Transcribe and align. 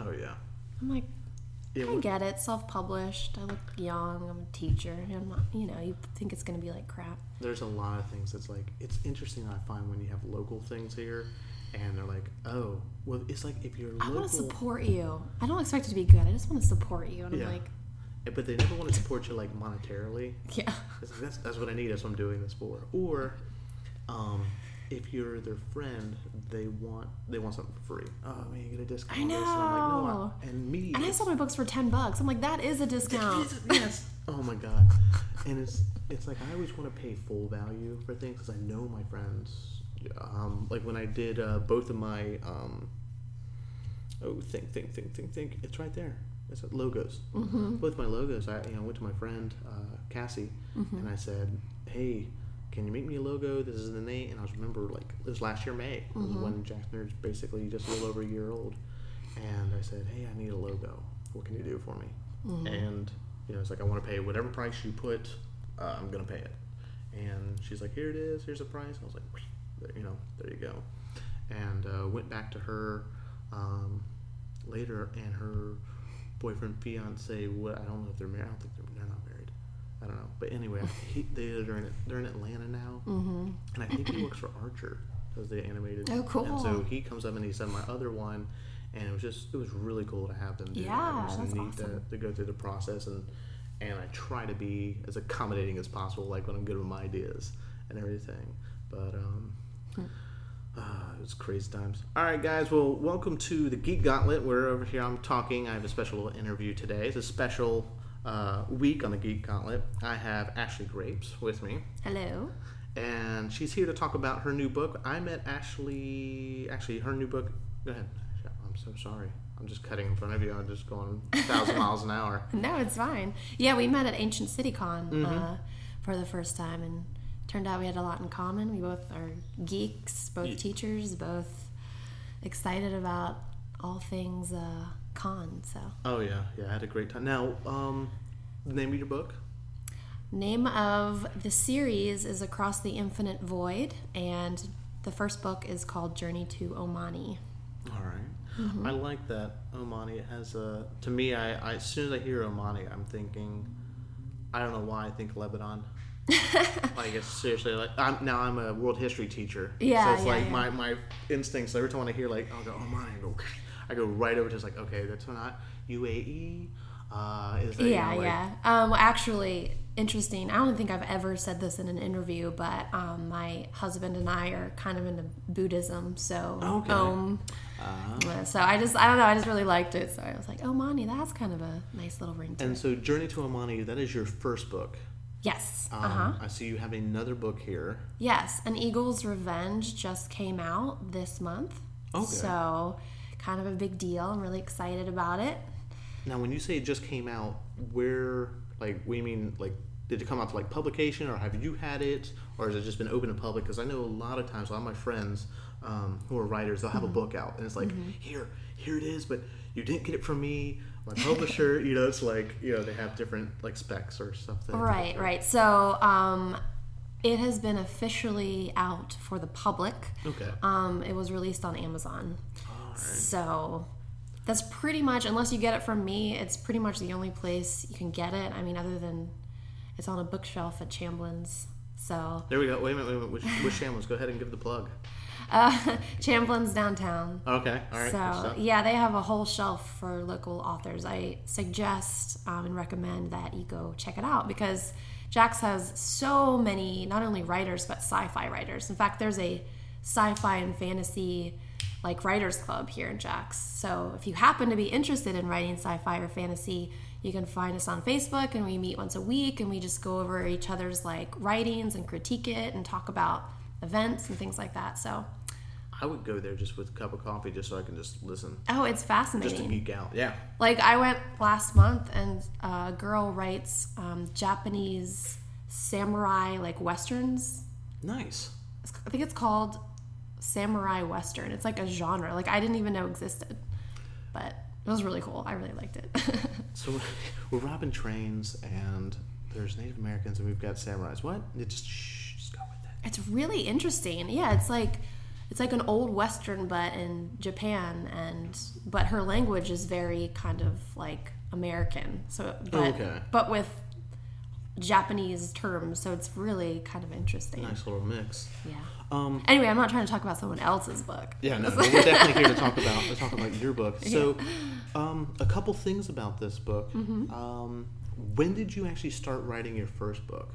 Oh 0.00 0.10
yeah. 0.12 0.34
I'm 0.80 0.88
like, 0.88 1.04
Yeah, 1.74 1.84
I 1.86 1.94
we- 1.94 2.00
get 2.00 2.22
it. 2.22 2.38
Self-published. 2.40 3.36
I 3.38 3.42
look 3.44 3.58
young. 3.76 4.28
I'm 4.30 4.38
a 4.42 4.52
teacher. 4.56 4.96
I'm 5.10 5.28
not, 5.28 5.40
you 5.52 5.66
know, 5.66 5.78
you 5.80 5.96
think 6.14 6.32
it's 6.32 6.42
gonna 6.42 6.58
be 6.58 6.70
like 6.70 6.88
crap. 6.88 7.18
there's 7.40 7.60
a 7.60 7.66
lot 7.66 7.98
of 7.98 8.06
things 8.10 8.32
that's 8.32 8.48
like 8.48 8.72
it's 8.80 8.98
interesting 9.04 9.48
I 9.48 9.58
find 9.66 9.88
when 9.90 10.00
you 10.00 10.08
have 10.08 10.22
local 10.24 10.60
things 10.60 10.94
here 10.94 11.26
and 11.74 11.96
they're 11.96 12.04
like, 12.04 12.24
Oh, 12.46 12.80
well 13.06 13.22
it's 13.28 13.44
like 13.44 13.56
if 13.64 13.78
you're 13.78 13.90
I 14.00 14.06
local 14.06 14.14
want 14.16 14.30
to 14.30 14.36
support 14.36 14.82
you. 14.84 15.22
I 15.40 15.46
don't 15.46 15.60
expect 15.60 15.86
it 15.86 15.90
to 15.90 15.94
be 15.94 16.04
good. 16.04 16.26
I 16.26 16.32
just 16.32 16.50
want 16.50 16.62
to 16.62 16.68
support 16.68 17.08
you. 17.10 17.26
And 17.26 17.38
Yeah. 17.38 17.46
I'm 17.46 17.52
like, 17.52 17.70
but 18.34 18.46
they 18.46 18.56
never 18.56 18.74
want 18.74 18.88
to 18.88 18.94
support 18.94 19.28
you 19.28 19.34
like 19.34 19.52
monetarily. 19.58 20.34
yeah. 20.54 20.72
Like, 21.00 21.10
that's, 21.20 21.36
that's 21.38 21.56
what 21.58 21.68
I 21.68 21.74
need. 21.74 21.88
That's 21.88 22.02
what 22.04 22.10
I'm 22.10 22.16
doing 22.16 22.42
this 22.42 22.52
for. 22.52 22.80
Or, 22.92 23.34
um, 24.08 24.44
if 24.90 25.12
you're 25.14 25.40
their 25.40 25.56
friend, 25.72 26.16
they 26.50 26.66
want 26.66 27.06
they 27.28 27.38
want 27.38 27.54
something 27.54 27.74
for 27.86 27.98
free. 28.00 28.08
Oh 28.26 28.34
man, 28.52 28.62
you 28.64 28.70
get 28.76 28.80
a 28.80 28.84
discount. 28.84 29.18
I 29.20 29.24
this. 29.24 29.36
And 29.36 29.44
I'm 29.46 29.72
like, 29.72 29.90
no, 29.90 30.06
know. 30.06 30.32
I- 30.42 30.46
and 30.46 30.70
me. 30.70 30.92
And 30.94 31.04
I 31.04 31.10
sold 31.12 31.28
my 31.28 31.34
books 31.36 31.54
for 31.54 31.64
ten 31.64 31.88
bucks. 31.90 32.18
I'm 32.20 32.26
like, 32.26 32.40
that 32.40 32.62
is 32.62 32.80
a 32.80 32.86
discount. 32.86 33.52
yes. 33.72 34.08
Oh 34.28 34.42
my 34.42 34.54
god. 34.54 34.86
And 35.46 35.58
it's 35.58 35.82
it's 36.10 36.26
like 36.28 36.36
I 36.50 36.54
always 36.54 36.76
want 36.76 36.94
to 36.94 37.00
pay 37.00 37.14
full 37.14 37.46
value 37.48 37.98
for 38.04 38.14
things 38.14 38.34
because 38.38 38.50
I 38.50 38.58
know 38.58 38.82
my 38.92 39.02
friends. 39.10 39.56
Um, 40.20 40.66
like 40.70 40.82
when 40.82 40.96
I 40.96 41.04
did 41.06 41.38
uh, 41.38 41.58
both 41.58 41.90
of 41.90 41.96
my 41.96 42.38
um, 42.44 42.88
oh 44.24 44.40
think 44.40 44.72
think 44.72 44.92
think 44.94 45.12
think 45.14 45.32
think 45.32 45.58
it's 45.62 45.78
right 45.78 45.92
there. 45.94 46.16
It's 46.50 46.62
logos. 46.72 47.20
Mm-hmm. 47.34 47.76
Both 47.76 47.96
my 47.96 48.06
logos. 48.06 48.48
I 48.48 48.60
you 48.68 48.74
know 48.76 48.82
went 48.82 48.96
to 48.98 49.04
my 49.04 49.12
friend 49.12 49.54
uh, 49.68 49.96
Cassie 50.08 50.50
Mm-hmm. 50.76 50.96
and 50.98 51.08
I 51.08 51.16
said, 51.16 51.60
hey. 51.86 52.26
Can 52.72 52.86
you 52.86 52.92
make 52.92 53.04
me 53.06 53.16
a 53.16 53.20
logo? 53.20 53.62
This 53.62 53.74
is 53.76 53.92
the 53.92 54.00
name, 54.00 54.30
and 54.30 54.38
I 54.38 54.42
was 54.42 54.52
remember 54.52 54.82
like 54.82 55.12
it 55.24 55.28
was 55.28 55.40
last 55.42 55.66
year 55.66 55.74
May. 55.74 56.04
It 56.08 56.14
was 56.14 56.26
Mm-hmm. 56.26 56.42
when 56.42 56.64
Jack 56.64 56.90
Nerd's 56.92 57.12
basically 57.14 57.66
just 57.68 57.88
a 57.88 57.90
little 57.90 58.08
over 58.08 58.22
a 58.22 58.26
year 58.26 58.50
old, 58.50 58.74
and 59.36 59.72
I 59.76 59.80
said, 59.82 60.06
"Hey, 60.14 60.26
I 60.32 60.38
need 60.38 60.50
a 60.52 60.56
logo. 60.56 61.02
What 61.32 61.44
can 61.44 61.56
you 61.56 61.62
do 61.62 61.80
for 61.84 61.94
me?" 61.96 62.06
Mm-hmm. 62.46 62.66
And 62.68 63.10
you 63.48 63.54
know, 63.54 63.60
it's 63.60 63.70
like 63.70 63.80
I 63.80 63.84
want 63.84 64.02
to 64.04 64.08
pay 64.08 64.20
whatever 64.20 64.48
price 64.48 64.74
you 64.84 64.92
put. 64.92 65.28
Uh, 65.78 65.96
I'm 65.98 66.10
gonna 66.10 66.24
pay 66.24 66.36
it. 66.38 66.52
And 67.12 67.58
she's 67.60 67.80
like, 67.82 67.92
"Here 67.94 68.08
it 68.10 68.16
is. 68.16 68.44
Here's 68.44 68.60
the 68.60 68.64
price." 68.66 68.94
I 69.02 69.04
was 69.04 69.14
like, 69.14 69.24
there, 69.80 69.90
"You 69.96 70.04
know, 70.04 70.16
there 70.38 70.50
you 70.52 70.56
go." 70.60 70.74
And 71.50 71.86
uh, 71.86 72.06
went 72.06 72.30
back 72.30 72.52
to 72.52 72.60
her 72.60 73.02
um, 73.52 74.04
later, 74.68 75.10
and 75.16 75.34
her 75.34 75.74
boyfriend, 76.38 76.80
fiance. 76.80 77.48
What 77.48 77.78
I 77.80 77.82
don't 77.82 78.04
know 78.04 78.10
if 78.12 78.16
they're 78.18 78.28
married. 78.28 78.44
I 78.44 78.48
don't 78.48 78.60
think 78.60 78.76
they're, 78.76 78.86
they're 78.94 79.08
not 79.08 79.26
married. 79.26 79.50
I 80.02 80.06
don't 80.06 80.16
know. 80.16 80.28
But 80.38 80.52
anyway, 80.52 80.80
he, 81.12 81.22
they 81.34 81.46
they're 81.62 81.76
in 81.78 81.92
they're 82.06 82.18
in 82.20 82.26
Atlanta 82.26 82.68
now, 82.68 83.02
Mm-hmm. 83.06 83.50
and 83.74 83.82
I 83.82 83.86
think 83.86 84.08
he 84.08 84.22
works 84.22 84.38
for 84.38 84.50
Archer 84.62 84.98
as 85.40 85.48
the 85.48 85.64
animated. 85.64 86.10
Oh, 86.10 86.22
cool. 86.24 86.44
And 86.46 86.60
so 86.60 86.82
he 86.88 87.00
comes 87.00 87.24
up 87.24 87.36
and 87.36 87.44
he 87.44 87.52
said 87.52 87.68
my 87.68 87.82
other 87.88 88.10
one, 88.10 88.46
and 88.94 89.04
it 89.04 89.12
was 89.12 89.22
just 89.22 89.52
it 89.52 89.56
was 89.56 89.70
really 89.70 90.04
cool 90.04 90.26
to 90.28 90.34
have 90.34 90.56
them 90.58 90.72
do 90.72 90.80
that. 90.82 90.86
Yeah, 90.86 91.22
It 91.22 91.26
was 91.26 91.38
that's 91.38 91.54
neat 91.54 91.68
awesome. 91.68 92.02
to, 92.04 92.10
to 92.10 92.16
go 92.16 92.32
through 92.32 92.46
the 92.46 92.52
process 92.52 93.06
and 93.06 93.26
and 93.82 93.94
I 93.98 94.04
try 94.12 94.44
to 94.44 94.54
be 94.54 94.98
as 95.08 95.16
accommodating 95.16 95.78
as 95.78 95.88
possible, 95.88 96.24
like 96.26 96.46
when 96.46 96.56
I'm 96.56 96.64
good 96.64 96.76
with 96.76 96.86
my 96.86 97.02
ideas 97.02 97.52
and 97.88 97.98
everything. 97.98 98.54
But 98.90 99.14
um, 99.14 99.52
Hmm. 99.94 100.04
uh, 100.76 101.14
it 101.16 101.20
was 101.22 101.34
crazy 101.34 101.70
times. 101.70 102.02
All 102.14 102.24
right, 102.24 102.40
guys. 102.42 102.70
Well, 102.70 102.94
welcome 102.96 103.36
to 103.38 103.68
the 103.70 103.76
Geek 103.76 104.02
Gauntlet. 104.02 104.42
We're 104.42 104.68
over 104.68 104.84
here. 104.84 105.02
I'm 105.02 105.18
talking. 105.18 105.68
I 105.68 105.72
have 105.74 105.84
a 105.84 105.88
special 105.88 106.28
interview 106.28 106.74
today. 106.74 107.08
It's 107.08 107.16
a 107.16 107.22
special 107.22 107.86
uh, 108.24 108.64
week 108.68 109.04
on 109.04 109.10
the 109.12 109.16
Geek 109.16 109.46
Gauntlet. 109.46 109.82
I 110.02 110.14
have 110.16 110.52
Ashley 110.56 110.84
Grapes 110.86 111.40
with 111.40 111.62
me 111.62 111.78
Hello. 112.04 112.50
and 112.96 113.52
she's 113.52 113.72
here 113.72 113.86
to 113.86 113.92
talk 113.94 114.14
about 114.14 114.42
her 114.42 114.52
new 114.52 114.68
book. 114.68 115.00
I 115.04 115.20
met 115.20 115.42
Ashley. 115.46 116.68
Actually, 116.70 116.98
her 117.00 117.12
new 117.12 117.26
book. 117.26 117.50
Go 117.84 117.92
ahead. 117.92 118.08
I'm 118.66 118.76
so 118.76 118.92
sorry. 119.02 119.28
I'm 119.58 119.66
just 119.66 119.82
cutting 119.82 120.06
in 120.06 120.16
front 120.16 120.32
of 120.34 120.42
you. 120.42 120.52
I'm 120.52 120.66
just 120.68 120.86
going 120.88 121.20
a 121.32 121.42
thousand 121.42 121.76
miles 121.84 122.02
an 122.04 122.10
hour. 122.10 122.42
No, 122.52 122.76
it's 122.76 122.96
fine. 122.96 123.34
Yeah, 123.58 123.76
we 123.76 123.86
met 123.88 124.06
at 124.06 124.14
Ancient 124.18 124.48
City 124.48 124.70
Con 124.72 125.10
Mm-hmm. 125.10 125.26
uh, 125.26 125.56
for 126.02 126.16
the 126.16 126.24
first 126.24 126.56
time, 126.56 126.82
and 126.82 127.04
turned 127.46 127.66
out 127.66 127.78
we 127.80 127.86
had 127.86 127.96
a 127.96 128.02
lot 128.02 128.20
in 128.20 128.28
common. 128.28 128.72
We 128.74 128.80
both 128.80 129.10
are 129.12 129.32
geeks, 129.64 130.28
both 130.30 130.46
Ye- 130.48 130.56
teachers, 130.56 131.14
both 131.14 131.68
excited 132.42 132.94
about 132.94 133.36
all 133.80 133.98
things 133.98 134.52
uh, 134.52 134.84
con. 135.20 135.62
So, 135.64 135.80
Oh 136.04 136.20
yeah, 136.20 136.42
yeah. 136.56 136.66
I 136.68 136.72
had 136.72 136.82
a 136.82 136.86
great 136.86 137.10
time. 137.10 137.24
Now, 137.24 137.54
um, 137.66 138.10
the 138.66 138.74
name 138.74 138.92
of 138.92 138.98
your 138.98 139.06
book? 139.06 139.34
name 140.32 140.64
of 140.66 141.26
the 141.42 141.50
series 141.50 142.24
is 142.24 142.40
Across 142.40 142.80
the 142.80 142.90
Infinite 142.90 143.40
Void, 143.40 143.94
and 144.14 144.68
the 145.02 145.10
first 145.10 145.42
book 145.42 145.68
is 145.68 145.84
called 145.84 146.14
Journey 146.16 146.46
to 146.46 146.68
Omani. 146.70 147.38
All 147.90 148.00
right. 148.02 148.58
Mm-hmm. 148.58 148.86
I 148.86 148.90
like 148.90 149.26
that 149.28 149.72
Omani. 149.74 150.26
Has 150.28 150.54
a. 150.54 150.86
To 151.02 151.10
me, 151.10 151.34
I, 151.34 151.72
I 151.72 151.74
as 151.74 151.86
soon 151.86 152.12
as 152.12 152.20
I 152.20 152.22
hear 152.22 152.42
Omani, 152.42 152.90
I'm 152.92 153.04
thinking. 153.04 153.66
I 154.52 154.58
don't 154.58 154.72
know 154.72 154.80
why 154.80 155.06
I 155.06 155.10
think 155.10 155.36
Lebanon. 155.36 155.84
like 156.96 157.14
it's 157.14 157.26
seriously 157.26 157.72
like 157.72 157.90
I'm 157.96 158.18
now 158.24 158.40
I'm 158.40 158.58
a 158.58 158.72
world 158.72 158.98
history 158.98 159.26
teacher. 159.26 159.72
Yeah, 159.80 160.04
So 160.04 160.12
it's 160.14 160.24
yeah, 160.24 160.34
like 160.34 160.44
yeah. 160.44 160.50
my 160.50 160.70
my 160.70 160.94
instincts. 161.28 161.74
Every 161.74 161.88
time 161.88 162.06
I 162.06 162.12
hear 162.12 162.28
like 162.28 162.52
I'll 162.52 162.62
go 162.62 162.72
Omani, 162.72 163.20
go 163.20 163.34
I 163.90 163.94
go 163.94 164.04
right 164.04 164.38
over 164.38 164.48
to 164.48 164.54
just 164.54 164.64
like 164.64 164.78
okay 164.78 165.04
that's 165.06 165.26
not 165.26 165.60
UAE. 165.88 166.68
Uh, 167.12 167.58
is 167.64 167.76
that, 167.76 167.82
you 167.82 167.90
Yeah, 167.90 168.10
know, 168.12 168.16
like- 168.18 168.24
yeah. 168.24 168.50
Um, 168.62 168.90
well, 168.90 169.00
actually, 169.00 169.72
interesting. 169.96 170.48
I 170.48 170.58
don't 170.58 170.76
think 170.76 170.92
I've 170.92 171.02
ever 171.02 171.34
said 171.36 171.60
this 171.60 171.80
in 171.80 171.88
an 171.88 171.98
interview, 171.98 172.52
but 172.52 172.86
um, 172.94 173.28
my 173.28 173.66
husband 173.72 174.16
and 174.16 174.30
I 174.30 174.50
are 174.50 174.70
kind 174.76 174.96
of 174.96 175.06
into 175.06 175.24
Buddhism, 175.48 176.16
so 176.16 176.60
Okay. 176.62 176.92
um, 176.92 177.40
Uh, 177.80 178.44
so 178.44 178.60
I 178.60 178.78
just 178.78 178.94
I 178.94 179.08
don't 179.08 179.16
know. 179.16 179.24
I 179.24 179.34
just 179.34 179.46
really 179.46 179.64
liked 179.64 179.94
it, 179.96 180.12
so 180.14 180.22
I 180.22 180.36
was 180.36 180.46
like, 180.46 180.60
oh, 180.62 180.72
Mani, 180.72 181.04
that's 181.06 181.32
kind 181.32 181.52
of 181.52 181.60
a 181.62 181.82
nice 181.94 182.20
little 182.20 182.34
ring 182.36 182.54
and 182.60 182.72
it. 182.72 182.78
so 182.78 182.94
Journey 182.94 183.26
to 183.28 183.40
Omani, 183.40 183.84
that 183.86 183.98
is 183.98 184.14
your 184.14 184.26
first 184.26 184.70
book. 184.70 184.96
Yes. 185.42 185.88
Um, 185.90 186.04
uh 186.04 186.08
huh. 186.08 186.32
I 186.42 186.46
see 186.48 186.66
you 186.66 186.76
have 186.76 186.92
another 186.92 187.34
book 187.34 187.58
here. 187.58 187.98
Yes, 188.18 188.60
An 188.66 188.76
Eagle's 188.76 189.24
Revenge 189.24 189.96
just 189.96 190.28
came 190.30 190.60
out 190.60 191.10
this 191.12 191.40
month. 191.40 191.80
Okay. 192.14 192.24
So, 192.26 192.96
kind 193.40 193.60
of 193.60 193.66
a 193.66 193.70
big 193.70 193.98
deal. 193.98 194.24
I'm 194.24 194.40
really 194.40 194.58
excited 194.58 195.08
about 195.08 195.40
it. 195.40 195.56
Now, 196.26 196.38
when 196.38 196.52
you 196.52 196.58
say 196.58 196.76
it 196.76 196.84
just 196.84 197.02
came 197.04 197.26
out, 197.28 197.60
where, 197.92 198.50
like, 198.78 199.00
we 199.06 199.22
mean, 199.22 199.54
like, 199.58 199.72
did 200.08 200.20
it 200.20 200.28
come 200.28 200.40
out 200.40 200.50
to 200.50 200.56
like 200.56 200.68
publication, 200.70 201.28
or 201.30 201.36
have 201.36 201.62
you 201.62 201.74
had 201.74 202.02
it, 202.02 202.32
or 202.58 202.66
has 202.66 202.74
it 202.76 202.82
just 202.82 202.98
been 202.98 203.08
open 203.08 203.28
to 203.28 203.34
public? 203.40 203.64
Because 203.64 203.78
I 203.78 203.84
know 203.84 204.00
a 204.00 204.12
lot 204.24 204.38
of 204.38 204.50
times, 204.50 204.68
a 204.70 204.72
lot 204.72 204.80
of 204.80 204.84
my 204.84 204.92
friends 204.92 205.46
um, 205.82 206.18
who 206.28 206.36
are 206.38 206.46
writers, 206.46 206.82
they'll 206.82 206.90
have 206.90 207.02
Mm-hmm. 207.02 207.10
a 207.10 207.20
book 207.20 207.34
out, 207.34 207.56
and 207.56 207.64
it's 207.64 207.76
like, 207.76 207.90
here, 208.20 208.48
here 208.76 208.96
it 208.98 209.02
is, 209.04 209.24
but 209.24 209.40
you 209.74 209.82
didn't 209.84 210.02
get 210.04 210.14
it 210.14 210.24
from 210.24 210.40
me, 210.40 210.80
my 211.06 211.14
publisher. 211.14 211.80
you 211.86 211.94
know, 211.94 212.06
it's 212.06 212.22
like, 212.22 212.54
you 212.60 212.72
know, 212.72 212.82
they 212.82 212.92
have 212.94 213.14
different 213.16 213.50
like 213.62 213.76
specs 213.76 214.20
or 214.20 214.34
stuff. 214.34 214.66
That, 214.66 214.76
Right, 214.76 215.18
right. 215.18 215.42
So, 215.44 215.96
um, 216.02 216.56
it 217.22 217.38
has 217.38 217.58
been 217.58 217.76
officially 217.76 218.72
out 218.76 219.12
for 219.20 219.38
the 219.38 219.46
public. 219.46 219.94
Okay. 220.26 220.48
Um, 220.62 221.02
it 221.02 221.14
was 221.14 221.30
released 221.30 221.64
on 221.66 221.76
Amazon. 221.76 222.38
So 223.00 223.86
that's 224.46 224.62
pretty 224.62 225.02
much, 225.02 225.24
unless 225.26 225.52
you 225.52 225.58
get 225.58 225.74
it 225.74 225.82
from 225.82 226.04
me, 226.04 226.36
it's 226.36 226.56
pretty 226.56 226.80
much 226.80 226.98
the 226.98 227.12
only 227.12 227.30
place 227.30 227.86
you 227.88 227.96
can 227.96 228.10
get 228.10 228.34
it. 228.34 228.52
I 228.52 228.62
mean, 228.62 228.76
other 228.76 228.98
than 228.98 229.30
it's 229.98 230.08
on 230.08 230.18
a 230.18 230.24
bookshelf 230.24 230.80
at 230.80 230.88
Chamblin's. 230.88 231.66
So 231.96 232.44
There 232.48 232.58
we 232.58 232.66
go. 232.66 232.80
Wait 232.80 232.92
a 232.92 232.94
minute. 232.96 233.08
Wait 233.08 233.16
a 233.16 233.18
minute. 233.18 233.30
Which, 233.30 233.44
which 233.62 233.74
Shambles? 233.74 234.06
Go 234.06 234.14
ahead 234.14 234.30
and 234.30 234.38
give 234.38 234.50
the 234.50 234.56
plug. 234.56 234.88
uh, 235.52 235.70
Chamblin's 236.20 236.72
downtown. 236.72 237.42
Okay. 237.46 237.80
All 237.92 237.98
right. 237.98 238.10
So 238.10 238.54
yeah, 238.56 238.82
they 238.82 238.94
have 238.94 239.14
a 239.14 239.20
whole 239.20 239.44
shelf 239.44 239.98
for 240.00 240.22
local 240.24 240.60
authors. 240.60 241.04
I 241.04 241.38
suggest 241.44 242.38
um, 242.48 242.64
and 242.64 242.74
recommend 242.74 243.32
that 243.32 243.52
you 243.52 243.64
go 243.64 243.92
check 243.98 244.16
it 244.16 244.24
out 244.24 244.48
because 244.48 244.94
Jax 245.28 245.60
has 245.60 245.92
so 245.94 246.56
many 246.56 247.04
not 247.04 247.22
only 247.22 247.42
writers 247.42 247.84
but 247.84 247.98
sci-fi 247.98 248.48
writers. 248.48 248.88
In 248.88 248.96
fact, 248.96 249.18
there's 249.18 249.38
a 249.38 249.62
sci-fi 250.02 250.56
and 250.56 250.74
fantasy 250.76 251.58
like 252.02 252.24
writers 252.24 252.56
club 252.56 252.88
here 252.88 253.08
in 253.08 253.18
Jax. 253.18 253.58
So 253.58 254.12
if 254.16 254.26
you 254.26 254.34
happen 254.34 254.70
to 254.70 254.76
be 254.76 254.86
interested 254.86 255.36
in 255.36 255.46
writing 255.46 255.74
sci-fi 255.74 256.18
or 256.18 256.28
fantasy, 256.28 256.92
you 257.22 257.32
can 257.32 257.44
find 257.44 257.76
us 257.76 257.88
on 257.88 258.00
Facebook 258.02 258.54
and 258.54 258.64
we 258.64 258.78
meet 258.78 258.96
once 258.96 259.14
a 259.14 259.20
week 259.20 259.60
and 259.60 259.68
we 259.68 259.80
just 259.80 260.02
go 260.02 260.20
over 260.20 260.46
each 260.46 260.70
other's 260.70 261.04
like 261.04 261.28
writings 261.38 261.94
and 261.94 262.06
critique 262.06 262.48
it 262.48 262.74
and 262.74 262.84
talk 262.84 263.08
about 263.08 263.44
events 263.82 264.28
and 264.28 264.38
things 264.38 264.56
like 264.56 264.74
that. 264.74 264.98
So 264.98 265.24
I 266.02 266.06
would 266.06 266.24
go 266.24 266.40
there 266.40 266.54
just 266.54 266.76
with 266.78 266.88
a 266.88 266.92
cup 266.92 267.12
of 267.12 267.22
coffee, 267.22 267.50
just 267.50 267.68
so 267.68 267.78
I 267.78 267.82
can 267.82 267.94
just 267.96 268.22
listen, 268.22 268.56
oh, 268.68 268.84
it's 268.84 269.02
fascinating. 269.02 269.50
just 269.50 269.62
to 269.62 269.68
geek 269.68 269.90
out. 269.90 270.12
Yeah. 270.14 270.32
Like 270.58 270.80
I 270.80 270.96
went 270.96 271.18
last 271.38 271.76
month, 271.76 272.10
and 272.14 272.42
a 272.62 272.92
girl 272.96 273.32
writes 273.32 273.88
um, 273.98 274.30
Japanese 274.34 275.36
samurai 275.68 276.56
like 276.56 276.80
westerns. 276.80 277.64
Nice. 278.02 278.50
I 279.06 279.10
think 279.10 279.22
it's 279.22 279.34
called 279.34 279.78
samurai 280.40 281.02
western. 281.02 281.52
It's 281.52 281.64
like 281.64 281.78
a 281.78 281.86
genre 281.86 282.34
like 282.34 282.48
I 282.48 282.58
didn't 282.60 282.76
even 282.76 282.92
know 282.92 283.06
existed, 283.06 283.56
but 284.32 284.54
it 284.86 284.90
was 284.90 285.04
really 285.04 285.20
cool. 285.20 285.44
I 285.46 285.52
really 285.52 285.72
liked 285.74 285.96
it. 285.96 286.10
So 286.74 286.98
we're 287.50 287.58
robbing 287.58 287.90
trains, 287.90 288.56
and 288.62 289.14
there's 289.54 289.76
Native 289.76 289.98
Americans, 289.98 290.38
and 290.38 290.48
we've 290.48 290.58
got 290.58 290.76
samurais. 290.76 291.22
What? 291.22 291.42
It 291.58 291.68
just 291.68 291.84
shh, 291.86 292.36
just 292.36 292.52
go 292.54 292.60
with 292.70 292.90
it. 292.90 293.06
it's 293.08 293.28
really 293.28 293.62
interesting. 293.62 294.30
Yeah, 294.30 294.54
it's 294.54 294.70
like 294.70 295.00
it's 295.50 295.60
like 295.60 295.72
an 295.72 295.82
old 295.82 296.10
western 296.10 296.66
but 296.68 296.94
in 296.94 297.30
Japan 297.40 298.08
and 298.16 298.56
but 298.86 299.06
her 299.06 299.20
language 299.20 299.70
is 299.70 299.84
very 299.84 300.30
kind 300.32 300.62
of 300.62 300.80
like 300.96 301.32
American. 301.52 302.22
So 302.28 302.54
but 302.70 302.94
Okay. 302.94 303.20
but 303.32 303.50
with 303.50 303.68
Japanese 304.78 305.52
terms, 305.52 305.98
so 305.98 306.12
it's 306.12 306.30
really 306.36 306.80
kind 306.84 307.04
of 307.04 307.12
interesting. 307.12 307.62
Nice 307.62 307.86
little 307.86 308.00
mix. 308.00 308.48
Yeah. 308.66 308.74
Um, 309.10 309.42
Anyway, 309.48 309.66
I'm 309.66 309.76
not 309.76 309.90
trying 309.90 310.06
to 310.06 310.10
talk 310.10 310.22
about 310.22 310.38
someone 310.38 310.60
else's 310.60 311.02
book. 311.02 311.34
Yeah, 311.40 311.58
no, 311.58 311.68
no, 311.70 311.76
we're 311.76 312.02
definitely 312.02 312.42
here 312.44 312.54
to 312.54 312.60
talk 312.60 312.76
about 312.76 313.02
to 313.02 313.16
talk 313.16 313.32
about 313.32 313.54
your 313.54 313.72
book. 313.72 313.98
So, 314.04 314.36
um, 314.94 315.34
a 315.40 315.46
couple 315.46 315.74
things 315.74 316.08
about 316.08 316.38
this 316.38 316.58
book. 316.58 316.92
Mm-hmm. 316.92 317.32
Um, 317.32 317.86
when 318.36 318.54
did 318.54 318.74
you 318.74 318.86
actually 318.86 319.10
start 319.10 319.42
writing 319.44 319.76
your 319.76 319.86
first 319.86 320.26
book? 320.26 320.54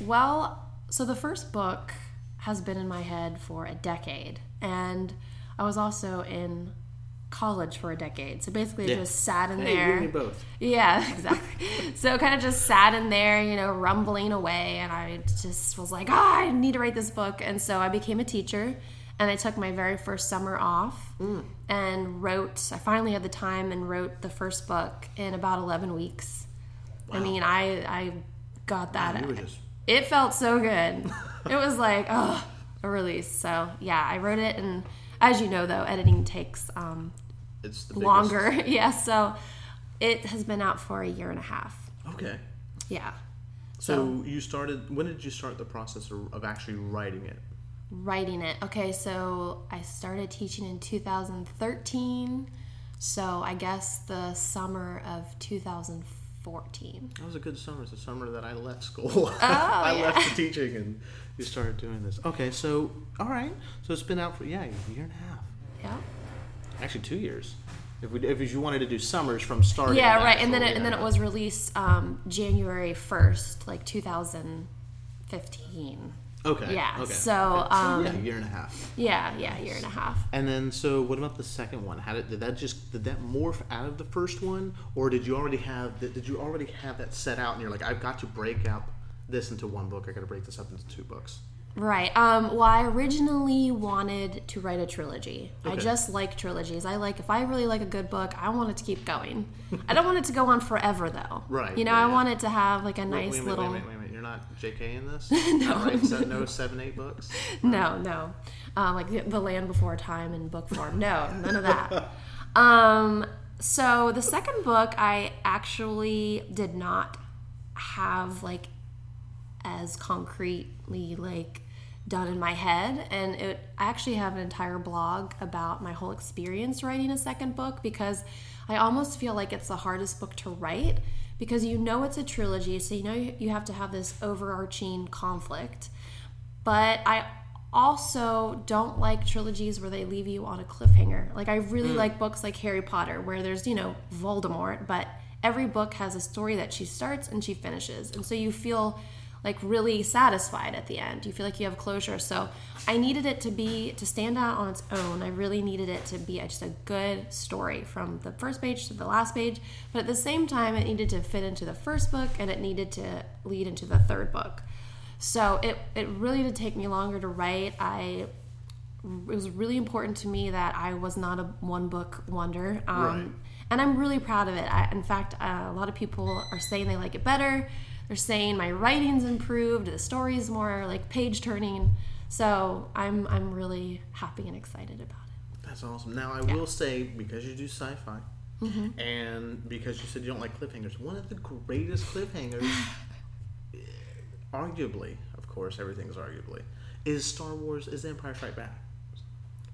Well, 0.00 0.62
so 0.90 1.04
the 1.04 1.16
first 1.16 1.52
book 1.52 1.92
has 2.38 2.60
been 2.60 2.76
in 2.76 2.86
my 2.86 3.02
head 3.02 3.40
for 3.40 3.66
a 3.66 3.74
decade, 3.74 4.40
and 4.60 5.12
I 5.58 5.64
was 5.64 5.76
also 5.76 6.22
in 6.22 6.72
college 7.34 7.78
for 7.78 7.90
a 7.90 7.96
decade. 7.96 8.42
So 8.44 8.52
basically, 8.52 8.86
Yeah. 8.88 8.94
I 8.96 8.98
just 9.00 9.24
sat 9.24 9.50
in 9.50 9.58
Hey, 9.60 9.70
you 9.72 9.76
there. 9.76 10.00
me 10.00 10.06
both. 10.06 10.44
Yeah, 10.60 11.12
exactly. 11.14 11.94
so 11.96 12.16
kind 12.18 12.34
of 12.34 12.40
just 12.40 12.62
sat 12.62 12.94
in 12.94 13.10
there, 13.10 13.42
you 13.42 13.56
know, 13.56 13.72
rumbling 13.72 14.32
away, 14.32 14.78
and 14.78 14.92
I 14.92 15.18
just 15.42 15.76
was 15.76 15.90
like, 15.90 16.08
ah, 16.10 16.36
I 16.38 16.50
need 16.52 16.72
to 16.74 16.78
write 16.78 16.94
this 16.94 17.10
book. 17.10 17.40
And 17.44 17.60
so 17.60 17.78
I 17.80 17.88
became 17.88 18.20
a 18.20 18.24
teacher, 18.24 18.76
and 19.18 19.30
I 19.30 19.36
took 19.36 19.56
my 19.56 19.72
very 19.72 19.96
first 19.96 20.28
summer 20.28 20.56
off 20.58 21.12
and 21.68 22.22
wrote. 22.22 22.70
I 22.72 22.78
finally 22.78 23.12
had 23.12 23.22
the 23.24 23.28
time 23.28 23.72
and 23.72 23.88
wrote 23.88 24.22
the 24.22 24.30
first 24.30 24.66
book 24.68 25.08
in 25.16 25.34
about 25.34 25.58
eleven 25.58 25.94
weeks. 25.94 26.46
I 27.12 27.18
mean, 27.20 27.42
I 27.42 27.84
I 28.00 28.12
got 28.66 28.92
that. 28.94 29.28
you 29.28 29.34
just- 29.34 29.58
It 29.86 30.06
felt 30.06 30.34
so 30.34 30.58
good. 30.60 31.10
it 31.50 31.56
was 31.56 31.76
like 31.78 32.06
oh, 32.10 32.44
a 32.82 32.88
release. 32.88 33.30
So 33.30 33.68
yeah, 33.80 34.02
I 34.08 34.18
wrote 34.18 34.38
it, 34.38 34.56
and 34.56 34.84
as 35.20 35.40
you 35.40 35.48
know, 35.48 35.66
though, 35.66 35.82
editing 35.84 36.24
takes 36.24 36.70
um, 36.76 37.12
It's 37.64 37.84
biggest. 37.84 38.04
longer. 38.04 38.52
yeah, 38.66 38.90
so 38.90 39.34
it 40.00 40.26
has 40.26 40.44
been 40.44 40.60
out 40.62 40.78
for 40.80 41.02
a 41.02 41.08
year 41.08 41.30
and 41.30 41.38
a 41.38 41.42
half. 41.42 41.90
Okay. 42.14 42.36
Yeah. 42.88 43.12
So, 43.78 44.22
you 44.26 44.40
started. 44.40 44.94
When 44.94 45.06
did 45.06 45.22
you 45.24 45.30
start 45.30 45.58
the 45.58 45.64
process 45.64 46.10
of, 46.10 46.32
of 46.32 46.44
actually 46.44 46.74
writing 46.76 47.26
it? 47.26 47.38
Writing 47.90 48.40
it. 48.42 48.56
Okay, 48.62 48.92
so 48.92 49.62
I 49.70 49.82
started 49.82 50.30
teaching 50.30 50.64
in 50.64 50.78
2013. 50.80 52.50
So 52.98 53.42
I 53.44 53.54
guess 53.54 53.98
the 54.00 54.32
summer 54.34 55.02
of 55.06 55.38
2014. 55.38 57.10
That 57.18 57.26
was 57.26 57.34
a 57.34 57.38
good 57.38 57.58
summer. 57.58 57.82
It's 57.82 57.90
the 57.90 57.96
summer 57.98 58.30
that 58.30 58.44
I 58.44 58.52
left 58.54 58.82
school. 58.84 59.10
Oh, 59.14 59.38
I 59.42 59.92
Oh, 59.92 59.96
yeah. 59.98 60.02
left 60.04 60.30
the 60.30 60.34
teaching 60.48 60.76
and 60.76 61.00
you 61.36 61.44
started 61.44 61.76
doing 61.76 62.02
this. 62.02 62.18
Okay, 62.24 62.50
so 62.50 62.90
all 63.20 63.26
right. 63.28 63.52
So 63.82 63.92
it's 63.92 64.02
been 64.02 64.18
out 64.18 64.36
for 64.38 64.44
yeah, 64.44 64.62
a 64.64 64.92
year 64.92 65.04
and 65.04 65.12
a 65.12 65.14
half. 65.28 65.44
Yeah. 65.82 65.96
Actually, 66.82 67.00
two 67.02 67.16
years. 67.16 67.54
If 68.02 68.10
we 68.10 68.20
if 68.26 68.52
you 68.52 68.60
wanted 68.60 68.80
to 68.80 68.86
do 68.86 68.98
summers 68.98 69.40
from 69.42 69.62
start, 69.62 69.96
Yeah, 69.96 70.16
right. 70.22 70.38
And 70.38 70.52
then 70.52 70.62
it, 70.62 70.76
and 70.76 70.84
then 70.84 70.92
it 70.92 71.00
was 71.00 71.18
released 71.18 71.74
um, 71.76 72.20
January 72.28 72.92
1st, 72.92 73.66
like 73.66 73.84
2015. 73.86 76.12
Okay. 76.46 76.74
Yeah, 76.74 76.94
Okay. 77.00 77.10
so, 77.10 77.66
um, 77.70 78.04
yeah, 78.04 78.12
a 78.12 78.20
year 78.20 78.36
and 78.36 78.44
a 78.44 78.48
half. 78.48 78.92
Yeah, 78.96 79.34
yeah, 79.38 79.58
year 79.60 79.76
and 79.76 79.84
a 79.86 79.88
half. 79.88 80.18
And 80.30 80.46
then, 80.46 80.70
so 80.70 81.00
what 81.00 81.16
about 81.16 81.38
the 81.38 81.42
second 81.42 81.86
one? 81.86 81.96
How 81.98 82.12
did, 82.12 82.28
did 82.28 82.40
that 82.40 82.58
just 82.58 82.92
did 82.92 83.02
that 83.04 83.22
morph 83.22 83.62
out 83.70 83.86
of 83.86 83.96
the 83.96 84.04
first 84.04 84.42
one, 84.42 84.74
or 84.94 85.08
did 85.08 85.26
you 85.26 85.36
already 85.36 85.56
have 85.56 85.98
that? 86.00 86.12
Did 86.12 86.28
you 86.28 86.38
already 86.38 86.66
have 86.82 86.98
that 86.98 87.14
set 87.14 87.38
out, 87.38 87.54
and 87.54 87.62
you're 87.62 87.70
like, 87.70 87.82
I've 87.82 88.00
got 88.00 88.18
to 88.18 88.26
break 88.26 88.68
up 88.68 88.90
this 89.26 89.50
into 89.50 89.66
one 89.66 89.88
book. 89.88 90.04
I 90.06 90.12
got 90.12 90.20
to 90.20 90.26
break 90.26 90.44
this 90.44 90.58
up 90.58 90.70
into 90.70 90.86
two 90.88 91.02
books. 91.04 91.38
Right. 91.76 92.16
Um, 92.16 92.50
well, 92.52 92.62
I 92.62 92.82
originally 92.84 93.72
wanted 93.72 94.46
to 94.48 94.60
write 94.60 94.78
a 94.78 94.86
trilogy. 94.86 95.50
I 95.64 95.74
just 95.74 96.08
like 96.08 96.36
trilogies. 96.36 96.84
I 96.86 96.96
like 96.96 97.18
if 97.18 97.28
I 97.28 97.42
really 97.42 97.66
like 97.66 97.80
a 97.80 97.86
good 97.86 98.08
book, 98.08 98.32
I 98.40 98.50
want 98.50 98.70
it 98.70 98.76
to 98.76 98.84
keep 98.84 99.04
going. 99.04 99.48
I 99.88 99.94
don't 99.94 100.04
want 100.04 100.18
it 100.18 100.24
to 100.24 100.32
go 100.32 100.46
on 100.46 100.60
forever, 100.60 101.10
though. 101.10 101.42
Right, 101.48 101.76
You 101.76 101.84
know, 101.84 101.90
yeah, 101.90 101.98
I 102.04 102.06
yeah. 102.06 102.12
want 102.12 102.28
it 102.28 102.38
to 102.40 102.48
have 102.48 102.84
like 102.84 102.98
a 102.98 103.02
Wait, 103.02 103.10
nice 103.10 103.32
wait, 103.32 103.38
a 103.40 103.42
minute, 103.42 103.58
little. 103.58 103.72
wait, 103.72 103.82
wait, 103.82 103.88
wait, 103.88 103.98
wait. 104.02 104.12
You're 104.12 104.22
not 104.22 104.56
J.K. 104.58 104.94
in 104.94 105.08
this? 105.08 105.30
no. 105.32 105.74
Right? 105.84 106.00
So, 106.04 106.20
no 106.20 106.44
seven, 106.44 106.80
eight 106.80 106.94
books. 106.96 107.28
No, 107.64 107.98
no. 107.98 108.32
Um, 108.76 108.94
like 108.94 109.10
the, 109.10 109.20
the 109.20 109.40
Land 109.40 109.66
Before 109.66 109.96
Time 109.96 110.32
in 110.32 110.46
book 110.48 110.68
form. 110.68 110.98
No, 111.00 111.28
none 111.42 111.56
of 111.56 111.62
that. 111.64 112.12
Um, 112.54 113.26
so 113.58 114.12
the 114.12 114.22
second 114.22 114.62
book, 114.64 114.94
I 114.96 115.32
actually 115.44 116.44
did 116.52 116.74
not 116.76 117.16
have 117.74 118.44
like 118.44 118.66
as 119.64 119.96
concretely 119.96 121.16
like 121.16 121.62
done 122.06 122.28
in 122.28 122.38
my 122.38 122.52
head 122.52 123.06
and 123.10 123.34
it 123.36 123.60
I 123.78 123.84
actually 123.84 124.16
have 124.16 124.34
an 124.34 124.40
entire 124.40 124.78
blog 124.78 125.32
about 125.40 125.82
my 125.82 125.92
whole 125.92 126.10
experience 126.10 126.82
writing 126.82 127.10
a 127.10 127.18
second 127.18 127.56
book 127.56 127.82
because 127.82 128.24
I 128.68 128.76
almost 128.76 129.18
feel 129.18 129.34
like 129.34 129.52
it's 129.52 129.68
the 129.68 129.76
hardest 129.76 130.20
book 130.20 130.36
to 130.36 130.50
write 130.50 130.98
because 131.38 131.64
you 131.64 131.78
know 131.78 132.04
it's 132.04 132.18
a 132.18 132.22
trilogy 132.22 132.78
so 132.78 132.94
you 132.94 133.02
know 133.02 133.14
you 133.14 133.48
have 133.50 133.64
to 133.66 133.72
have 133.72 133.90
this 133.90 134.14
overarching 134.20 135.08
conflict 135.08 135.88
but 136.62 137.00
I 137.06 137.24
also 137.74 138.62
don't 138.66 139.00
like 139.00 139.26
trilogies 139.26 139.80
where 139.80 139.90
they 139.90 140.04
leave 140.04 140.28
you 140.28 140.46
on 140.46 140.60
a 140.60 140.64
cliffhanger. 140.64 141.34
Like 141.34 141.48
I 141.48 141.56
really 141.56 141.90
hmm. 141.90 141.96
like 141.96 142.18
books 142.18 142.44
like 142.44 142.56
Harry 142.58 142.80
Potter 142.80 143.20
where 143.20 143.42
there's, 143.42 143.66
you 143.66 143.74
know, 143.74 143.96
Voldemort, 144.14 144.86
but 144.86 145.08
every 145.42 145.66
book 145.66 145.94
has 145.94 146.14
a 146.14 146.20
story 146.20 146.54
that 146.56 146.72
she 146.72 146.84
starts 146.84 147.28
and 147.28 147.42
she 147.42 147.52
finishes. 147.52 148.12
And 148.12 148.24
so 148.24 148.34
you 148.34 148.52
feel 148.52 149.00
like 149.44 149.58
really 149.62 150.02
satisfied 150.02 150.74
at 150.74 150.86
the 150.86 150.98
end. 150.98 151.26
You 151.26 151.32
feel 151.32 151.44
like 151.44 151.60
you 151.60 151.66
have 151.66 151.76
closure. 151.76 152.18
So 152.18 152.48
I 152.88 152.96
needed 152.96 153.26
it 153.26 153.42
to 153.42 153.50
be 153.50 153.92
to 153.92 154.06
stand 154.06 154.38
out 154.38 154.56
on 154.56 154.70
its 154.70 154.82
own. 154.90 155.22
I 155.22 155.28
really 155.28 155.60
needed 155.60 155.90
it 155.90 156.04
to 156.06 156.18
be 156.18 156.38
just 156.40 156.62
a 156.62 156.72
good 156.86 157.32
story 157.32 157.84
from 157.84 158.20
the 158.22 158.32
first 158.32 158.62
page 158.62 158.88
to 158.88 158.94
the 158.94 159.06
last 159.06 159.34
page, 159.34 159.60
but 159.92 160.00
at 160.00 160.06
the 160.06 160.14
same 160.14 160.46
time 160.46 160.74
it 160.74 160.84
needed 160.84 161.10
to 161.10 161.20
fit 161.20 161.44
into 161.44 161.66
the 161.66 161.74
first 161.74 162.10
book 162.10 162.30
and 162.38 162.50
it 162.50 162.58
needed 162.58 162.90
to 162.92 163.24
lead 163.44 163.66
into 163.66 163.84
the 163.84 163.98
third 163.98 164.32
book. 164.32 164.62
So 165.18 165.60
it, 165.62 165.76
it 165.94 166.08
really 166.08 166.42
did 166.42 166.56
take 166.56 166.74
me 166.74 166.88
longer 166.88 167.20
to 167.20 167.28
write. 167.28 167.74
I 167.78 168.26
it 169.04 169.26
was 169.26 169.50
really 169.50 169.76
important 169.76 170.16
to 170.18 170.28
me 170.28 170.50
that 170.50 170.74
I 170.74 170.94
was 170.94 171.18
not 171.18 171.38
a 171.38 171.44
one 171.60 171.88
book 171.88 172.24
wonder. 172.26 172.82
Um, 172.88 173.04
Right. 173.04 173.26
And 173.70 173.80
I'm 173.80 173.96
really 173.96 174.18
proud 174.18 174.48
of 174.48 174.54
it. 174.54 174.72
I, 174.72 174.88
in 174.92 175.02
fact, 175.02 175.34
uh, 175.40 175.68
a 175.68 175.72
lot 175.72 175.88
of 175.88 175.94
people 175.94 176.44
are 176.52 176.60
saying 176.60 176.86
they 176.86 176.96
like 176.96 177.14
it 177.14 177.24
better. 177.24 177.68
They're 178.08 178.16
saying 178.16 178.56
my 178.56 178.70
writing's 178.70 179.24
improved, 179.24 179.86
the 179.86 179.98
story's 179.98 180.50
more 180.50 180.86
like 180.86 181.08
page 181.08 181.40
turning. 181.40 181.94
So 182.28 182.90
I'm 182.94 183.26
I'm 183.28 183.54
really 183.54 184.02
happy 184.12 184.46
and 184.48 184.56
excited 184.56 185.00
about 185.00 185.22
it. 185.28 185.66
That's 185.66 185.82
awesome. 185.84 186.14
Now 186.14 186.32
I 186.32 186.40
will 186.52 186.66
say 186.66 187.04
because 187.04 187.46
you 187.46 187.54
do 187.54 187.66
sci-fi, 187.66 188.18
mm-hmm. 188.60 188.98
and 188.98 189.68
because 189.68 190.00
you 190.00 190.06
said 190.08 190.22
you 190.22 190.28
don't 190.28 190.40
like 190.40 190.58
cliffhangers, 190.58 190.98
one 190.98 191.16
of 191.16 191.28
the 191.28 191.36
greatest 191.36 192.04
cliffhangers, 192.06 192.68
arguably, 194.52 195.16
of 195.38 195.46
course, 195.48 195.78
everything's 195.78 196.16
arguably, 196.16 196.62
is 197.04 197.24
Star 197.24 197.54
Wars: 197.54 197.88
Is 197.88 198.04
Empire 198.04 198.34
Strike 198.34 198.56
Back? 198.56 198.72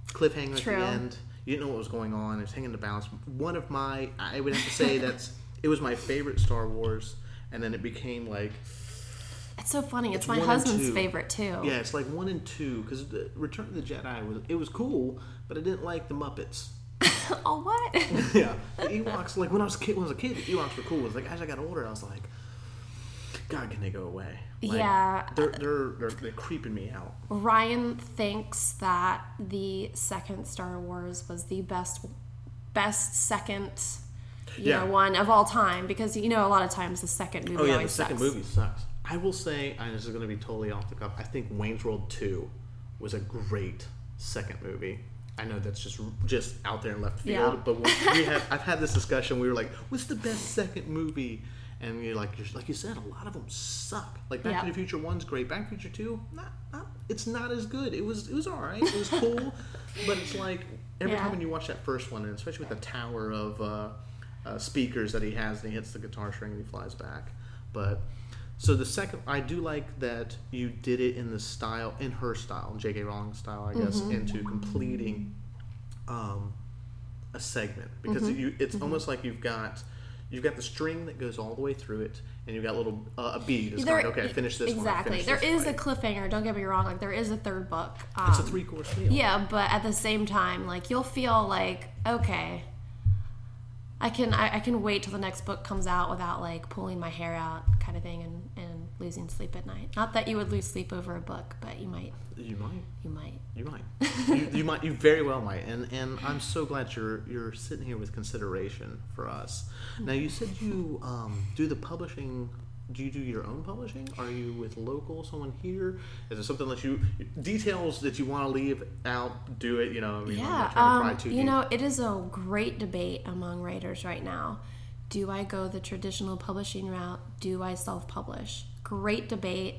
Cliffhanger 0.08 0.58
True. 0.58 0.74
at 0.74 0.78
the 0.78 0.86
end. 0.86 1.16
You 1.46 1.54
didn't 1.54 1.66
know 1.66 1.72
what 1.72 1.78
was 1.78 1.88
going 1.88 2.12
on. 2.12 2.38
It 2.38 2.42
was 2.42 2.52
hanging 2.52 2.66
in 2.66 2.72
the 2.72 2.78
balance. 2.78 3.06
One 3.24 3.56
of 3.56 3.70
my, 3.70 4.10
I 4.18 4.40
would 4.40 4.54
have 4.54 4.64
to 4.64 4.70
say 4.70 4.98
that's 5.04 5.32
it 5.62 5.68
was 5.68 5.80
my 5.80 5.94
favorite 5.94 6.40
Star 6.40 6.68
Wars, 6.68 7.16
and 7.52 7.62
then 7.62 7.74
it 7.74 7.82
became 7.82 8.28
like 8.28 8.52
It's 9.58 9.70
so 9.70 9.82
funny. 9.82 10.08
It's, 10.14 10.18
It's 10.18 10.28
my 10.28 10.38
husband's 10.38 10.90
favorite 10.90 11.28
too. 11.30 11.60
yeah, 11.64 11.78
it's 11.78 11.92
like 11.94 12.06
one 12.06 12.28
and 12.28 12.44
two 12.46 12.82
because 12.82 13.04
Return 13.34 13.66
of 13.66 13.74
the 13.74 13.82
Jedi 13.82 14.26
was 14.28 14.38
it 14.48 14.54
was 14.54 14.68
cool, 14.68 15.20
but 15.48 15.56
I 15.58 15.60
didn't 15.60 15.84
like 15.84 16.08
the 16.08 16.14
Muppets. 16.14 16.68
oh 17.46 17.60
what? 17.62 17.94
yeah, 18.34 18.54
the 18.76 18.84
Ewoks. 18.88 19.36
Like 19.36 19.52
when 19.52 19.60
I 19.62 19.64
was 19.64 19.74
a 19.76 19.78
kid, 19.78 19.96
when 19.96 20.04
I 20.04 20.08
was 20.08 20.16
a 20.16 20.20
kid, 20.20 20.36
the 20.36 20.42
Ewoks 20.42 20.76
were 20.76 20.82
cool. 20.84 21.00
It 21.00 21.04
was 21.04 21.14
like 21.14 21.30
as 21.30 21.40
I 21.40 21.46
got 21.46 21.58
older, 21.58 21.86
I 21.86 21.90
was 21.90 22.02
like, 22.02 22.22
God, 23.48 23.70
can 23.70 23.80
they 23.80 23.90
go 23.90 24.04
away? 24.04 24.38
Like, 24.62 24.78
Yeah. 24.78 25.26
they're 25.34 25.48
they're 25.52 25.88
they're, 25.98 26.10
they're 26.10 26.32
creeping 26.32 26.74
me 26.74 26.90
out. 26.90 27.14
Ryan 27.30 27.96
thinks 27.96 28.72
that 28.80 29.22
the 29.38 29.90
second 29.94 30.46
Star 30.46 30.78
Wars 30.78 31.26
was 31.28 31.44
the 31.44 31.62
best 31.62 32.04
best 32.74 33.14
second 33.14 33.70
you 34.58 34.64
Yeah. 34.70 34.80
know 34.84 34.90
one 34.90 35.16
of 35.16 35.28
all 35.30 35.44
time 35.44 35.86
because 35.86 36.16
you 36.16 36.28
know 36.28 36.46
a 36.46 36.48
lot 36.48 36.62
of 36.62 36.70
times 36.70 37.00
the 37.00 37.06
second 37.06 37.48
movie 37.48 37.62
Oh 37.62 37.64
yeah, 37.76 37.82
the 37.82 37.88
second 37.88 38.18
sucks. 38.18 38.34
movie 38.34 38.42
sucks. 38.46 38.82
I 39.04 39.16
will 39.16 39.32
say, 39.32 39.74
and 39.78 39.94
this 39.94 40.04
is 40.04 40.10
going 40.10 40.20
to 40.22 40.28
be 40.28 40.36
totally 40.36 40.70
off 40.70 40.88
the 40.88 40.94
cuff. 40.94 41.12
I 41.18 41.22
think 41.24 41.48
Wayne's 41.50 41.84
World 41.84 42.08
Two 42.10 42.48
was 43.00 43.14
a 43.14 43.18
great 43.20 43.86
second 44.18 44.62
movie. 44.62 45.00
I 45.38 45.44
know 45.44 45.58
that's 45.58 45.80
just 45.80 45.98
just 46.26 46.54
out 46.64 46.82
there 46.82 46.92
in 46.92 47.00
left 47.00 47.20
field, 47.20 47.54
Yeah. 47.54 47.60
but 47.64 47.80
we 47.80 48.24
had 48.24 48.42
I've 48.50 48.60
had 48.62 48.78
this 48.80 48.92
discussion. 48.94 49.40
We 49.40 49.48
were 49.48 49.54
like, 49.54 49.70
"What's 49.88 50.04
the 50.04 50.14
best 50.16 50.50
second 50.52 50.86
movie?" 50.88 51.42
And 51.82 52.04
you're 52.04 52.14
like, 52.14 52.28
like 52.54 52.68
you 52.68 52.74
said, 52.74 52.98
a 52.98 53.08
lot 53.08 53.26
of 53.26 53.32
them 53.32 53.46
suck. 53.48 54.18
Like 54.28 54.42
Back 54.42 54.52
Yeah. 54.52 54.60
to 54.60 54.66
the 54.66 54.74
Future 54.74 54.98
One's 54.98 55.24
great. 55.24 55.48
Back 55.48 55.70
to 55.70 55.74
the 55.74 55.80
Future 55.80 55.96
Two, 55.96 56.20
not, 56.30 56.52
not 56.74 56.86
it's 57.08 57.26
not 57.26 57.50
as 57.50 57.64
good. 57.64 57.94
It 57.94 58.04
was 58.04 58.28
it 58.28 58.34
was 58.34 58.46
all 58.46 58.60
right. 58.60 58.82
It 58.82 58.94
was 58.94 59.08
cool, 59.08 59.54
but 60.06 60.18
it's 60.18 60.34
like 60.34 60.60
every 61.00 61.14
Yeah. 61.14 61.22
time 61.22 61.30
when 61.30 61.40
you 61.40 61.48
watch 61.48 61.68
that 61.68 61.82
first 61.84 62.12
one, 62.12 62.24
and 62.26 62.34
especially 62.34 62.66
with 62.66 62.78
the 62.78 62.84
tower 62.84 63.32
of 63.32 63.62
uh, 63.62 63.88
uh, 64.46 64.58
speakers 64.58 65.12
that 65.12 65.22
he 65.22 65.32
has, 65.32 65.62
and 65.62 65.70
he 65.70 65.76
hits 65.76 65.92
the 65.92 65.98
guitar 65.98 66.32
string 66.32 66.52
and 66.52 66.64
he 66.64 66.66
flies 66.70 66.94
back. 66.94 67.32
But 67.72 68.00
So 68.58 68.74
the 68.74 68.84
second, 68.86 69.22
I 69.26 69.40
do 69.40 69.56
like 69.60 69.98
that 70.00 70.36
you 70.50 70.68
did 70.68 71.00
it 71.00 71.16
in 71.16 71.30
the 71.30 71.40
style, 71.40 71.94
in 72.00 72.10
her 72.12 72.34
style, 72.34 72.74
J.K. 72.76 73.02
Rowling 73.04 73.32
style, 73.34 73.64
I 73.64 73.74
guess, 73.78 74.00
Mm-hmm. 74.00 74.10
into 74.12 74.42
completing 74.44 75.34
um, 76.08 76.52
a 77.34 77.40
segment 77.40 77.90
because 78.02 78.22
Mm-hmm. 78.24 78.40
you, 78.40 78.54
it's 78.58 78.74
almost 78.80 79.08
like 79.08 79.24
you've 79.24 79.40
got 79.40 79.82
you've 80.30 80.44
got 80.44 80.54
the 80.54 80.62
string 80.62 81.06
that 81.06 81.18
goes 81.18 81.38
all 81.40 81.54
the 81.56 81.60
way 81.60 81.74
through 81.74 82.02
it, 82.02 82.20
and 82.46 82.54
you've 82.54 82.64
got 82.64 82.74
a 82.74 82.78
little 82.78 83.04
uh, 83.18 83.32
a 83.36 83.40
bead. 83.40 83.72
It's 83.72 83.84
There- 83.84 83.94
kind 83.96 84.06
of 84.08 84.16
like, 84.16 84.24
okay, 84.26 84.32
finish 84.32 84.58
this 84.58 84.70
exactly. 84.72 85.12
one. 85.12 85.20
I 85.20 85.22
There 85.24 85.36
finished 85.38 85.58
is 85.58 85.64
this 85.64 85.74
a 85.74 85.76
cliffhanger. 85.78 86.28
Don't 86.30 86.44
get 86.44 86.54
me 86.56 86.62
wrong. 86.64 86.84
Like 86.84 87.00
there 87.00 87.12
is 87.12 87.30
a 87.30 87.36
third 87.36 87.68
book. 87.70 87.96
Um, 88.16 88.30
It's 88.30 88.38
a 88.38 88.42
three 88.42 88.64
course 88.64 88.96
meal. 88.96 89.10
Yeah, 89.12 89.46
but 89.50 89.70
at 89.72 89.82
the 89.82 89.92
same 89.92 90.26
time, 90.26 90.66
like 90.66 90.88
you'll 90.90 91.02
feel 91.02 91.46
like 91.48 91.88
okay, 92.06 92.62
I 94.00 94.08
can 94.10 94.32
I, 94.32 94.56
I 94.56 94.60
can 94.60 94.82
wait 94.82 95.02
till 95.02 95.12
the 95.12 95.18
next 95.18 95.42
book 95.44 95.62
comes 95.64 95.86
out 95.86 96.10
without 96.10 96.40
like 96.40 96.68
pulling 96.68 96.98
my 96.98 97.10
hair 97.10 97.34
out, 97.34 97.62
kind 97.80 97.96
of 97.96 98.02
thing, 98.02 98.22
and 98.22 98.50
and 98.56 98.88
losing 98.98 99.28
sleep 99.28 99.54
at 99.56 99.66
night. 99.66 99.90
Not 99.96 100.12
that 100.14 100.26
you 100.28 100.36
would 100.36 100.50
lose 100.50 100.64
sleep 100.66 100.92
over 100.92 101.16
a 101.16 101.20
book, 101.20 101.56
but 101.60 101.78
you 101.78 101.86
might 101.88 102.12
You 102.36 102.56
might. 102.56 102.82
you 103.02 103.10
might. 103.10 103.38
You 103.54 103.64
might. 103.64 103.82
you, 104.28 104.48
you 104.58 104.64
might. 104.64 104.82
You 104.84 104.92
very 104.92 105.22
well 105.22 105.40
might. 105.40 105.66
And 105.66 105.92
and 105.92 106.18
I'm 106.24 106.40
so 106.40 106.64
glad 106.64 106.94
you're 106.96 107.22
you're 107.28 107.52
sitting 107.52 107.84
here 107.84 107.98
with 107.98 108.12
consideration 108.12 109.02
for 109.14 109.28
us. 109.28 109.68
Now 109.98 110.12
you 110.14 110.28
said 110.28 110.48
you 110.60 110.98
um, 111.02 111.44
do 111.56 111.66
the 111.66 111.76
publishing. 111.76 112.48
Do 112.92 113.04
you 113.04 113.10
do 113.10 113.20
your 113.20 113.46
own 113.46 113.62
publishing? 113.62 114.08
Are 114.18 114.30
you 114.30 114.52
with 114.54 114.76
local 114.76 115.22
someone 115.24 115.52
here? 115.62 116.00
Is 116.30 116.38
it 116.38 116.44
something 116.44 116.68
that 116.68 116.82
you 116.82 117.00
details 117.40 118.00
that 118.00 118.18
you 118.18 118.24
want 118.24 118.44
to 118.44 118.48
leave 118.48 118.82
out? 119.04 119.58
Do 119.58 119.78
it. 119.80 119.92
You 119.92 120.00
know. 120.00 120.22
I 120.22 120.24
mean, 120.24 120.38
Yeah, 120.38 120.70
to 120.74 120.80
um, 120.80 121.18
you 121.24 121.30
deep. 121.30 121.44
know, 121.44 121.66
it 121.70 121.82
is 121.82 122.00
a 122.00 122.24
great 122.30 122.78
debate 122.78 123.22
among 123.26 123.60
writers 123.62 124.04
right 124.04 124.22
now. 124.24 124.60
Do 125.08 125.30
I 125.30 125.44
go 125.44 125.68
the 125.68 125.80
traditional 125.80 126.36
publishing 126.36 126.88
route? 126.88 127.20
Do 127.40 127.62
I 127.62 127.74
self 127.74 128.06
publish? 128.08 128.64
Great 128.84 129.28
debate. 129.28 129.76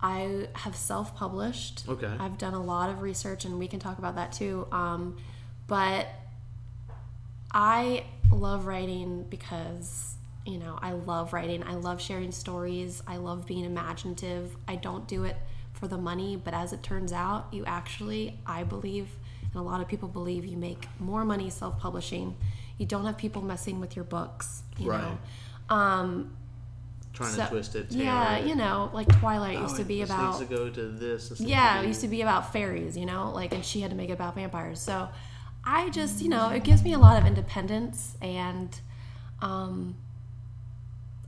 I 0.00 0.48
have 0.54 0.74
self 0.74 1.14
published. 1.16 1.84
Okay. 1.88 2.10
I've 2.18 2.36
done 2.38 2.54
a 2.54 2.62
lot 2.62 2.90
of 2.90 3.02
research, 3.02 3.44
and 3.44 3.58
we 3.58 3.68
can 3.68 3.78
talk 3.78 3.98
about 3.98 4.16
that 4.16 4.32
too. 4.32 4.66
Um, 4.72 5.16
but 5.68 6.08
I 7.52 8.04
love 8.30 8.66
writing 8.66 9.24
because, 9.28 10.16
you 10.46 10.58
know, 10.58 10.78
I 10.82 10.92
love 10.92 11.32
writing. 11.32 11.62
I 11.62 11.74
love 11.74 12.00
sharing 12.00 12.32
stories. 12.32 13.02
I 13.06 13.16
love 13.16 13.46
being 13.46 13.64
imaginative. 13.64 14.56
I 14.66 14.76
don't 14.76 15.06
do 15.06 15.24
it 15.24 15.36
for 15.72 15.86
the 15.88 15.98
money, 15.98 16.36
but 16.42 16.54
as 16.54 16.72
it 16.72 16.82
turns 16.82 17.12
out, 17.12 17.46
you 17.52 17.64
actually, 17.64 18.38
I 18.46 18.62
believe, 18.64 19.08
and 19.42 19.54
a 19.56 19.62
lot 19.62 19.80
of 19.80 19.88
people 19.88 20.08
believe, 20.08 20.44
you 20.44 20.56
make 20.56 20.86
more 20.98 21.24
money 21.24 21.50
self 21.50 21.78
publishing. 21.78 22.36
You 22.78 22.86
don't 22.86 23.04
have 23.04 23.16
people 23.16 23.42
messing 23.42 23.80
with 23.80 23.94
your 23.96 24.04
books, 24.04 24.62
you 24.78 24.90
Right. 24.90 25.00
know. 25.02 25.74
Um, 25.76 26.36
trying 27.12 27.30
so- 27.32 27.44
to 27.44 27.48
twist 27.50 27.74
it. 27.76 27.92
yeah, 27.92 28.38
you 28.38 28.54
know, 28.56 28.90
like 28.92 29.08
Twilight 29.20 29.58
used 29.58 29.74
Oh, 29.74 29.78
to 29.78 29.84
be 29.84 30.02
about 30.02 30.38
to 30.38 30.44
go 30.44 30.68
to 30.70 30.88
this. 30.88 31.28
this 31.28 31.40
yeah, 31.40 31.78
to 31.78 31.84
it 31.84 31.88
used 31.88 32.00
to 32.00 32.08
be 32.08 32.22
about 32.22 32.52
fairies, 32.52 32.96
you 32.96 33.06
know, 33.06 33.30
like, 33.32 33.52
and 33.52 33.64
she 33.64 33.80
had 33.80 33.90
to 33.90 33.96
make 33.96 34.08
it 34.10 34.14
about 34.14 34.34
vampires. 34.34 34.80
So 34.80 35.08
I 35.64 35.90
just, 35.90 36.20
you 36.22 36.28
know, 36.28 36.48
it 36.48 36.64
gives 36.64 36.82
me 36.82 36.92
a 36.94 36.98
lot 36.98 37.20
of 37.20 37.26
independence, 37.26 38.16
and 38.22 38.80
um, 39.40 39.96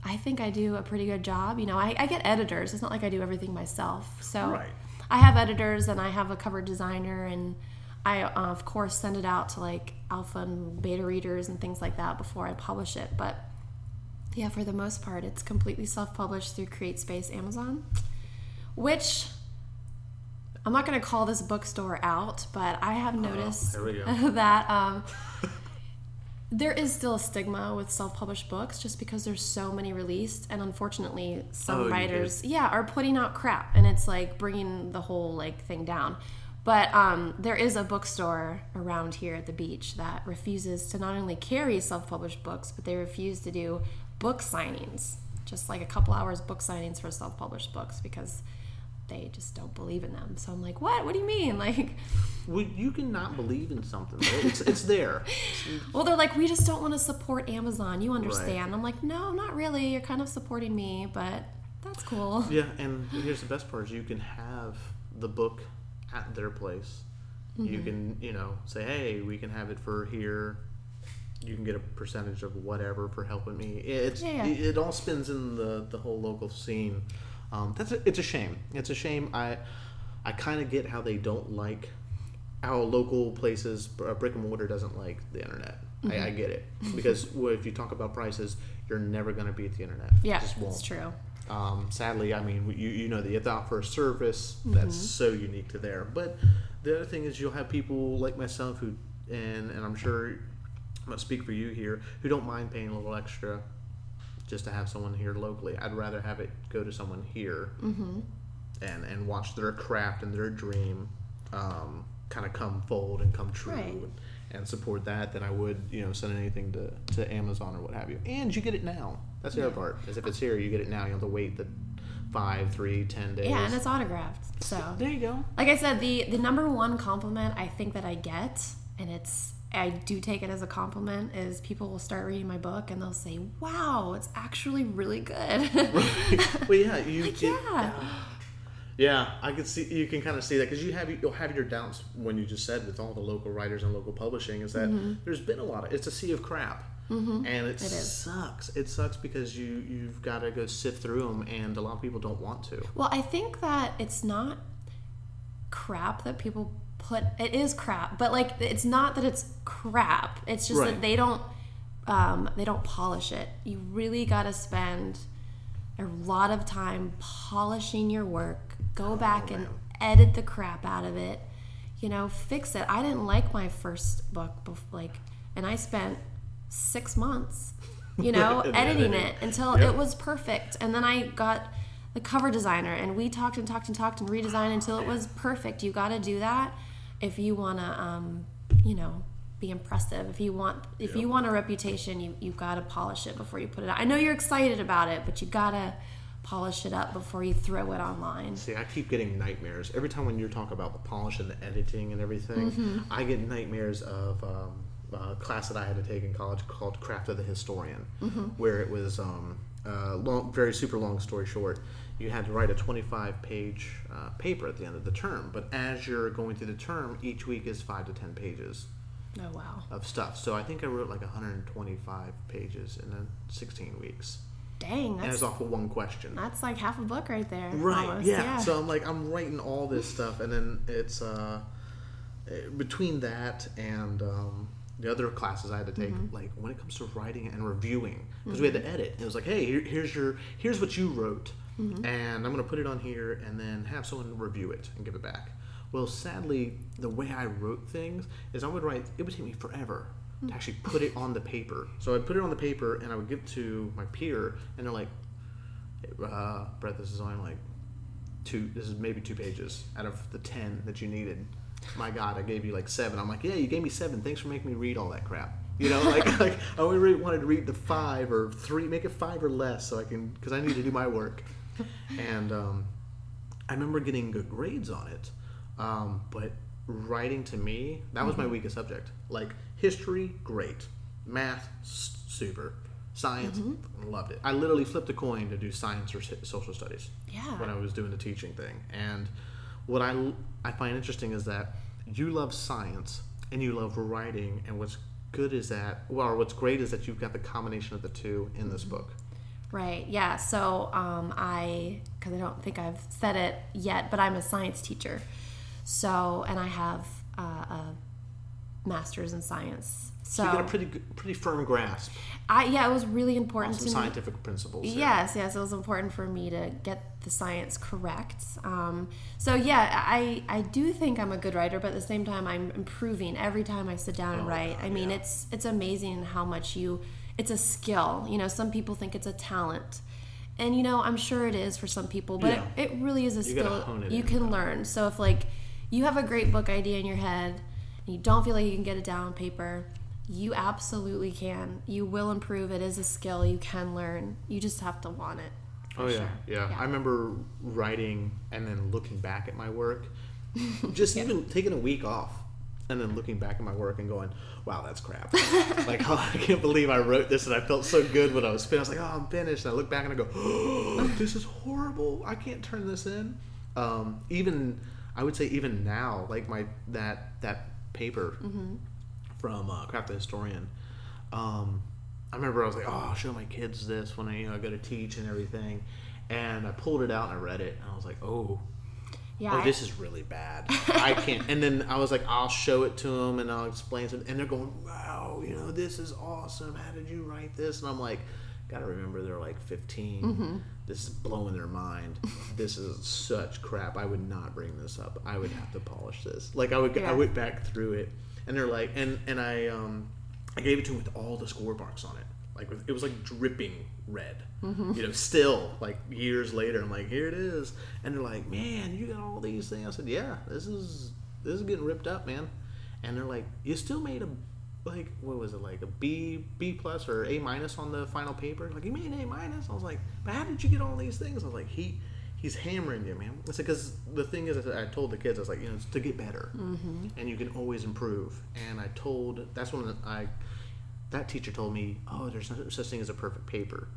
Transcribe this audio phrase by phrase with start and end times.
[0.05, 1.57] I think I do a pretty good job.
[1.59, 2.73] You know, I, I get editors.
[2.73, 4.21] It's not like I do everything myself.
[4.21, 4.69] So Right.
[5.09, 7.55] I have editors, and I have a cover designer, and
[8.05, 11.81] I, uh, of course, send it out to like alpha and beta readers and things
[11.81, 13.09] like that before I publish it.
[13.17, 13.35] But
[14.35, 17.83] yeah, for the most part, it's completely self published through CreateSpace Amazon,
[18.75, 19.27] which
[20.65, 25.03] I'm not going to call this bookstore out, but I have noticed here that um,
[26.57, 30.47] there is still a stigma with self published books just because there's so many released.
[30.49, 35.01] And unfortunately, some Oh, writers, yeah, are putting out crap and it's like bringing the
[35.01, 36.15] whole like thing down.
[36.63, 41.15] But um, there is a bookstore around here at the beach that refuses to not
[41.15, 43.81] only carry self published books, but they refuse to do
[44.19, 48.41] book signings, just like a couple hours book signings for self published books because
[49.07, 50.35] they just don't believe in them.
[50.37, 51.05] So I'm like, what?
[51.05, 51.57] What do you mean?
[51.65, 51.91] Like,
[52.47, 54.19] Well, you cannot believe in something.
[54.19, 54.47] though.
[54.47, 55.23] It's it's there.
[55.93, 58.01] well, they're like, we just don't want to support Amazon.
[58.01, 58.73] You understand?
[58.73, 59.87] I'm like, no, not really.
[59.87, 61.43] You're kind of supporting me, but
[61.83, 62.45] that's cool.
[62.49, 64.77] Yeah, and here's the best part: is you can have
[65.19, 65.61] the book
[66.13, 67.01] at their place.
[67.57, 67.83] You Mm-hmm.
[67.85, 70.57] can, you know, say, "Hey, we can have it for here."
[71.45, 73.77] You can get a percentage of whatever for helping me.
[73.77, 74.45] It's Yeah.
[74.45, 77.01] it, it all spins in the the whole local scene.
[77.51, 78.57] Um, that's a, it's a shame.
[78.73, 79.29] It's a shame.
[79.33, 79.57] I
[80.25, 81.89] I kind of get how they don't like
[82.63, 85.77] how local places uh, brick and mortar doesn't like the internet.
[86.09, 88.57] I, I get it because if you talk about prices,
[88.89, 90.11] you're never going to beat the internet.
[90.23, 90.73] Yeah, just won't.
[90.73, 91.13] it's true.
[91.49, 94.95] Um, sadly, I mean, you, you know that you have to offer a service that's
[94.95, 96.05] so unique to there.
[96.05, 96.37] But
[96.81, 98.95] the other thing is, you'll have people like myself who,
[99.29, 102.89] and, and I'm sure I'm going to speak for you here, who don't mind paying
[102.89, 103.61] a little extra
[104.47, 105.77] just to have someone here locally.
[105.77, 107.69] I'd rather have it go to someone here
[108.81, 111.09] and, and watch their craft and their dream
[111.53, 113.73] um, kind of come fold and come true.
[113.73, 113.85] Right.
[113.85, 114.11] And,
[114.51, 117.93] and support that than I would, you know, send anything to, to Amazon or what
[117.93, 118.19] have you.
[118.25, 119.19] And you get it now.
[119.41, 119.97] That's the other part.
[120.07, 120.99] Is if it's here, you get it now.
[120.99, 121.67] You don't have to wait the
[122.31, 123.49] five, three, ten days.
[123.49, 124.63] Yeah, and it's autographed.
[124.63, 125.43] So, there you go.
[125.57, 128.65] like I said, the the number one compliment I think that I get,
[128.97, 132.57] and it's I do take it as a compliment, is people will start reading my
[132.57, 135.69] book and they'll say, "Wow, it's actually really good."
[136.67, 137.25] well, yeah, you.
[137.25, 137.91] it- yeah.
[138.97, 139.83] yeah, I can see.
[139.93, 142.45] You can kind of see that because you have you'll have your doubts when you
[142.45, 145.13] just said with all the local writers and local publishing is that Mm-hmm.
[145.25, 146.83] there's been a lot of it's a sea of crap.
[147.07, 148.69] And it sucks.
[148.75, 152.01] It sucks because you you've got to go sift through them, and a lot of
[152.01, 152.81] people don't want to.
[152.95, 154.57] Well, I think that it's not
[155.69, 156.71] crap that people
[157.07, 157.23] put.
[157.39, 160.39] It is crap, but like it's not that it's crap.
[160.47, 160.91] It's just Right.
[160.91, 161.41] that they don't
[162.07, 163.49] um, they don't polish it.
[163.63, 165.17] You really got to spend
[165.97, 168.75] a lot of time polishing your work.
[168.93, 169.67] Go back and
[169.99, 171.39] edit the crap out of it.
[171.99, 172.85] You know, fix it.
[172.87, 174.51] I didn't like my first book,
[174.91, 175.15] like,
[175.55, 176.19] and I spent
[176.69, 177.73] six months,
[178.19, 179.13] you know, editing editing.
[179.13, 179.89] it until Yep.
[179.93, 180.77] it was perfect.
[180.79, 181.67] And then I got
[182.13, 185.25] the cover designer, and we talked and talked and talked and redesigned until it was
[185.27, 185.81] perfect.
[185.81, 186.71] You got to do that
[187.21, 188.45] if you want to, um,
[188.83, 189.23] you know,
[189.59, 190.29] be impressive.
[190.29, 193.59] If you want, if you want a reputation, you you got to polish it before
[193.59, 193.99] you put it out.
[193.99, 195.93] I know you're excited about it, but you gotta
[196.43, 198.55] polish it up before you throw it online.
[198.55, 201.63] See, I keep getting nightmares every time when you talk about the polish and the
[201.65, 202.71] editing and everything.
[202.71, 202.99] Mm-hmm.
[203.09, 206.99] I get nightmares of um, a class that I had to take in college called
[206.99, 208.41] Craft of the Historian, Mm-hmm.
[208.57, 209.57] where it was um,
[209.87, 211.79] uh, long, very super long story short.
[212.19, 215.49] You had to write a 25 page uh, paper at the end of the term,
[215.51, 218.85] but as you're going through the term, each week is five to 10 pages
[219.37, 219.83] Oh wow.
[219.91, 220.37] of stuff.
[220.37, 224.37] So I think I wrote like 125 pages in then 16 weeks,
[224.79, 226.35] Dang, and that's it's off of one question.
[226.35, 227.69] that's like half a book right there.
[227.71, 228.07] Right.
[228.07, 228.57] almost, yeah.
[228.59, 231.59] So I'm like I'm writing all this stuff, and then it's uh,
[232.49, 234.67] eh, between that and um,
[234.99, 236.13] the other classes I had to take.
[236.31, 239.15] Like when it comes to writing and reviewing, because we had to edit.
[239.19, 242.79] It was like, hey, here, here's your here's what you wrote, and I'm gonna put
[242.79, 245.51] it on here, and then have someone review it and give it back.
[245.91, 249.05] Well, sadly, the way I wrote things is I would write.
[249.17, 250.07] It would take me forever
[250.47, 251.87] to actually put it on the paper.
[251.99, 254.55] So I'd put it on the paper, and I would give it to my peer,
[254.77, 255.07] and they're like,
[256.23, 257.57] uh, Brett, this is only like
[258.43, 258.69] two.
[258.73, 261.45] This is maybe two pages out of the ten that you needed.
[261.97, 263.19] My God, I gave you like seven.
[263.19, 264.21] I'm like, yeah, you gave me seven.
[264.21, 265.57] Thanks for making me read all that crap.
[265.77, 269.05] You know, like, like I only really wanted to read the five or three, make
[269.05, 271.43] it five or less, so I can because I need to do my work.
[272.19, 272.85] And um,
[273.69, 275.31] I remember getting good grades on it,
[275.77, 276.51] um, but
[276.87, 279.11] writing to me that was my weakest subject.
[279.29, 280.87] Like history, great.
[281.25, 282.73] Math, super.
[283.13, 283.59] Science,
[284.05, 284.39] loved it.
[284.43, 287.57] I literally flipped a coin to do science or social studies Yeah.
[287.59, 288.75] when I was doing the teaching thing.
[288.91, 289.29] And
[289.85, 290.33] what I,
[290.65, 291.75] I find interesting is that
[292.13, 293.21] you love science
[293.53, 294.97] and you love writing, and what's
[295.31, 298.09] good is that, well, or what's great is that you've got the combination of the
[298.09, 299.13] two in this book.
[299.71, 300.05] Right.
[300.07, 300.37] Yeah.
[300.37, 304.81] So um, I, because I don't think I've said it yet, but I'm a science
[304.81, 305.21] teacher.
[305.83, 307.05] So, and I have
[307.37, 307.95] uh, a
[308.85, 310.11] master's in science.
[310.23, 312.11] So, So you got a pretty pretty firm grasp
[312.49, 313.91] I yeah, it was really important some to me.
[313.91, 314.83] scientific principles.
[314.85, 314.97] here.
[314.97, 318.43] Yes, yes, it was important for me to get the science correct.
[318.63, 322.25] Um, so yeah, I I do think I'm a good writer, but at the same
[322.25, 324.77] time, I'm improving every time I sit down and Oh, write.
[324.81, 325.17] I mean, yeah.
[325.17, 327.01] it's it's amazing how much you.
[327.37, 328.25] It's a skill.
[328.29, 330.01] You know, some people think it's a talent.
[330.57, 332.65] And you know, I'm sure it is for some people, but Yeah.
[332.77, 334.51] it, it really is a You skill you can though.
[334.51, 334.85] learn.
[334.85, 335.41] So if like
[335.89, 337.59] you have a great book idea in your head
[338.05, 339.85] and you don't feel like you can get it down on paper,
[340.29, 341.81] you absolutely can.
[341.85, 342.71] You will improve.
[342.71, 344.37] It is a skill you can learn.
[344.47, 345.51] You just have to want it.
[345.97, 346.29] Oh yeah, sure.
[346.47, 346.77] yeah, Yeah.
[346.79, 350.05] I remember writing and then looking back at my work,
[350.93, 352.31] just even taking a week off
[352.89, 354.29] and then looking back at my work and going,
[354.65, 355.33] "Wow, that's crap!"
[355.87, 358.51] like, oh, I can't believe I wrote this and I felt so good when I
[358.51, 358.89] was finished.
[358.89, 361.35] I was like, "Oh, I'm finished." And I look back and I go, "Oh, this
[361.35, 362.23] is horrible.
[362.25, 363.37] I can't turn this in."
[363.75, 364.79] Um, even
[365.15, 368.37] I would say even now, like my that that paper
[369.39, 370.67] from uh, Craft the Historian.
[371.31, 371.81] Um,
[372.31, 374.55] I remember I was like, oh, I'll show my kids this when I you know
[374.55, 375.83] I go to teach and everything,
[376.29, 378.59] and I pulled it out and I read it and I was like, oh,
[379.39, 379.53] Yeah.
[379.53, 380.65] oh, I- this is really bad.
[380.89, 381.43] I can't.
[381.49, 384.39] And then I was like, I'll show it to them and I'll explain something, and
[384.39, 386.75] they're going, wow, you know, this is awesome.
[386.75, 387.81] How did you write this?
[387.81, 388.19] And I'm like.
[388.67, 390.63] Gotta remember they're like 15.
[390.87, 392.17] This is blowing their mind.
[392.57, 393.95] this is such crap.
[393.95, 395.21] I would not bring this up.
[395.23, 396.49] I would have to polish this.
[396.55, 396.97] Like I would.
[396.97, 398.09] I went back through it,
[398.47, 400.07] and they're like, and and I um,
[400.57, 402.23] I gave it to them with all the score marks on it.
[402.55, 404.43] Like it was like dripping red.
[404.61, 408.97] You know, still like years later, I'm like, here it is, and they're like, man,
[408.97, 409.87] you got all these things.
[409.87, 411.11] I said, yeah, this is
[411.43, 412.49] this is getting ripped up, man.
[413.03, 414.29] And they're like, you still made a
[414.85, 418.33] like what was it like a B B plus or A minus on the final
[418.33, 418.71] paper?
[418.73, 419.69] Like you made an A minus.
[419.69, 421.43] I was like, but how did you get all these things?
[421.43, 421.99] I was like, he
[422.37, 423.37] he's hammering you, man.
[423.47, 425.85] It's because the thing is, I told the kids, I was like, you know, it's
[425.85, 427.07] to get better, mm-hmm.
[427.17, 428.39] and you can always improve.
[428.69, 430.27] And I told that's when I
[431.15, 433.87] that teacher told me, oh, there's no such thing as a perfect paper,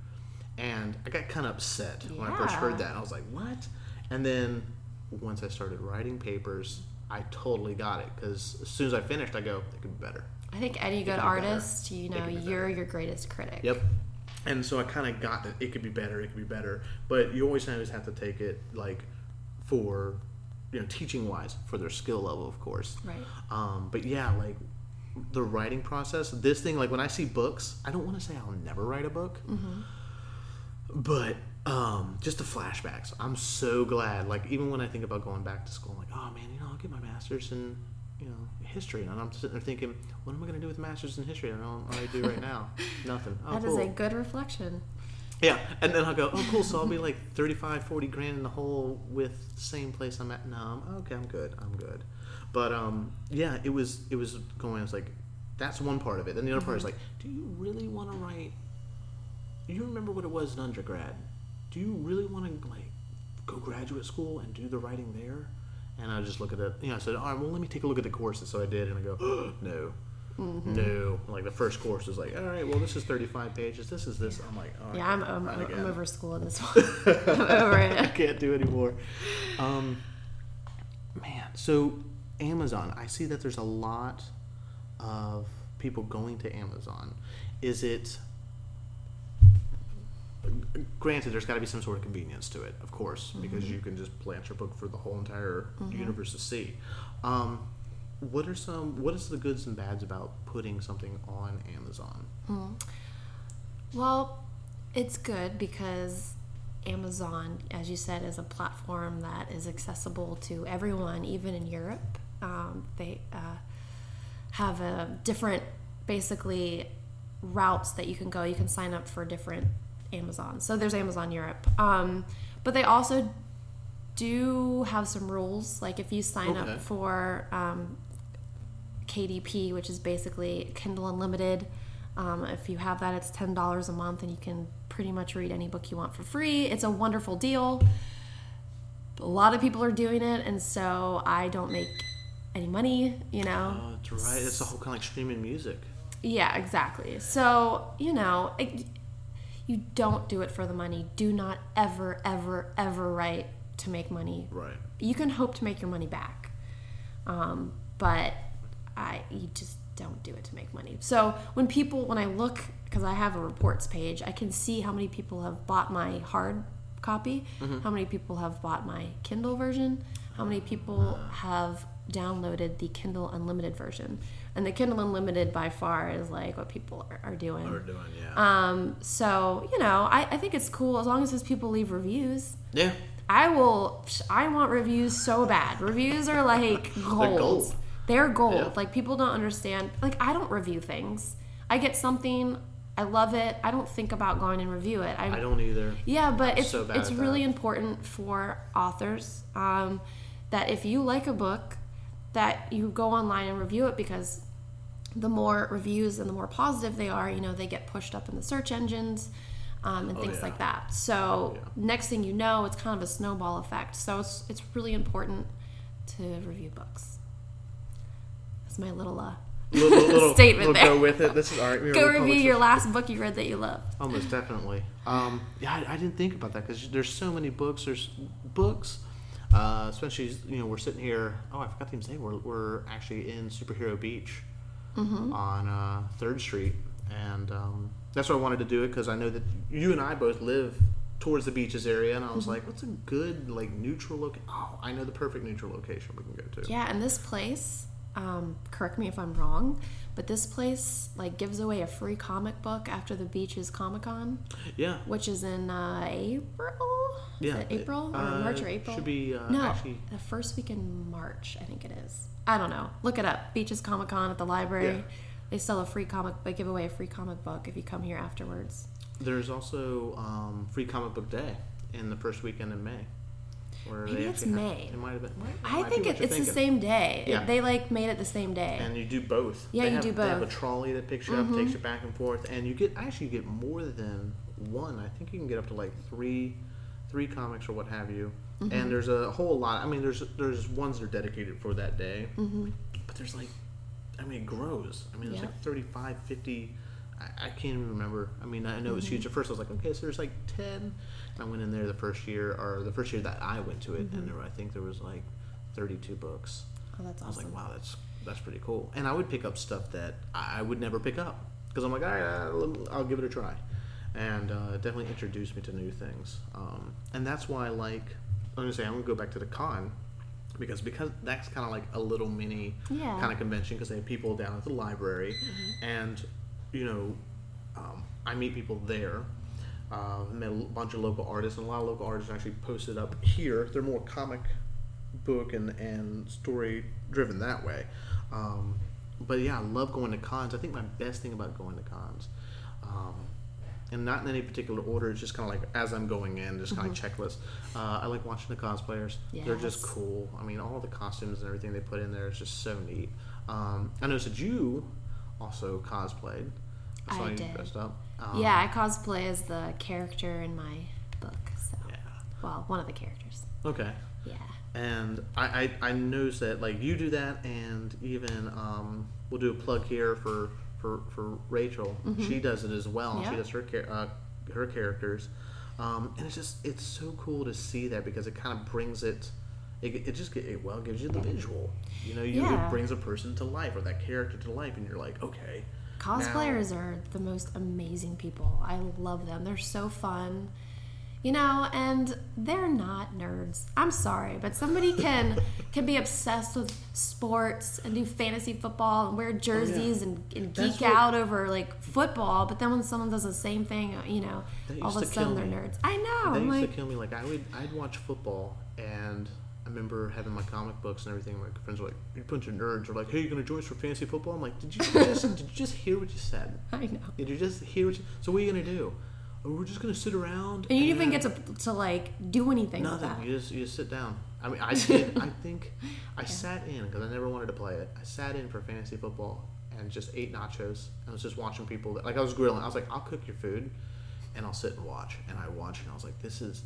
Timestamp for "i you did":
357.25-357.55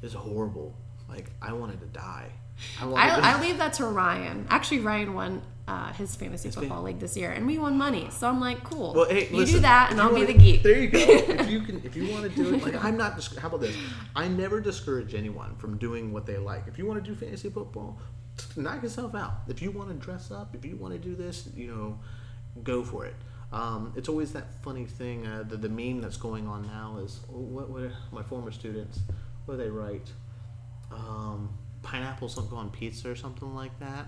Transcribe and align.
this 0.00 0.12
is 0.12 0.16
horrible. 0.16 0.76
Like 1.08 1.30
I 1.40 1.52
wanted 1.52 1.80
to 1.80 1.86
die. 1.86 2.30
I 2.80 2.86
wanted. 2.86 3.16
to, 3.16 3.24
I, 3.24 3.32
I 3.32 3.40
leave 3.46 3.58
that 3.58 3.74
to 3.74 3.86
Ryan. 3.86 4.46
Actually, 4.50 4.80
Ryan 4.80 5.14
won 5.14 5.42
uh, 5.68 5.92
his 5.92 6.14
fantasy 6.16 6.48
It's 6.48 6.56
football 6.56 6.78
fan- 6.78 6.84
league 6.84 6.98
this 7.00 7.16
year, 7.16 7.30
and 7.30 7.46
we 7.46 7.58
won 7.58 7.76
money. 7.76 8.08
So 8.10 8.28
I'm 8.28 8.40
like, 8.40 8.64
cool. 8.64 8.94
Well, 8.94 9.08
hey, 9.08 9.28
you 9.28 9.36
listen, 9.36 9.56
do 9.56 9.60
that, 9.62 9.90
and 9.90 10.00
I'll 10.00 10.08
be 10.08 10.22
wanna- 10.22 10.26
the 10.28 10.38
geek. 10.38 10.62
There 10.62 10.78
you 10.78 10.88
go. 10.88 10.98
if 10.98 11.50
you 11.50 11.60
can, 11.60 11.82
if 11.84 11.96
you 11.96 12.10
want 12.10 12.24
to 12.24 12.28
do 12.30 12.54
it, 12.54 12.62
like 12.62 12.82
I'm 12.84 12.96
not. 12.96 13.22
How 13.38 13.48
about 13.48 13.60
this? 13.60 13.76
I 14.14 14.28
never 14.28 14.60
discourage 14.60 15.14
anyone 15.14 15.54
from 15.56 15.76
doing 15.78 16.12
what 16.12 16.26
they 16.26 16.38
like. 16.38 16.66
If 16.66 16.78
you 16.78 16.86
want 16.86 17.04
to 17.04 17.10
do 17.10 17.16
fantasy 17.16 17.50
football, 17.50 17.98
knock 18.56 18.82
yourself 18.82 19.14
out. 19.14 19.34
If 19.48 19.60
you 19.62 19.70
want 19.70 19.88
to 19.90 19.94
dress 19.94 20.30
up, 20.30 20.54
if 20.54 20.64
you 20.64 20.76
want 20.76 20.94
to 20.94 20.98
do 20.98 21.14
this, 21.14 21.48
you 21.54 21.68
know, 21.68 21.98
go 22.62 22.82
for 22.82 23.06
it. 23.06 23.14
Um, 23.52 23.92
it's 23.96 24.08
always 24.08 24.32
that 24.32 24.60
funny 24.62 24.86
thing. 24.86 25.26
Uh, 25.26 25.44
the 25.46 25.56
the 25.56 25.68
meme 25.68 26.00
that's 26.00 26.16
going 26.16 26.48
on 26.48 26.62
now 26.62 26.98
is 27.02 27.20
oh, 27.32 27.38
what 27.38 27.70
what 27.70 27.90
my 28.12 28.22
former 28.22 28.50
students 28.50 29.00
what 29.44 29.56
do 29.58 29.62
they 29.64 29.70
write? 29.70 30.10
Um, 30.90 31.50
pineapples 31.82 32.34
don't 32.34 32.48
go 32.50 32.56
on 32.56 32.70
pizza 32.70 33.10
or 33.10 33.16
something 33.16 33.54
like 33.54 33.78
that. 33.80 34.06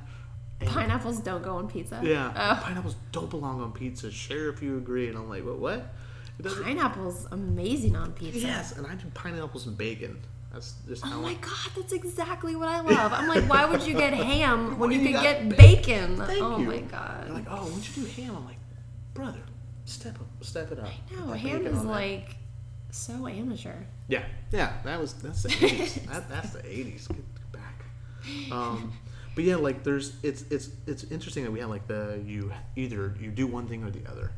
And- 0.60 0.68
Pineapples 0.70 1.20
don't 1.20 1.42
go 1.42 1.56
on 1.56 1.68
pizza. 1.68 2.00
yeah, 2.02 2.32
Oh, 2.34 2.60
pineapples 2.64 2.96
don't 3.12 3.30
belong 3.30 3.60
on 3.60 3.72
pizza. 3.72 4.10
Share 4.10 4.48
if 4.48 4.60
you 4.62 4.76
agree. 4.76 5.08
And 5.08 5.16
I'm 5.16 5.28
like, 5.28 5.44
what? 5.44 5.58
What? 5.58 5.94
Pineapples 6.42 7.26
amazing 7.32 7.96
on 7.96 8.12
pizza. 8.12 8.38
Yes, 8.40 8.72
and 8.76 8.86
I 8.86 8.94
do 8.94 9.06
pineapples 9.14 9.66
and 9.66 9.76
bacon. 9.76 10.18
That's 10.52 10.74
just 10.88 11.04
how. 11.04 11.18
Oh 11.18 11.22
my 11.22 11.30
I, 11.30 11.34
god, 11.34 11.70
that's 11.76 11.92
exactly 11.92 12.56
what 12.56 12.68
I 12.68 12.80
love. 12.80 13.12
I'm 13.12 13.28
like, 13.28 13.44
why 13.48 13.64
would 13.66 13.82
you 13.86 13.94
get 13.94 14.14
ham 14.14 14.78
when 14.78 14.90
you 14.92 15.00
You 15.00 15.12
could 15.12 15.22
get 15.22 15.48
ba- 15.48 15.56
bacon? 15.56 16.16
Thank 16.16 16.42
oh 16.42 16.58
you. 16.58 16.66
my 16.66 16.72
They're 16.78 16.82
god. 16.88 17.30
like, 17.30 17.44
oh, 17.50 17.64
when'd 17.66 17.86
you 17.96 18.02
do 18.04 18.22
ham? 18.22 18.36
I'm 18.36 18.44
like, 18.46 18.56
brother, 19.14 19.40
step 19.84 20.18
up, 20.20 20.26
step 20.44 20.72
it 20.72 20.78
up. 20.78 20.86
I 20.88 21.14
know 21.16 21.32
ham 21.32 21.58
bacon 21.64 21.76
is 21.76 21.84
like 21.84 22.36
so 22.90 23.26
amateur. 23.28 23.74
Yeah, 24.08 24.24
yeah. 24.50 24.72
That 24.84 25.00
was 25.00 25.14
that's 25.14 25.42
the 25.42 25.48
80s. 25.50 26.06
that, 26.12 26.28
that's 26.28 26.50
the 26.50 26.60
80s. 26.62 27.08
Get 27.08 27.52
back. 27.52 27.84
Um, 28.52 28.92
but 29.34 29.44
yeah, 29.44 29.56
like 29.56 29.84
there's 29.84 30.14
it's 30.22 30.42
it's 30.50 30.70
it's 30.86 31.04
interesting 31.04 31.44
that 31.44 31.50
we 31.50 31.60
have 31.60 31.68
like 31.70 31.86
the 31.86 32.20
you 32.26 32.52
either 32.76 33.14
you 33.20 33.30
do 33.30 33.46
one 33.46 33.66
thing 33.68 33.84
or 33.84 33.90
the 33.90 34.08
other, 34.10 34.32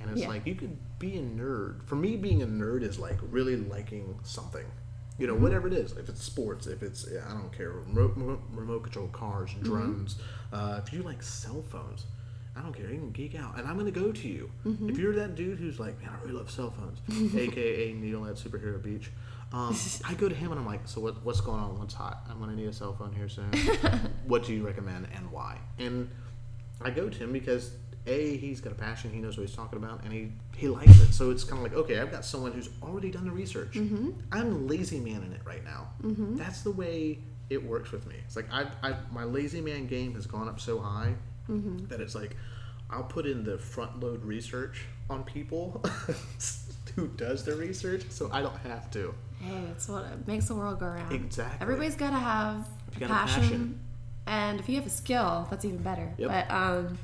and 0.00 0.10
it's 0.10 0.20
Yeah. 0.22 0.28
like 0.28 0.46
you 0.46 0.54
could 0.54 0.76
be 0.98 1.16
a 1.18 1.22
nerd. 1.22 1.84
For 1.84 1.96
me, 1.96 2.16
being 2.16 2.42
a 2.42 2.46
nerd 2.46 2.82
is 2.82 2.98
like 2.98 3.18
really 3.30 3.56
liking 3.56 4.18
something. 4.22 4.64
You 5.18 5.26
Mm-hmm. 5.26 5.34
know, 5.36 5.42
whatever 5.42 5.66
it 5.66 5.74
is. 5.74 5.92
If 5.92 6.08
it's 6.08 6.22
sports, 6.22 6.66
if 6.68 6.82
it's 6.82 7.06
I 7.08 7.32
don't 7.32 7.52
care. 7.52 7.70
Remote, 7.70 8.16
remote, 8.16 8.40
remote 8.52 8.82
control 8.84 9.08
cars, 9.08 9.50
Mm-hmm. 9.50 9.62
drones. 9.64 10.16
Uh, 10.52 10.80
if 10.84 10.92
you 10.92 11.02
like 11.02 11.22
cell 11.22 11.62
phones, 11.68 12.06
I 12.58 12.62
don't 12.62 12.72
care. 12.72 12.90
You 12.90 12.98
can 12.98 13.12
geek 13.12 13.36
out, 13.36 13.58
and 13.58 13.68
I'm 13.68 13.78
gonna 13.78 13.90
go 13.90 14.10
to 14.10 14.28
you. 14.28 14.50
Mm-hmm. 14.66 14.90
If 14.90 14.98
you're 14.98 15.14
that 15.14 15.36
dude 15.36 15.58
who's 15.58 15.78
like, 15.78 16.00
man, 16.00 16.10
I 16.10 16.20
really 16.22 16.32
love 16.32 16.50
cell 16.50 16.72
phones, 16.72 17.34
aka 17.36 17.92
Needle 17.92 18.26
at 18.26 18.34
Superhero 18.34 18.82
Beach. 18.82 19.10
Um, 19.52 19.74
I 20.04 20.12
go 20.14 20.28
to 20.28 20.34
him 20.34 20.50
and 20.50 20.60
I'm 20.60 20.66
like, 20.66 20.80
so 20.86 21.00
what, 21.00 21.24
what's 21.24 21.40
going 21.40 21.60
on? 21.60 21.78
What's 21.78 21.94
hot? 21.94 22.26
I'm 22.28 22.38
gonna 22.38 22.54
need 22.54 22.68
a 22.68 22.72
cell 22.72 22.94
phone 22.94 23.12
here 23.12 23.28
soon. 23.28 23.50
what 24.26 24.44
do 24.44 24.52
you 24.52 24.66
recommend 24.66 25.08
and 25.14 25.30
why? 25.30 25.58
And 25.78 26.10
I 26.82 26.90
go 26.90 27.08
to 27.08 27.18
him 27.18 27.32
because 27.32 27.72
a 28.06 28.36
he's 28.36 28.60
got 28.60 28.72
a 28.72 28.76
passion, 28.76 29.10
he 29.10 29.20
knows 29.20 29.38
what 29.38 29.46
he's 29.46 29.56
talking 29.56 29.78
about, 29.78 30.02
and 30.02 30.12
he 30.12 30.32
he 30.56 30.68
likes 30.68 31.00
it. 31.00 31.14
So 31.14 31.30
it's 31.30 31.44
kind 31.44 31.64
of 31.64 31.70
like, 31.70 31.80
okay, 31.80 32.00
I've 32.00 32.10
got 32.10 32.24
someone 32.24 32.52
who's 32.52 32.70
already 32.82 33.10
done 33.10 33.24
the 33.24 33.30
research. 33.30 33.74
Mm-hmm. 33.74 34.10
I'm 34.32 34.66
lazy 34.66 34.98
man 34.98 35.22
in 35.22 35.32
it 35.32 35.42
right 35.44 35.64
now. 35.64 35.90
That's 36.36 36.62
the 36.62 36.72
way 36.72 37.18
it 37.50 37.64
works 37.64 37.92
with 37.92 38.06
me. 38.06 38.16
It's 38.26 38.36
like 38.36 38.52
I 38.52 38.66
I 38.82 38.96
my 39.12 39.24
lazy 39.24 39.60
man 39.60 39.86
game 39.86 40.14
has 40.14 40.26
gone 40.26 40.48
up 40.48 40.60
so 40.60 40.80
high 40.80 41.14
Mm-hmm. 41.48 41.86
that 41.86 42.00
it's 42.00 42.14
like 42.14 42.36
I'll 42.90 43.04
put 43.04 43.26
in 43.26 43.44
the 43.44 43.58
front 43.58 44.00
load 44.00 44.24
research 44.24 44.86
on 45.10 45.24
people 45.24 45.82
who 46.94 47.08
does 47.08 47.44
the 47.44 47.54
research, 47.54 48.02
so 48.10 48.30
I 48.32 48.42
don't 48.42 48.56
have 48.58 48.90
to. 48.92 49.14
Hey, 49.40 49.62
it's 49.70 49.88
what 49.88 50.04
it 50.04 50.26
makes 50.26 50.46
the 50.48 50.54
world 50.54 50.80
go 50.80 50.86
around. 50.86 51.12
Exactly. 51.12 51.58
Everybody's 51.60 51.94
got 51.94 52.10
to 52.10 52.18
have 52.18 52.66
a 52.96 53.00
got 53.00 53.10
a 53.10 53.12
passion, 53.12 53.42
passion. 53.42 53.80
and 54.26 54.60
if 54.60 54.68
you 54.68 54.76
have 54.76 54.86
a 54.86 54.90
skill, 54.90 55.46
that's 55.50 55.64
even 55.64 55.78
better. 55.78 56.12
Yep. 56.18 56.28
But 56.28 56.54
um, 56.54 56.98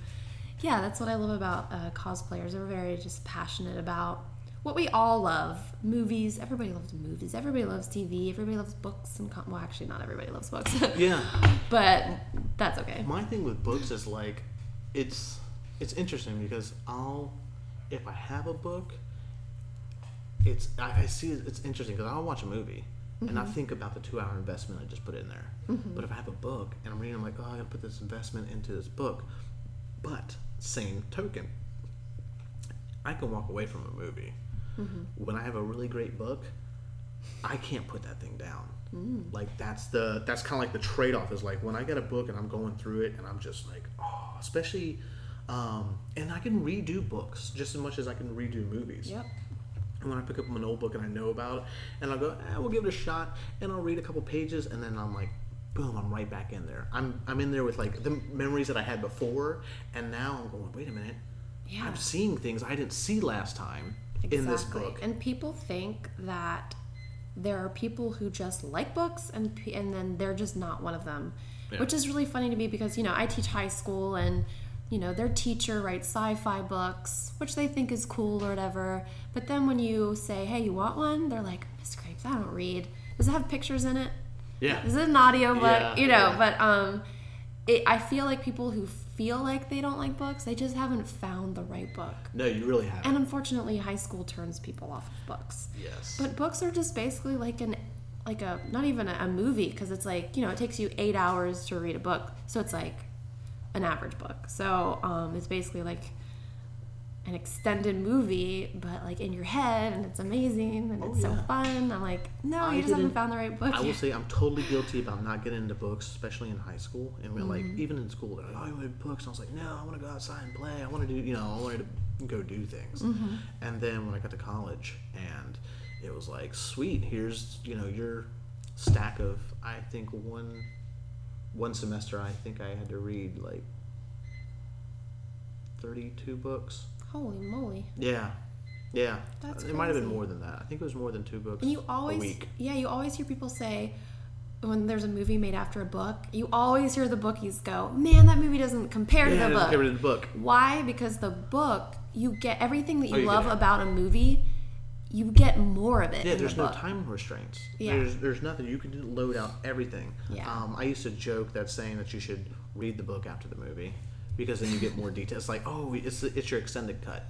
yeah, 0.60 0.80
that's 0.80 1.00
what 1.00 1.08
I 1.08 1.14
love 1.14 1.30
about 1.30 1.68
uh, 1.70 1.90
cosplayers. 1.90 2.52
They're 2.52 2.64
very 2.64 2.96
just 2.96 3.24
passionate 3.24 3.78
about 3.78 4.24
what 4.64 4.74
we 4.74 4.88
all 4.88 5.20
love: 5.20 5.58
movies. 5.84 6.40
Everybody 6.40 6.72
loves 6.72 6.92
movies. 6.92 7.34
Everybody 7.34 7.64
loves 7.64 7.86
TV. 7.86 8.30
Everybody 8.30 8.56
loves 8.56 8.74
books 8.74 9.20
and 9.20 9.30
com- 9.30 9.44
well, 9.46 9.60
actually, 9.60 9.86
not 9.86 10.02
everybody 10.02 10.32
loves 10.32 10.50
books. 10.50 10.74
Yeah. 10.96 11.22
but 11.70 12.04
that's 12.56 12.78
okay. 12.80 13.04
My 13.06 13.22
thing 13.22 13.44
with 13.44 13.62
books 13.62 13.92
is 13.92 14.06
like, 14.08 14.42
it's 14.92 15.38
it's 15.78 15.92
interesting 15.92 16.42
because 16.42 16.72
I'll 16.88 17.32
if 17.90 18.08
I 18.08 18.12
have 18.12 18.48
a 18.48 18.54
book, 18.54 18.94
it's 20.44 20.68
I, 20.78 21.02
I 21.02 21.06
see 21.06 21.30
it- 21.30 21.46
it's 21.46 21.60
interesting 21.64 21.96
because 21.96 22.10
I'll 22.10 22.24
watch 22.24 22.42
a 22.42 22.46
movie 22.46 22.84
and 23.20 23.38
I 23.38 23.42
mm-hmm. 23.42 23.52
think 23.52 23.70
about 23.70 23.94
the 23.94 24.00
two 24.00 24.20
hour 24.20 24.36
investment 24.36 24.80
I 24.80 24.84
just 24.86 25.04
put 25.04 25.14
in 25.14 25.28
there. 25.28 25.44
Mm-hmm. 25.68 25.94
But 25.94 26.04
if 26.04 26.12
I 26.12 26.14
have 26.14 26.28
a 26.28 26.32
book 26.32 26.74
and 26.84 26.92
I'm 26.92 27.00
reading, 27.00 27.16
I'm 27.16 27.22
like, 27.22 27.34
oh, 27.38 27.44
I 27.44 27.52
gotta 27.52 27.64
put 27.64 27.82
this 27.82 28.00
investment 28.00 28.50
into 28.50 28.72
this 28.72 28.88
book. 28.88 29.24
But 30.02 30.36
same 30.58 31.04
token, 31.10 31.48
I 33.04 33.14
can 33.14 33.30
walk 33.30 33.48
away 33.48 33.66
from 33.66 33.84
a 33.86 33.98
movie. 33.98 34.32
When 35.16 35.36
I 35.36 35.42
have 35.42 35.56
a 35.56 35.62
really 35.62 35.88
great 35.88 36.18
book, 36.18 36.44
I 37.42 37.56
can't 37.56 37.86
put 37.86 38.02
that 38.02 38.20
thing 38.20 38.36
down. 38.36 38.68
Like 39.32 39.56
that's 39.58 39.86
the 39.86 40.22
that's 40.24 40.42
kind 40.42 40.62
of 40.62 40.68
like 40.68 40.72
the 40.72 40.86
trade 40.86 41.14
off 41.16 41.32
is 41.32 41.42
like 41.42 41.62
when 41.64 41.74
I 41.74 41.82
get 41.82 41.98
a 41.98 42.00
book 42.02 42.28
and 42.28 42.38
I'm 42.38 42.48
going 42.48 42.76
through 42.76 43.02
it 43.02 43.14
and 43.18 43.26
I'm 43.26 43.40
just 43.40 43.66
like 43.68 43.82
oh, 44.00 44.36
especially, 44.38 45.00
um, 45.48 45.98
and 46.16 46.30
I 46.32 46.38
can 46.38 46.64
redo 46.64 47.06
books 47.06 47.50
just 47.50 47.74
as 47.74 47.80
much 47.80 47.98
as 47.98 48.06
I 48.06 48.14
can 48.14 48.28
redo 48.36 48.68
movies. 48.68 49.10
Yep. 49.10 49.26
And 50.00 50.10
when 50.10 50.18
I 50.18 50.22
pick 50.22 50.38
up 50.38 50.46
an 50.48 50.62
old 50.64 50.78
book 50.80 50.94
and 50.94 51.02
I 51.02 51.08
know 51.08 51.30
about 51.30 51.58
it, 51.58 51.64
and 52.02 52.10
I'll 52.12 52.18
go, 52.18 52.30
eh, 52.52 52.58
we'll 52.58 52.68
give 52.68 52.84
it 52.84 52.88
a 52.88 52.92
shot, 52.92 53.36
and 53.60 53.72
I'll 53.72 53.80
read 53.80 53.98
a 53.98 54.02
couple 54.02 54.20
pages, 54.22 54.66
and 54.66 54.82
then 54.82 54.96
I'm 54.98 55.14
like, 55.14 55.30
boom, 55.72 55.96
I'm 55.96 56.12
right 56.12 56.28
back 56.28 56.52
in 56.52 56.66
there. 56.66 56.86
I'm 56.92 57.20
I'm 57.26 57.40
in 57.40 57.50
there 57.50 57.64
with 57.64 57.78
like 57.78 58.02
the 58.04 58.10
memories 58.10 58.68
that 58.68 58.76
I 58.76 58.82
had 58.82 59.00
before, 59.00 59.62
and 59.94 60.10
now 60.12 60.40
I'm 60.44 60.50
going, 60.50 60.70
wait 60.72 60.88
a 60.88 60.92
minute, 60.92 61.16
Yeah. 61.66 61.84
I'm 61.86 61.96
seeing 61.96 62.36
things 62.36 62.62
I 62.62 62.76
didn't 62.76 62.92
see 62.92 63.18
last 63.20 63.56
time 63.56 63.96
in 64.30 64.46
this 64.46 64.64
book. 64.64 64.98
And 65.02 65.18
people 65.18 65.52
think 65.52 66.08
that 66.18 66.74
there 67.36 67.58
are 67.58 67.68
people 67.68 68.12
who 68.12 68.30
just 68.30 68.62
like 68.62 68.94
books 68.94 69.30
and 69.34 69.58
and 69.72 69.92
then 69.92 70.16
they're 70.18 70.34
just 70.34 70.56
not 70.56 70.82
one 70.82 70.94
of 70.94 71.04
them. 71.04 71.32
Yeah. 71.72 71.80
Which 71.80 71.92
is 71.92 72.06
really 72.06 72.24
funny 72.24 72.50
to 72.50 72.56
me 72.56 72.68
because, 72.68 72.96
you 72.96 73.02
know, 73.02 73.14
I 73.14 73.26
teach 73.26 73.46
high 73.46 73.68
school 73.68 74.14
and 74.14 74.44
you 74.90 74.98
know, 74.98 75.12
their 75.12 75.28
teacher 75.28 75.80
writes 75.80 76.06
sci-fi 76.06 76.60
books, 76.60 77.32
which 77.38 77.54
they 77.54 77.66
think 77.66 77.90
is 77.90 78.04
cool 78.04 78.44
or 78.44 78.50
whatever. 78.50 79.04
But 79.32 79.46
then 79.46 79.66
when 79.66 79.78
you 79.78 80.14
say, 80.14 80.44
"Hey, 80.44 80.60
you 80.60 80.72
want 80.72 80.96
one?" 80.96 81.28
They're 81.30 81.42
like, 81.42 81.66
"Miss 81.78 81.96
Grapes, 81.96 82.24
I 82.24 82.32
don't 82.34 82.52
read. 82.52 82.86
Does 83.16 83.28
it 83.28 83.32
have 83.32 83.48
pictures 83.48 83.84
in 83.84 83.96
it? 83.96 84.10
yeah, 84.60 84.84
Is 84.84 84.94
it 84.94 85.08
an 85.08 85.16
audio 85.16 85.54
book? 85.54 85.62
Yeah, 85.64 85.96
you 85.96 86.06
know?" 86.06 86.30
yeah. 86.30 86.36
But 86.38 86.60
um, 86.60 87.02
it, 87.66 87.82
I 87.86 87.98
feel 87.98 88.24
like 88.24 88.44
people 88.44 88.70
who 88.70 88.86
feel 89.16 89.38
like 89.42 89.70
they 89.70 89.80
don't 89.80 89.98
like 89.98 90.16
books, 90.16 90.44
they 90.44 90.54
just 90.54 90.74
haven't 90.74 91.06
found 91.06 91.54
the 91.54 91.62
right 91.62 91.92
book. 91.94 92.14
no, 92.34 92.44
you 92.46 92.64
really 92.66 92.86
haven't. 92.86 93.06
And 93.06 93.16
unfortunately, 93.16 93.76
high 93.76 93.94
school 93.96 94.24
turns 94.24 94.58
people 94.58 94.90
off 94.92 95.06
of 95.08 95.26
books. 95.26 95.68
yes, 95.80 96.16
But 96.20 96.36
books 96.36 96.62
are 96.62 96.70
just 96.70 96.94
basically 96.94 97.36
like 97.36 97.60
an 97.60 97.76
like 98.26 98.40
a 98.42 98.58
not 98.72 98.84
even 98.84 99.06
a, 99.06 99.16
a 99.20 99.28
movie 99.28 99.68
because 99.68 99.90
it's 99.90 100.06
like 100.06 100.34
you 100.36 100.42
know 100.42 100.50
it 100.50 100.56
takes 100.56 100.80
you 100.80 100.90
eight 100.98 101.14
hours 101.14 101.66
to 101.66 101.78
read 101.78 101.94
a 101.96 101.98
book, 101.98 102.32
so 102.46 102.58
it's 102.60 102.72
like 102.72 102.96
an 103.74 103.84
average 103.84 104.16
book. 104.18 104.48
So 104.48 104.98
um, 105.02 105.36
it's 105.36 105.46
basically 105.46 105.82
like 105.82 106.04
an 107.26 107.34
extended 107.34 107.96
movie, 107.96 108.70
but 108.74 109.02
like 109.04 109.20
in 109.20 109.32
your 109.32 109.44
head, 109.44 109.94
and 109.94 110.04
it's 110.04 110.20
amazing 110.20 110.90
and 110.90 111.02
Oh, 111.02 111.10
it's 111.12 111.22
so 111.22 111.34
fun. 111.48 111.90
I'm 111.90 112.02
like, 112.02 112.28
no, 112.42 112.58
I 112.58 112.74
you 112.74 112.82
just 112.82 112.94
haven't 112.94 113.12
found 113.14 113.32
the 113.32 113.36
right 113.36 113.58
book. 113.58 113.74
I 113.74 113.80
will 113.80 113.94
say 113.94 114.10
I'm 114.10 114.26
totally 114.26 114.62
guilty 114.64 115.00
about 115.00 115.24
not 115.24 115.42
getting 115.42 115.60
into 115.60 115.74
books, 115.74 116.06
especially 116.08 116.50
in 116.50 116.58
high 116.58 116.76
school. 116.76 117.14
And 117.22 117.32
we're 117.34 117.40
like, 117.42 117.62
Mm-hmm. 117.64 117.80
even 117.80 117.96
in 117.96 118.10
school, 118.10 118.36
they're 118.36 118.46
like, 118.46 118.56
"Oh, 118.62 118.66
you 118.66 118.74
read 118.74 118.98
books?" 118.98 119.24
And 119.24 119.28
I 119.28 119.30
was 119.30 119.40
like, 119.40 119.52
"No, 119.52 119.78
I 119.80 119.84
want 119.84 119.98
to 119.98 120.04
go 120.06 120.10
outside 120.12 120.42
and 120.44 120.54
play. 120.54 120.82
I 120.82 120.86
want 120.86 121.06
to 121.08 121.14
do, 121.14 121.18
you 121.18 121.32
know, 121.32 121.56
I 121.58 121.62
wanted 121.62 121.86
to 122.18 122.24
go 122.26 122.42
do 122.42 122.66
things." 122.66 123.00
Mm-hmm. 123.00 123.36
And 123.62 123.80
then 123.80 124.04
when 124.06 124.14
I 124.14 124.18
got 124.18 124.30
to 124.32 124.36
college, 124.36 124.96
and 125.14 125.58
it 126.04 126.14
was 126.14 126.28
like, 126.28 126.54
"Sweet, 126.54 127.02
here's 127.04 127.58
you 127.64 127.74
know 127.74 127.86
your 127.86 128.26
stack 128.76 129.18
of 129.20 129.38
I 129.62 129.76
think 129.90 130.10
one 130.10 130.62
one 131.54 131.72
semester 131.72 132.20
I 132.20 132.30
think 132.42 132.60
I 132.60 132.68
had 132.70 132.88
to 132.90 132.98
read 132.98 133.38
like 133.38 133.62
32 135.80 136.36
books. 136.36 136.86
Holy 137.14 137.38
moly! 137.38 137.86
Yeah, 137.96 138.30
yeah. 138.92 139.18
That's 139.40 139.62
it 139.62 139.74
might 139.74 139.86
have 139.86 139.94
been 139.94 140.04
more 140.06 140.26
than 140.26 140.40
that. 140.40 140.58
I 140.60 140.64
think 140.64 140.80
it 140.80 140.84
was 140.84 140.96
more 140.96 141.12
than 141.12 141.22
two 141.22 141.38
books 141.38 141.62
And 141.62 141.70
you 141.70 141.78
a 141.78 141.84
always, 141.88 142.20
week. 142.20 142.48
yeah, 142.58 142.74
you 142.74 142.88
always 142.88 143.14
hear 143.14 143.24
people 143.24 143.48
say 143.48 143.94
when 144.62 144.86
there's 144.88 145.04
a 145.04 145.08
movie 145.08 145.38
made 145.38 145.54
after 145.54 145.80
a 145.80 145.84
book, 145.84 146.16
you 146.32 146.48
always 146.52 146.94
hear 146.96 147.06
the 147.06 147.16
bookies 147.16 147.60
go, 147.60 147.90
"Man, 147.90 148.26
that 148.26 148.38
movie 148.38 148.58
doesn't 148.58 148.88
compare 148.88 149.28
to 149.28 149.36
the 149.36 149.48
book." 149.50 149.70
didn't 149.70 149.80
read 149.86 149.94
the 149.96 150.02
book. 150.02 150.28
Why? 150.34 150.82
Because 150.82 151.18
the 151.18 151.30
book, 151.30 151.94
you 152.12 152.32
get 152.32 152.60
everything 152.60 152.98
that 153.00 153.10
you, 153.10 153.14
Oh, 153.16 153.18
you 153.20 153.26
love 153.26 153.46
about 153.46 153.80
a 153.80 153.86
movie. 153.86 154.44
You 155.10 155.30
get 155.30 155.56
more 155.56 156.02
of 156.02 156.12
it. 156.12 156.26
Yeah, 156.26 156.34
there's 156.34 156.56
the 156.56 156.62
no 156.62 156.68
book. 156.70 156.76
time 156.80 157.06
restraints. 157.08 157.60
Yeah. 157.78 157.92
There's 157.96 158.16
there's 158.16 158.42
nothing. 158.42 158.66
You 158.66 158.78
can 158.78 159.14
load 159.14 159.36
out 159.36 159.52
everything. 159.64 160.12
Yeah. 160.28 160.50
Um, 160.52 160.74
I 160.76 160.82
used 160.82 161.04
to 161.04 161.10
joke 161.10 161.52
that 161.52 161.70
saying 161.70 161.98
that 161.98 162.12
you 162.12 162.18
should 162.18 162.44
read 162.74 162.96
the 162.96 163.04
book 163.04 163.24
after 163.24 163.46
the 163.46 163.54
movie 163.54 163.94
because 164.36 164.60
then 164.60 164.70
you 164.72 164.78
get 164.78 164.96
more 164.96 165.10
details. 165.10 165.48
Like, 165.48 165.62
oh, 165.66 165.94
it's 165.94 166.22
it's 166.22 166.50
your 166.50 166.60
extended 166.60 167.02
cut, 167.04 167.24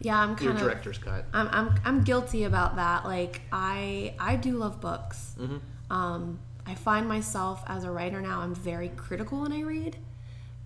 Yeah, 0.00 0.18
I'm 0.18 0.30
your 0.30 0.36
kind 0.36 0.50
of. 0.50 0.58
director's 0.58 0.98
cut. 0.98 1.24
I'm, 1.32 1.48
I'm 1.48 1.74
I'm 1.84 2.02
guilty 2.04 2.44
about 2.44 2.76
that. 2.76 3.04
Like 3.04 3.42
I 3.52 4.14
I 4.18 4.36
do 4.36 4.52
love 4.56 4.80
books. 4.80 5.34
Mm-hmm. 5.38 5.92
Um, 5.92 6.38
I 6.66 6.74
find 6.74 7.08
myself 7.08 7.62
as 7.66 7.84
a 7.84 7.90
writer 7.90 8.20
now. 8.20 8.40
I'm 8.40 8.54
very 8.54 8.88
critical 8.90 9.40
when 9.40 9.52
I 9.52 9.62
read, 9.62 9.96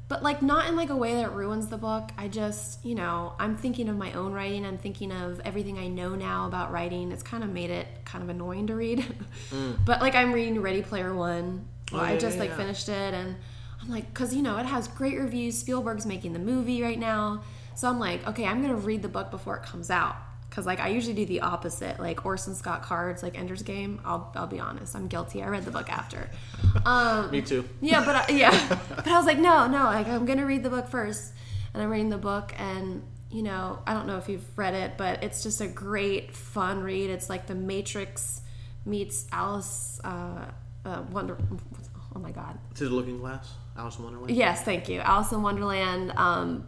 but 0.09 0.23
like 0.23 0.43
not 0.43 0.67
in 0.69 0.77
like 0.77 0.91
a 0.91 0.97
way 0.97 1.15
that 1.15 1.33
ruins 1.33 1.69
the 1.69 1.79
book. 1.79 2.11
I 2.19 2.29
just 2.29 2.85
you 2.85 2.95
know 2.95 3.35
I'm 3.39 3.57
thinking 3.57 3.89
of 3.89 3.97
my 3.97 4.13
own 4.13 4.33
writing. 4.33 4.67
I'm 4.67 4.79
thinking 4.79 5.13
of 5.13 5.41
everything 5.45 5.79
I 5.79 5.89
know 5.89 6.15
now 6.15 6.47
about 6.47 6.73
writing. 6.73 7.11
It's 7.13 7.23
kind 7.23 7.43
of 7.45 7.51
made 7.51 7.71
it 7.71 7.87
kind 8.05 8.23
of 8.23 8.29
annoying 8.29 8.67
to 8.69 8.75
read. 8.75 9.05
But 9.87 10.01
like 10.01 10.15
I'm 10.15 10.33
reading 10.33 10.61
Ready 10.61 10.83
Player 10.83 11.15
One. 11.15 11.67
Mm. 11.87 11.99
Oh, 11.99 12.01
I 12.01 12.17
just 12.17 12.37
yeah, 12.37 12.41
like 12.43 12.51
yeah. 12.51 12.57
finished 12.57 12.89
it 12.89 13.15
and. 13.15 13.37
I'm 13.85 13.91
like, 13.91 14.13
because 14.13 14.35
you 14.35 14.43
know, 14.43 14.57
it 14.59 14.67
has 14.67 14.89
great 14.89 15.19
reviews. 15.19 15.59
Spielberg's 15.59 16.07
making 16.07 16.33
the 16.33 16.39
movie 16.39 16.83
right 16.83 16.99
now. 16.99 17.43
So 17.75 17.89
I'm 17.89 17.99
like, 17.99 18.27
okay, 18.29 18.47
I'm 18.47 18.63
going 18.63 18.73
to 18.75 18.81
read 18.81 19.03
the 19.03 19.09
book 19.09 19.31
before 19.31 19.57
it 19.57 19.65
comes 19.65 19.91
out. 19.91 20.17
Because, 20.49 20.67
like, 20.67 20.79
I 20.79 20.87
usually 20.89 21.15
do 21.15 21.27
the 21.27 21.41
opposite. 21.41 21.99
Like, 21.99 22.25
Orson 22.25 22.55
Scott 22.55 22.83
Cards, 22.83 23.25
like 23.25 23.37
Ender's 23.37 23.63
Game, 23.63 24.01
I'll, 24.05 24.31
I'll 24.37 24.47
be 24.47 24.61
honest, 24.61 24.95
I'm 24.95 25.09
guilty. 25.09 25.43
I 25.43 25.49
read 25.49 25.65
the 25.65 25.73
book 25.73 25.91
after. 25.91 26.31
Um, 26.87 27.31
Me 27.31 27.41
too. 27.41 27.69
yeah, 27.81 28.05
but 28.05 28.17
I, 28.17 28.33
yeah, 28.33 28.79
but 28.97 29.07
I 29.07 29.17
was 29.17 29.27
like, 29.27 29.39
no, 29.39 29.69
no, 29.69 29.85
like 29.85 30.09
I'm 30.09 30.27
gonna 30.27 30.45
read 30.45 30.65
the 30.65 30.71
book 30.71 30.89
first, 30.89 31.33
and 31.73 31.81
I'm 31.83 31.89
reading 31.89 32.09
the 32.11 32.19
book, 32.19 32.53
and 32.59 33.03
you 33.31 33.43
know, 33.45 33.79
I 33.87 33.95
don't 33.95 34.09
know 34.09 34.19
if 34.19 34.29
you've 34.29 34.45
read 34.59 34.75
it, 34.75 34.93
but 34.99 35.23
it's 35.23 35.43
just 35.45 35.61
a 35.61 35.69
great, 35.69 36.35
fun 36.35 36.83
read. 36.83 37.11
It's 37.11 37.31
like 37.31 37.47
The 37.47 37.55
Matrix 37.55 38.41
meets 38.85 39.27
Alice, 39.31 40.01
uh, 40.03 40.47
uh, 40.85 41.03
Wonder. 41.13 41.39
Oh 42.15 42.19
my 42.19 42.33
God, 42.33 42.59
To 42.77 42.89
the 42.89 42.95
Looking 42.95 43.19
Glass, 43.19 43.53
Alice 43.77 43.99
in 43.99 44.05
Wonderland. 44.05 44.37
Yes, 44.37 44.63
thank 44.63 44.89
you. 44.89 45.01
Alice 45.01 45.33
in 45.33 45.43
Wonderland. 45.43 46.13
Um, 46.17 46.67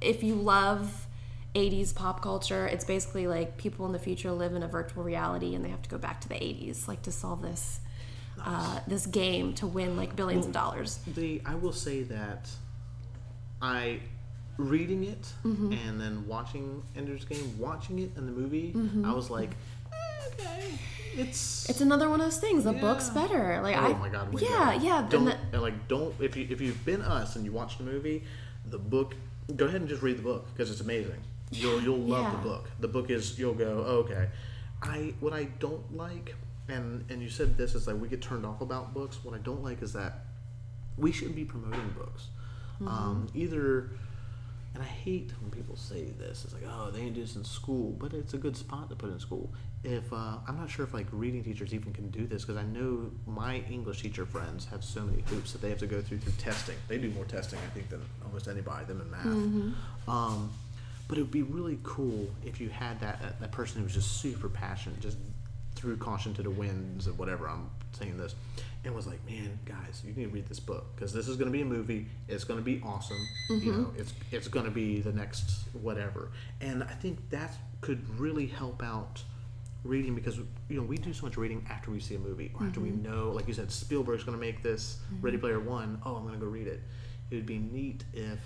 if 0.00 0.22
you 0.22 0.34
love 0.34 1.06
80s 1.54 1.94
pop 1.94 2.20
culture, 2.20 2.66
it's 2.66 2.84
basically 2.84 3.26
like 3.26 3.56
people 3.56 3.86
in 3.86 3.92
the 3.92 3.98
future 3.98 4.32
live 4.32 4.54
in 4.54 4.62
a 4.62 4.68
virtual 4.68 5.02
reality 5.04 5.54
and 5.54 5.64
they 5.64 5.68
have 5.70 5.82
to 5.82 5.90
go 5.90 5.98
back 5.98 6.20
to 6.22 6.28
the 6.28 6.34
80s, 6.34 6.88
like 6.88 7.02
to 7.02 7.12
solve 7.12 7.42
this 7.42 7.80
uh, 8.44 8.78
this 8.86 9.04
game 9.06 9.52
to 9.54 9.66
win 9.66 9.96
like 9.96 10.14
billions 10.14 10.46
of 10.46 10.52
dollars. 10.52 11.00
The 11.14 11.40
I 11.44 11.54
will 11.56 11.72
say 11.72 12.02
that 12.04 12.48
I 13.60 14.00
reading 14.56 15.04
it 15.04 15.32
Mm-hmm. 15.44 15.72
and 15.72 16.00
then 16.00 16.26
watching 16.26 16.82
Ender's 16.96 17.24
Game, 17.24 17.58
watching 17.58 17.98
it 18.00 18.10
in 18.16 18.26
the 18.26 18.32
movie, 18.32 18.74
I 19.04 19.12
was 19.12 19.30
like, 19.30 19.50
eh, 19.50 19.54
okay, 20.32 20.64
it's. 21.16 21.68
It's 21.68 21.80
another 21.80 22.08
one 22.08 22.20
of 22.20 22.26
those 22.26 22.38
things. 22.40 22.64
The 22.64 22.72
book's 22.72 23.10
better. 23.10 23.60
Like 23.62 23.76
oh 23.76 23.80
I, 23.80 23.92
my 23.94 24.08
god, 24.08 24.40
yeah, 24.40 24.72
better. 24.72 24.84
yeah. 24.84 25.06
Don't 25.08 25.24
the- 25.52 25.60
like 25.60 25.88
don't 25.88 26.14
if 26.20 26.36
you 26.36 26.46
if 26.50 26.60
you've 26.60 26.84
been 26.84 27.02
us 27.02 27.36
and 27.36 27.44
you 27.44 27.52
watch 27.52 27.78
the 27.78 27.84
movie, 27.84 28.24
the 28.66 28.78
book, 28.78 29.14
go 29.54 29.66
ahead 29.66 29.80
and 29.80 29.88
just 29.88 30.02
read 30.02 30.18
the 30.18 30.22
book 30.22 30.46
because 30.52 30.70
it's 30.70 30.80
amazing. 30.80 31.20
You'll 31.50 31.80
you'll 31.82 31.98
love 31.98 32.24
Yeah. 32.24 32.30
the 32.32 32.48
book. 32.48 32.70
The 32.80 32.88
book 32.88 33.10
is 33.10 33.38
you'll 33.38 33.54
go 33.54 33.84
oh, 33.86 33.96
okay. 34.04 34.28
I 34.82 35.14
what 35.20 35.32
I 35.32 35.44
don't 35.58 35.96
like 35.96 36.34
and 36.68 37.04
and 37.10 37.22
you 37.22 37.30
said 37.30 37.56
this 37.56 37.74
is 37.74 37.86
like 37.86 38.00
we 38.00 38.08
get 38.08 38.22
turned 38.22 38.44
off 38.46 38.60
about 38.60 38.94
books. 38.94 39.18
What 39.22 39.34
I 39.34 39.38
don't 39.38 39.62
like 39.62 39.82
is 39.82 39.92
that 39.94 40.24
we 40.96 41.12
shouldn't 41.12 41.36
be 41.36 41.44
promoting 41.44 41.94
books. 41.96 42.26
Mm-hmm. 42.80 42.88
Um, 42.88 43.26
either, 43.34 43.90
and 44.78 44.86
I 44.86 44.90
hate 44.90 45.32
when 45.40 45.50
people 45.50 45.74
say 45.74 46.04
this. 46.04 46.44
It's 46.44 46.54
like, 46.54 46.62
oh, 46.70 46.92
they 46.92 47.00
didn't 47.00 47.14
do 47.14 47.22
this 47.22 47.34
in 47.34 47.42
school, 47.42 47.96
but 47.98 48.12
it's 48.12 48.32
a 48.34 48.38
good 48.38 48.56
spot 48.56 48.88
to 48.90 48.94
put 48.94 49.10
in 49.10 49.18
school. 49.18 49.52
If 49.82 50.12
uh, 50.12 50.36
I'm 50.46 50.56
not 50.56 50.70
sure 50.70 50.84
if 50.84 50.94
like 50.94 51.08
reading 51.10 51.42
teachers 51.42 51.74
even 51.74 51.92
can 51.92 52.10
do 52.10 52.28
this 52.28 52.44
because 52.44 52.56
I 52.56 52.62
know 52.62 53.10
my 53.26 53.56
English 53.68 54.02
teacher 54.02 54.24
friends 54.24 54.66
have 54.66 54.84
so 54.84 55.00
many 55.02 55.22
hoops 55.22 55.50
that 55.50 55.62
they 55.62 55.70
have 55.70 55.80
to 55.80 55.88
go 55.88 56.00
through 56.00 56.18
through 56.18 56.32
testing. 56.38 56.76
They 56.86 56.96
do 56.96 57.10
more 57.10 57.24
testing, 57.24 57.58
I 57.58 57.74
think, 57.74 57.88
than 57.88 58.02
almost 58.24 58.46
anybody. 58.46 58.84
Them 58.84 59.00
in 59.00 59.10
math. 59.10 59.26
Mm-hmm. 59.26 60.10
Um, 60.10 60.52
but 61.08 61.18
it 61.18 61.22
would 61.22 61.32
be 61.32 61.42
really 61.42 61.80
cool 61.82 62.30
if 62.44 62.60
you 62.60 62.68
had 62.68 63.00
that 63.00 63.20
that, 63.20 63.40
that 63.40 63.50
person 63.50 63.78
who 63.78 63.84
was 63.84 63.94
just 63.94 64.20
super 64.20 64.48
passionate, 64.48 65.00
just 65.00 65.16
threw 65.74 65.96
caution 65.96 66.34
to 66.34 66.42
the 66.42 66.50
winds 66.50 67.08
of 67.08 67.18
whatever 67.18 67.48
I'm 67.48 67.68
saying 67.92 68.16
this, 68.16 68.34
and 68.84 68.94
was 68.94 69.06
like, 69.06 69.24
man, 69.26 69.58
guys, 69.64 70.02
you 70.04 70.12
need 70.14 70.24
to 70.24 70.30
read 70.30 70.46
this 70.46 70.60
book 70.60 70.86
because 70.94 71.12
this 71.12 71.28
is 71.28 71.36
going 71.36 71.50
to 71.50 71.52
be 71.52 71.62
a 71.62 71.66
movie. 71.66 72.06
It's 72.28 72.44
going 72.44 72.58
to 72.58 72.64
be 72.64 72.80
awesome. 72.84 73.26
You 73.48 73.56
mm-hmm. 73.56 73.82
know, 73.82 73.92
it's 73.96 74.12
it's 74.30 74.48
going 74.48 74.64
to 74.64 74.70
be 74.70 75.00
the 75.00 75.12
next 75.12 75.68
whatever. 75.72 76.30
And 76.60 76.82
I 76.82 76.94
think 76.94 77.30
that 77.30 77.56
could 77.80 78.08
really 78.18 78.46
help 78.46 78.82
out 78.82 79.22
reading 79.84 80.14
because 80.14 80.38
you 80.38 80.76
know 80.76 80.82
we 80.82 80.96
do 80.96 81.12
so 81.12 81.24
much 81.26 81.36
reading 81.36 81.64
after 81.70 81.90
we 81.90 82.00
see 82.00 82.16
a 82.16 82.18
movie 82.18 82.50
or 82.58 82.66
after 82.66 82.80
we 82.80 82.90
mm-hmm. 82.90 83.10
know, 83.10 83.30
like 83.30 83.48
you 83.48 83.54
said, 83.54 83.70
Spielberg's 83.70 84.24
going 84.24 84.36
to 84.36 84.40
make 84.40 84.62
this 84.62 84.98
mm-hmm. 85.06 85.24
Ready 85.24 85.38
Player 85.38 85.60
One. 85.60 86.00
Oh, 86.04 86.16
I'm 86.16 86.22
going 86.22 86.34
to 86.34 86.40
go 86.40 86.50
read 86.50 86.66
it. 86.66 86.80
It 87.30 87.36
would 87.36 87.46
be 87.46 87.58
neat 87.58 88.04
if 88.12 88.40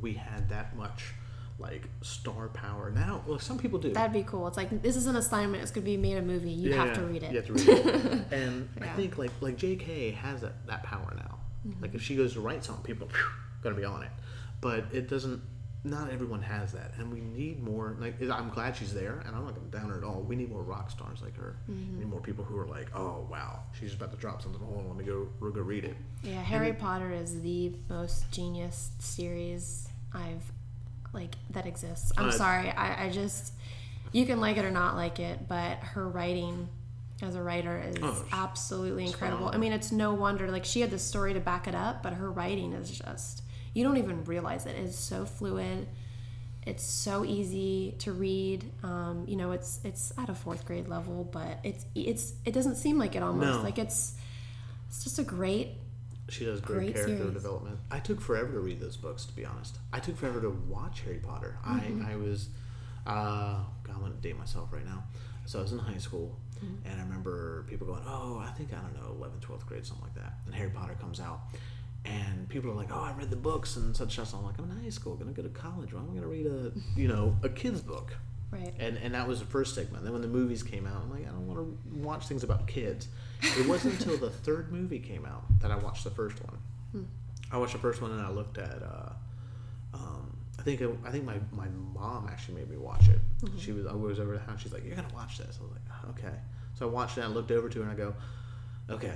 we 0.00 0.12
had 0.12 0.48
that 0.50 0.76
much 0.76 1.14
like 1.58 1.88
star 2.02 2.48
power. 2.48 2.90
Now, 2.90 3.22
well, 3.26 3.38
some 3.38 3.58
people 3.58 3.78
do. 3.78 3.92
That'd 3.92 4.12
be 4.12 4.22
cool. 4.22 4.46
It's 4.46 4.56
like 4.56 4.82
this 4.82 4.96
is 4.96 5.06
an 5.06 5.16
assignment. 5.16 5.62
It's 5.62 5.72
gonna 5.72 5.84
be 5.84 5.96
made 5.96 6.16
a 6.16 6.22
movie. 6.22 6.50
You 6.50 6.72
have 6.74 6.94
to 6.94 7.02
read 7.02 7.22
it. 7.22 7.32
You 7.32 7.36
have 7.38 7.46
to 7.46 7.52
read 7.52 7.68
it. 7.68 8.24
and 8.32 8.68
I 8.80 8.88
think 8.88 9.18
like 9.18 9.30
like 9.40 9.56
J.K. 9.56 10.12
has 10.12 10.40
that, 10.42 10.66
that 10.66 10.82
power 10.84 11.12
now. 11.16 11.38
Mm-hmm. 11.66 11.82
Like 11.82 11.94
if 11.94 12.02
she 12.02 12.16
goes 12.16 12.34
to 12.34 12.40
write 12.40 12.64
something, 12.64 12.84
people 12.84 13.08
are 13.08 13.62
gonna 13.62 13.76
be 13.76 13.84
on 13.84 14.02
it. 14.02 14.10
But 14.60 14.86
it 14.92 15.08
doesn't. 15.08 15.42
Not 15.84 16.10
everyone 16.10 16.42
has 16.42 16.72
that, 16.72 16.92
and 16.98 17.12
we 17.12 17.20
need 17.20 17.62
more. 17.62 17.96
Like 18.00 18.20
I'm 18.20 18.50
glad 18.50 18.76
she's 18.76 18.92
there, 18.92 19.22
and 19.24 19.34
I'm 19.34 19.44
not 19.44 19.54
gonna 19.54 19.68
down 19.68 19.90
her 19.90 19.98
at 19.98 20.04
all. 20.04 20.22
We 20.22 20.36
need 20.36 20.50
more 20.50 20.62
rock 20.62 20.90
stars 20.90 21.22
like 21.22 21.36
her. 21.36 21.56
Mm-hmm. 21.70 21.94
We 21.94 21.98
need 22.00 22.10
more 22.10 22.20
people 22.20 22.44
who 22.44 22.58
are 22.58 22.66
like, 22.66 22.88
oh 22.94 23.26
wow, 23.30 23.60
she's 23.78 23.94
about 23.94 24.10
to 24.12 24.16
drop 24.16 24.42
something. 24.42 24.60
Hold 24.60 24.78
on, 24.78 24.88
let 24.88 24.96
me 24.96 25.04
go 25.04 25.28
go 25.40 25.60
read 25.60 25.84
it. 25.84 25.96
Yeah, 26.22 26.42
Harry 26.42 26.72
Potter 26.72 27.12
is 27.12 27.40
the 27.42 27.72
most 27.88 28.30
genius 28.32 28.90
series 28.98 29.88
I've 30.12 30.50
like 31.12 31.34
that 31.50 31.66
exists. 31.66 32.12
I'm 32.16 32.28
Uh, 32.28 32.32
sorry, 32.32 32.70
I, 32.70 33.06
I 33.06 33.10
just 33.10 33.52
you 34.12 34.24
can 34.26 34.40
like 34.40 34.56
it 34.56 34.64
or 34.64 34.70
not 34.70 34.96
like 34.96 35.18
it, 35.20 35.48
but 35.48 35.78
her 35.78 36.08
writing 36.08 36.68
as 37.20 37.34
a 37.34 37.42
writer 37.42 37.82
is 37.86 37.96
Oh, 38.02 38.24
absolutely 38.32 39.04
incredible. 39.06 39.48
I 39.52 39.56
mean, 39.58 39.72
it's 39.72 39.90
no 39.92 40.14
wonder 40.14 40.50
like 40.50 40.64
she 40.64 40.80
had 40.80 40.90
the 40.90 40.98
story 40.98 41.34
to 41.34 41.40
back 41.40 41.66
it 41.66 41.74
up, 41.74 42.02
but 42.02 42.12
her 42.14 42.30
writing 42.30 42.72
is 42.72 42.90
just 42.90 43.42
you 43.74 43.84
don't 43.84 43.96
even 43.98 44.24
realize 44.24 44.66
it. 44.66 44.76
It's 44.76 44.98
so 44.98 45.24
fluid. 45.24 45.86
It's 46.66 46.84
so 46.84 47.24
easy 47.24 47.94
to 48.00 48.12
read. 48.12 48.64
Um, 48.82 49.24
you 49.26 49.36
know, 49.36 49.52
it's 49.52 49.80
it's 49.84 50.12
at 50.18 50.28
a 50.28 50.34
fourth 50.34 50.64
grade 50.66 50.88
level, 50.88 51.24
but 51.24 51.58
it's 51.64 51.84
it's 51.94 52.34
it 52.44 52.52
doesn't 52.52 52.76
seem 52.76 52.98
like 52.98 53.14
it 53.16 53.22
almost 53.22 53.58
No. 53.58 53.62
like 53.62 53.78
it's 53.78 54.14
it's 54.88 55.04
just 55.04 55.18
a 55.18 55.22
great 55.24 55.70
She 56.28 56.44
does 56.44 56.60
great, 56.60 56.78
Great 56.78 56.94
character 56.94 57.16
series. 57.18 57.32
development. 57.34 57.78
I 57.90 57.98
took 58.00 58.20
forever 58.20 58.52
to 58.52 58.60
read 58.60 58.80
those 58.80 58.96
books, 58.96 59.24
to 59.26 59.32
be 59.34 59.44
honest. 59.46 59.78
I 59.92 59.98
took 60.00 60.16
forever 60.16 60.40
to 60.42 60.50
watch 60.50 61.00
Harry 61.02 61.18
Potter. 61.18 61.56
Mm-hmm. 61.66 62.04
I, 62.06 62.12
I 62.12 62.16
was, 62.16 62.48
uh, 63.06 63.60
God, 63.84 63.94
I'm 63.94 64.00
going 64.00 64.12
to 64.12 64.18
date 64.18 64.38
myself 64.38 64.70
right 64.72 64.84
now. 64.84 65.04
So 65.46 65.58
I 65.58 65.62
was 65.62 65.72
in 65.72 65.78
high 65.78 65.98
school, 65.98 66.36
Mm-hmm. 66.58 66.88
and 66.90 67.00
I 67.00 67.04
remember 67.04 67.64
people 67.70 67.86
going, 67.86 68.02
oh, 68.04 68.42
I 68.44 68.50
think, 68.50 68.70
I 68.72 68.78
don't 68.80 68.92
know, 68.96 69.14
11th, 69.24 69.46
12th 69.46 69.64
grade, 69.66 69.86
something 69.86 70.04
like 70.04 70.16
that. 70.16 70.38
And 70.44 70.52
Harry 70.56 70.70
Potter 70.70 70.96
comes 71.00 71.20
out. 71.20 71.40
And 72.04 72.48
people 72.48 72.70
are 72.70 72.74
like, 72.74 72.88
"Oh, 72.92 73.00
I 73.00 73.12
read 73.12 73.28
the 73.30 73.36
books 73.36 73.76
and 73.76 73.94
such 73.96 74.18
and 74.18 74.26
such." 74.26 74.34
I'm 74.36 74.44
like, 74.44 74.58
"I'm 74.58 74.70
in 74.70 74.82
high 74.82 74.88
school, 74.88 75.14
gonna 75.16 75.32
go 75.32 75.42
to 75.42 75.48
college. 75.50 75.92
Why 75.92 76.00
am 76.00 76.10
I 76.10 76.14
gonna 76.14 76.26
read 76.28 76.46
a, 76.46 76.72
you 76.96 77.06
know, 77.06 77.36
a 77.42 77.48
kid's 77.48 77.80
book?" 77.80 78.16
Right. 78.50 78.72
And 78.78 78.96
and 78.98 79.14
that 79.14 79.28
was 79.28 79.40
the 79.40 79.46
first 79.46 79.72
stigma. 79.72 79.98
And 79.98 80.06
then 80.06 80.12
when 80.12 80.22
the 80.22 80.28
movies 80.28 80.62
came 80.62 80.86
out, 80.86 81.02
I'm 81.02 81.10
like, 81.10 81.26
I 81.26 81.30
don't 81.30 81.46
want 81.46 81.58
to 81.60 81.98
watch 82.00 82.26
things 82.26 82.42
about 82.42 82.66
kids. 82.66 83.08
It 83.42 83.68
wasn't 83.68 83.98
until 83.98 84.16
the 84.16 84.30
third 84.30 84.72
movie 84.72 84.98
came 84.98 85.26
out 85.26 85.44
that 85.60 85.70
I 85.70 85.76
watched 85.76 86.04
the 86.04 86.10
first 86.10 86.42
one. 86.44 86.58
Hmm. 86.92 87.04
I 87.52 87.58
watched 87.58 87.74
the 87.74 87.78
first 87.78 88.00
one 88.00 88.10
and 88.12 88.20
I 88.20 88.30
looked 88.30 88.58
at. 88.58 88.82
Uh, 88.82 89.12
um, 89.94 90.36
I 90.58 90.62
think 90.62 90.82
I 91.04 91.10
think 91.10 91.24
my, 91.24 91.38
my 91.52 91.68
mom 91.94 92.28
actually 92.30 92.56
made 92.56 92.70
me 92.70 92.76
watch 92.76 93.08
it. 93.08 93.20
Mm-hmm. 93.42 93.58
She 93.58 93.72
was 93.72 93.86
I 93.86 93.92
was 93.92 94.18
over 94.18 94.32
the 94.32 94.40
house. 94.40 94.60
She's 94.62 94.72
like, 94.72 94.84
"You're 94.84 94.96
gonna 94.96 95.14
watch 95.14 95.38
this." 95.38 95.58
I 95.60 95.62
was 95.62 95.72
like, 95.72 96.16
"Okay." 96.18 96.36
So 96.74 96.88
I 96.88 96.90
watched 96.90 97.18
it. 97.18 97.22
and 97.24 97.32
I 97.32 97.34
looked 97.34 97.50
over 97.50 97.68
to 97.68 97.78
her 97.80 97.84
and 97.84 97.92
I 97.92 97.94
go, 97.94 98.14
"Okay, 98.90 99.14